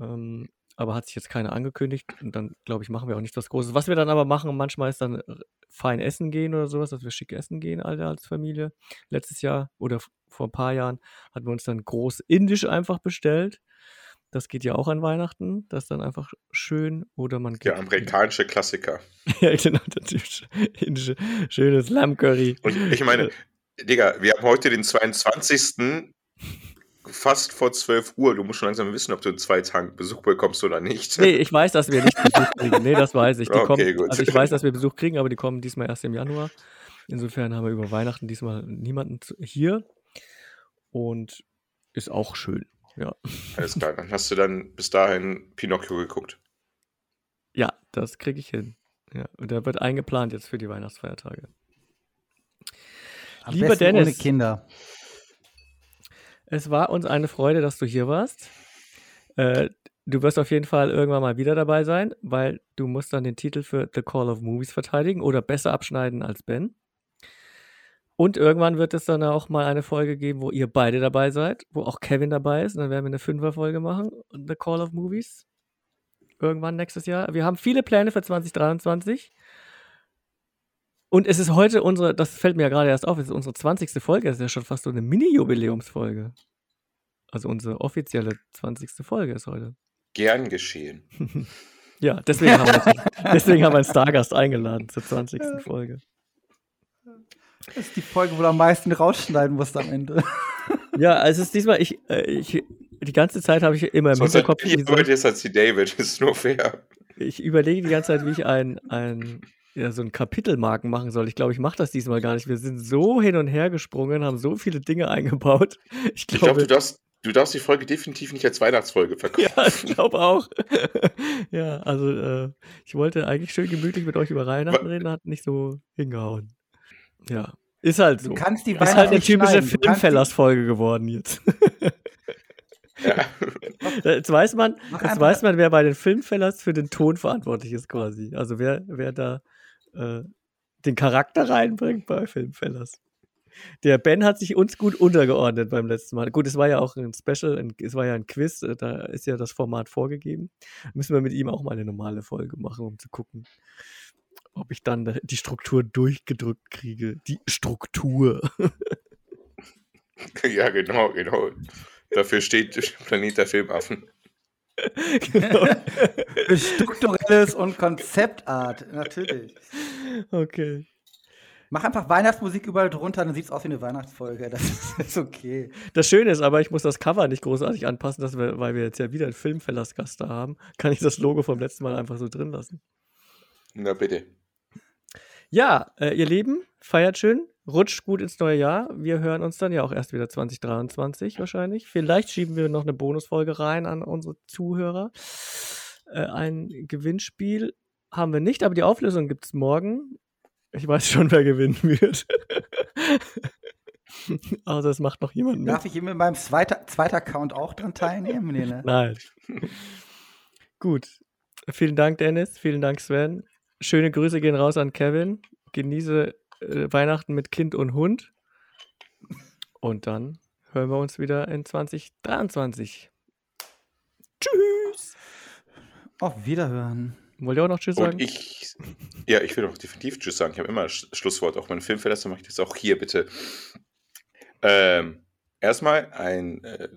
[0.00, 2.06] Ähm, aber hat sich jetzt keiner angekündigt.
[2.22, 3.74] Und dann, glaube ich, machen wir auch nicht was Großes.
[3.74, 5.22] Was wir dann aber machen, manchmal ist dann
[5.68, 8.72] fein essen gehen oder sowas, dass wir schick essen gehen, alle als Familie.
[9.10, 9.98] Letztes Jahr oder
[10.28, 10.98] vor ein paar Jahren
[11.34, 13.60] hatten wir uns dann groß indisch einfach bestellt.
[14.30, 15.66] Das geht ja auch an Weihnachten.
[15.68, 17.06] Das ist dann einfach schön.
[17.16, 19.00] Oder man Der amerikanische Klassiker.
[19.40, 20.46] ja, genau, typische
[20.78, 21.16] indische,
[21.48, 22.56] schönes Lammcurry.
[22.62, 23.30] Und ich meine,
[23.82, 26.12] Digga, wir haben heute den 22.
[27.06, 28.36] fast vor 12 Uhr.
[28.36, 31.18] Du musst schon langsam wissen, ob du in zwei Tagen Besuch bekommst oder nicht.
[31.18, 32.82] Nee, ich weiß, dass wir nicht Besuch kriegen.
[32.84, 33.48] Nee, das weiß ich.
[33.48, 34.10] Die Okay, kommen, gut.
[34.10, 36.50] Also ich weiß, dass wir Besuch kriegen, aber die kommen diesmal erst im Januar.
[37.08, 39.84] Insofern haben wir über Weihnachten diesmal niemanden hier.
[40.92, 41.42] Und
[41.92, 42.66] ist auch schön.
[42.96, 43.14] Ja.
[43.56, 46.38] Alles klar, dann hast du dann bis dahin Pinocchio geguckt.
[47.54, 48.76] Ja, das kriege ich hin.
[49.12, 51.48] Ja, und der wird eingeplant jetzt für die Weihnachtsfeiertage.
[53.42, 54.06] Am Lieber Dennis.
[54.06, 54.66] Ohne Kinder.
[56.46, 58.50] Es war uns eine Freude, dass du hier warst.
[59.36, 59.70] Äh,
[60.06, 63.36] du wirst auf jeden Fall irgendwann mal wieder dabei sein, weil du musst dann den
[63.36, 66.74] Titel für The Call of Movies verteidigen oder besser abschneiden als Ben.
[68.20, 71.64] Und irgendwann wird es dann auch mal eine Folge geben, wo ihr beide dabei seid,
[71.70, 72.74] wo auch Kevin dabei ist.
[72.74, 75.46] Und dann werden wir eine Fünferfolge machen, The Call of Movies.
[76.38, 77.32] Irgendwann nächstes Jahr.
[77.32, 79.32] Wir haben viele Pläne für 2023.
[81.08, 83.54] Und es ist heute unsere, das fällt mir ja gerade erst auf, es ist unsere
[83.54, 83.90] 20.
[84.02, 86.34] Folge, das ist ja schon fast so eine Mini-Jubiläumsfolge.
[87.32, 88.90] Also unsere offizielle 20.
[89.00, 89.74] Folge ist heute.
[90.12, 91.08] Gern geschehen.
[92.02, 95.42] Ja, deswegen haben wir, deswegen haben wir einen Stargast eingeladen zur 20.
[95.62, 96.00] Folge.
[97.66, 100.22] Das ist die Folge, wo du am meisten rausschneiden musst am Ende.
[100.98, 102.62] Ja, also es ist diesmal, ich, äh, ich,
[103.00, 105.94] die ganze Zeit habe ich immer im hat Hinterkopf, die Arbeit ist als die David,
[105.98, 106.82] ist nur fair.
[107.16, 109.40] ich überlege die ganze Zeit, wie ich ein, ein
[109.74, 111.28] ja, so ein Kapitelmarken machen soll.
[111.28, 112.48] Ich glaube, ich mache das diesmal gar nicht.
[112.48, 115.78] Wir sind so hin und her gesprungen, haben so viele Dinge eingebaut.
[116.14, 119.50] Ich Ich glaube, glaube, du darfst, Du darfst die Folge definitiv nicht als Weihnachtsfolge verkaufen.
[119.54, 120.48] Ja, ich glaube auch.
[121.50, 122.50] ja, also äh,
[122.86, 126.54] ich wollte eigentlich schön gemütlich mit euch über Weihnachten reden, hat nicht so hingehauen.
[127.28, 127.52] Ja,
[127.82, 128.30] ist halt so.
[128.30, 131.40] Du kannst die ist halt eine typische Filmfellers-Folge geworden jetzt.
[133.02, 133.24] Ja.
[134.04, 137.88] Jetzt weiß man, jetzt weiß man, wer bei den Filmfellers für den Ton verantwortlich ist
[137.88, 138.34] quasi.
[138.34, 139.40] Also wer, wer da
[139.94, 140.20] äh,
[140.84, 143.00] den Charakter reinbringt bei Filmfellers.
[143.82, 146.30] Der Ben hat sich uns gut untergeordnet beim letzten Mal.
[146.30, 149.02] Gut, es war ja auch ein Special, ein, es war ja ein Quiz, äh, da
[149.06, 150.50] ist ja das Format vorgegeben.
[150.94, 153.44] Müssen wir mit ihm auch mal eine normale Folge machen, um zu gucken,
[154.54, 157.16] ob ich dann die Struktur durchgedrückt kriege.
[157.26, 158.50] Die Struktur.
[160.44, 161.50] ja, genau, genau.
[162.10, 164.10] Dafür steht Planet der Filmaffen.
[165.32, 165.66] genau.
[166.56, 169.54] Strukturelles und Konzeptart, natürlich.
[170.30, 170.86] Okay.
[171.72, 174.50] Mach einfach Weihnachtsmusik überall drunter, dann sieht es aus wie eine Weihnachtsfolge.
[174.50, 175.70] Das ist, ist okay.
[175.92, 178.82] Das Schöne ist aber, ich muss das Cover nicht großartig anpassen, dass wir, weil wir
[178.82, 182.16] jetzt ja wieder einen Filmfellers-Gast da haben, kann ich das Logo vom letzten Mal einfach
[182.16, 182.80] so drin lassen.
[183.74, 184.26] Na bitte.
[185.52, 188.88] Ja, äh, ihr Lieben, feiert schön, rutscht gut ins neue Jahr.
[188.94, 191.88] Wir hören uns dann ja auch erst wieder 2023 wahrscheinlich.
[191.88, 195.10] Vielleicht schieben wir noch eine Bonusfolge rein an unsere Zuhörer.
[196.06, 197.74] Äh, ein Gewinnspiel
[198.12, 200.18] haben wir nicht, aber die Auflösung gibt es morgen.
[200.70, 202.26] Ich weiß schon, wer gewinnen wird.
[204.64, 205.68] Außer es macht noch jemand mit.
[205.68, 208.52] Darf ich mit meinem zweiten zweiter Account auch dran teilnehmen?
[208.52, 208.82] Nee, ne?
[208.84, 209.18] Nein.
[210.78, 211.08] Gut.
[211.68, 212.56] Vielen Dank, Dennis.
[212.56, 213.42] Vielen Dank, Sven.
[213.80, 215.40] Schöne Grüße gehen raus an Kevin.
[215.72, 218.32] Genieße äh, Weihnachten mit Kind und Hund.
[219.80, 220.38] Und dann
[220.72, 223.10] hören wir uns wieder in 2023.
[224.40, 225.14] Tschüss.
[226.20, 227.16] Auf Wiederhören.
[227.38, 228.12] Wollt ihr auch noch Tschüss sagen?
[228.12, 228.76] Und ich,
[229.26, 230.52] ja, ich will auch definitiv Tschüss sagen.
[230.52, 233.26] Ich habe immer Sch Schlusswort, auch mein Filmverlass, dann mache ich das auch hier bitte.
[234.60, 235.24] Ähm,
[235.60, 236.88] erstmal ein äh,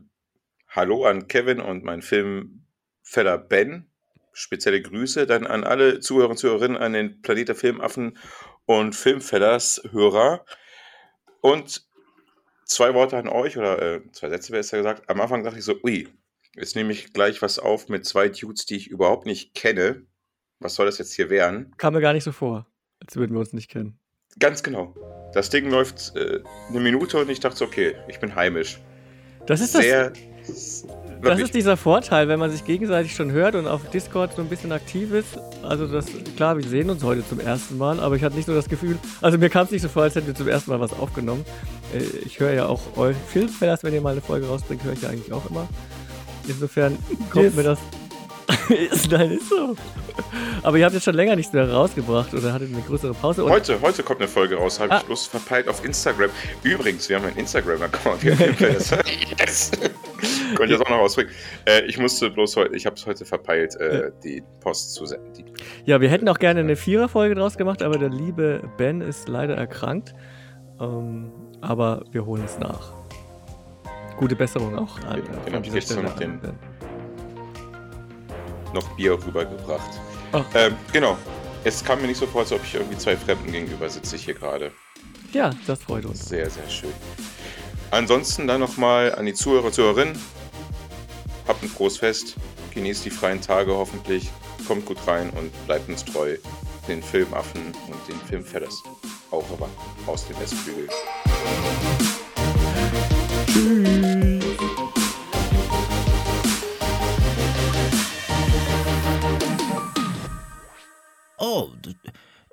[0.67, 3.92] Hallo an Kevin und meinen Filmfeller Ben.
[4.33, 8.17] Spezielle Grüße dann an alle Zuhörer und Zuhörerinnen, an den Planet der Filmaffen
[8.65, 10.45] und Filmfellers Hörer.
[11.41, 11.87] Und
[12.65, 15.09] zwei Worte an euch, oder äh, zwei Sätze besser gesagt.
[15.09, 16.07] Am Anfang dachte ich so, ui,
[16.55, 20.05] jetzt nehme ich gleich was auf mit zwei Dudes, die ich überhaupt nicht kenne.
[20.59, 21.73] Was soll das jetzt hier werden?
[21.77, 22.67] Kam mir gar nicht so vor,
[23.01, 23.99] als würden wir uns nicht kennen.
[24.39, 24.95] Ganz genau.
[25.33, 28.79] Das Ding läuft äh, eine Minute und ich dachte so, okay, ich bin heimisch.
[29.45, 30.13] Das ist Sehr.
[30.39, 30.87] das
[31.23, 31.45] wirklich.
[31.45, 34.71] ist dieser Vorteil, wenn man sich gegenseitig schon hört und auf Discord so ein bisschen
[34.71, 35.37] aktiv ist.
[35.63, 36.05] Also das,
[36.35, 38.97] klar, wir sehen uns heute zum ersten Mal, aber ich hatte nicht so das Gefühl,
[39.21, 41.45] also mir kam es nicht so vor, als hätten wir zum ersten Mal was aufgenommen.
[41.93, 45.01] Äh, Ich höre ja auch euren Filmfellers, wenn ihr mal eine Folge rausbringt, höre ich
[45.01, 45.67] ja eigentlich auch immer.
[46.47, 46.97] Insofern
[47.29, 47.55] kommt Yes.
[47.55, 47.79] mir das.
[48.69, 49.75] ist, nein, ist so.
[50.61, 53.43] Aber ihr habt jetzt schon länger nichts mehr rausgebracht oder hattet eine größere Pause.
[53.45, 54.97] Und Heute, heute kommt eine Folge raus, habe Ah.
[54.99, 56.29] ich bloß verpeilt auf Instagram.
[56.63, 58.23] Übrigens, wir haben einen Instagram-Account.
[59.39, 59.71] Yes!
[60.55, 61.31] Konnte ich das auch noch rausbringen.
[61.65, 65.45] Äh, ich musste bloß heute, ich habe es heute verpeilt, äh, die Post zu senden.
[65.85, 69.55] Ja, wir hätten auch gerne eine Vierer-Folge draus gemacht, aber der liebe Ben ist leider
[69.55, 70.13] erkrankt.
[70.79, 72.91] Ähm, aber wir holen es nach.
[74.17, 75.21] Gute Besserung auch an,
[75.51, 76.39] hab ich Stelle noch den-.
[78.73, 79.99] Noch Bier rübergebracht.
[80.33, 80.41] Oh.
[80.55, 81.17] Ähm, genau.
[81.63, 84.25] Es kam mir nicht so vor, als ob ich irgendwie zwei Fremden gegenüber sitze ich
[84.25, 84.71] hier gerade.
[85.31, 86.27] Ja, das freut uns.
[86.27, 86.93] Sehr, sehr schön.
[87.91, 90.19] Ansonsten dann nochmal an die Zuhörer Zuhörerinnen.
[91.47, 92.35] Habt ein frohes Fest.
[92.73, 94.29] Genießt die freien Tage hoffentlich.
[94.67, 96.37] Kommt gut rein und bleibt uns treu.
[96.87, 98.83] Den Filmaffen und den Filmfellers.
[99.31, 99.69] Auch aber
[100.05, 100.89] aus dem Westflügel.
[111.45, 111.71] Oh,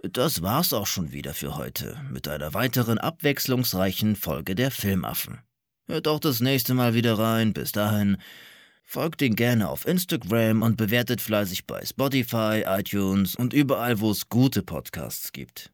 [0.02, 5.38] das war's auch schon wieder für heute mit einer weiteren abwechslungsreichen Folge der Filmaffen.
[5.86, 7.52] Hört auch das nächste Mal wieder rein.
[7.52, 8.16] Bis dahin,
[8.82, 14.28] folgt ihn gerne auf Instagram und bewertet fleißig bei Spotify, iTunes und überall, wo es
[14.28, 15.70] gute Podcasts gibt.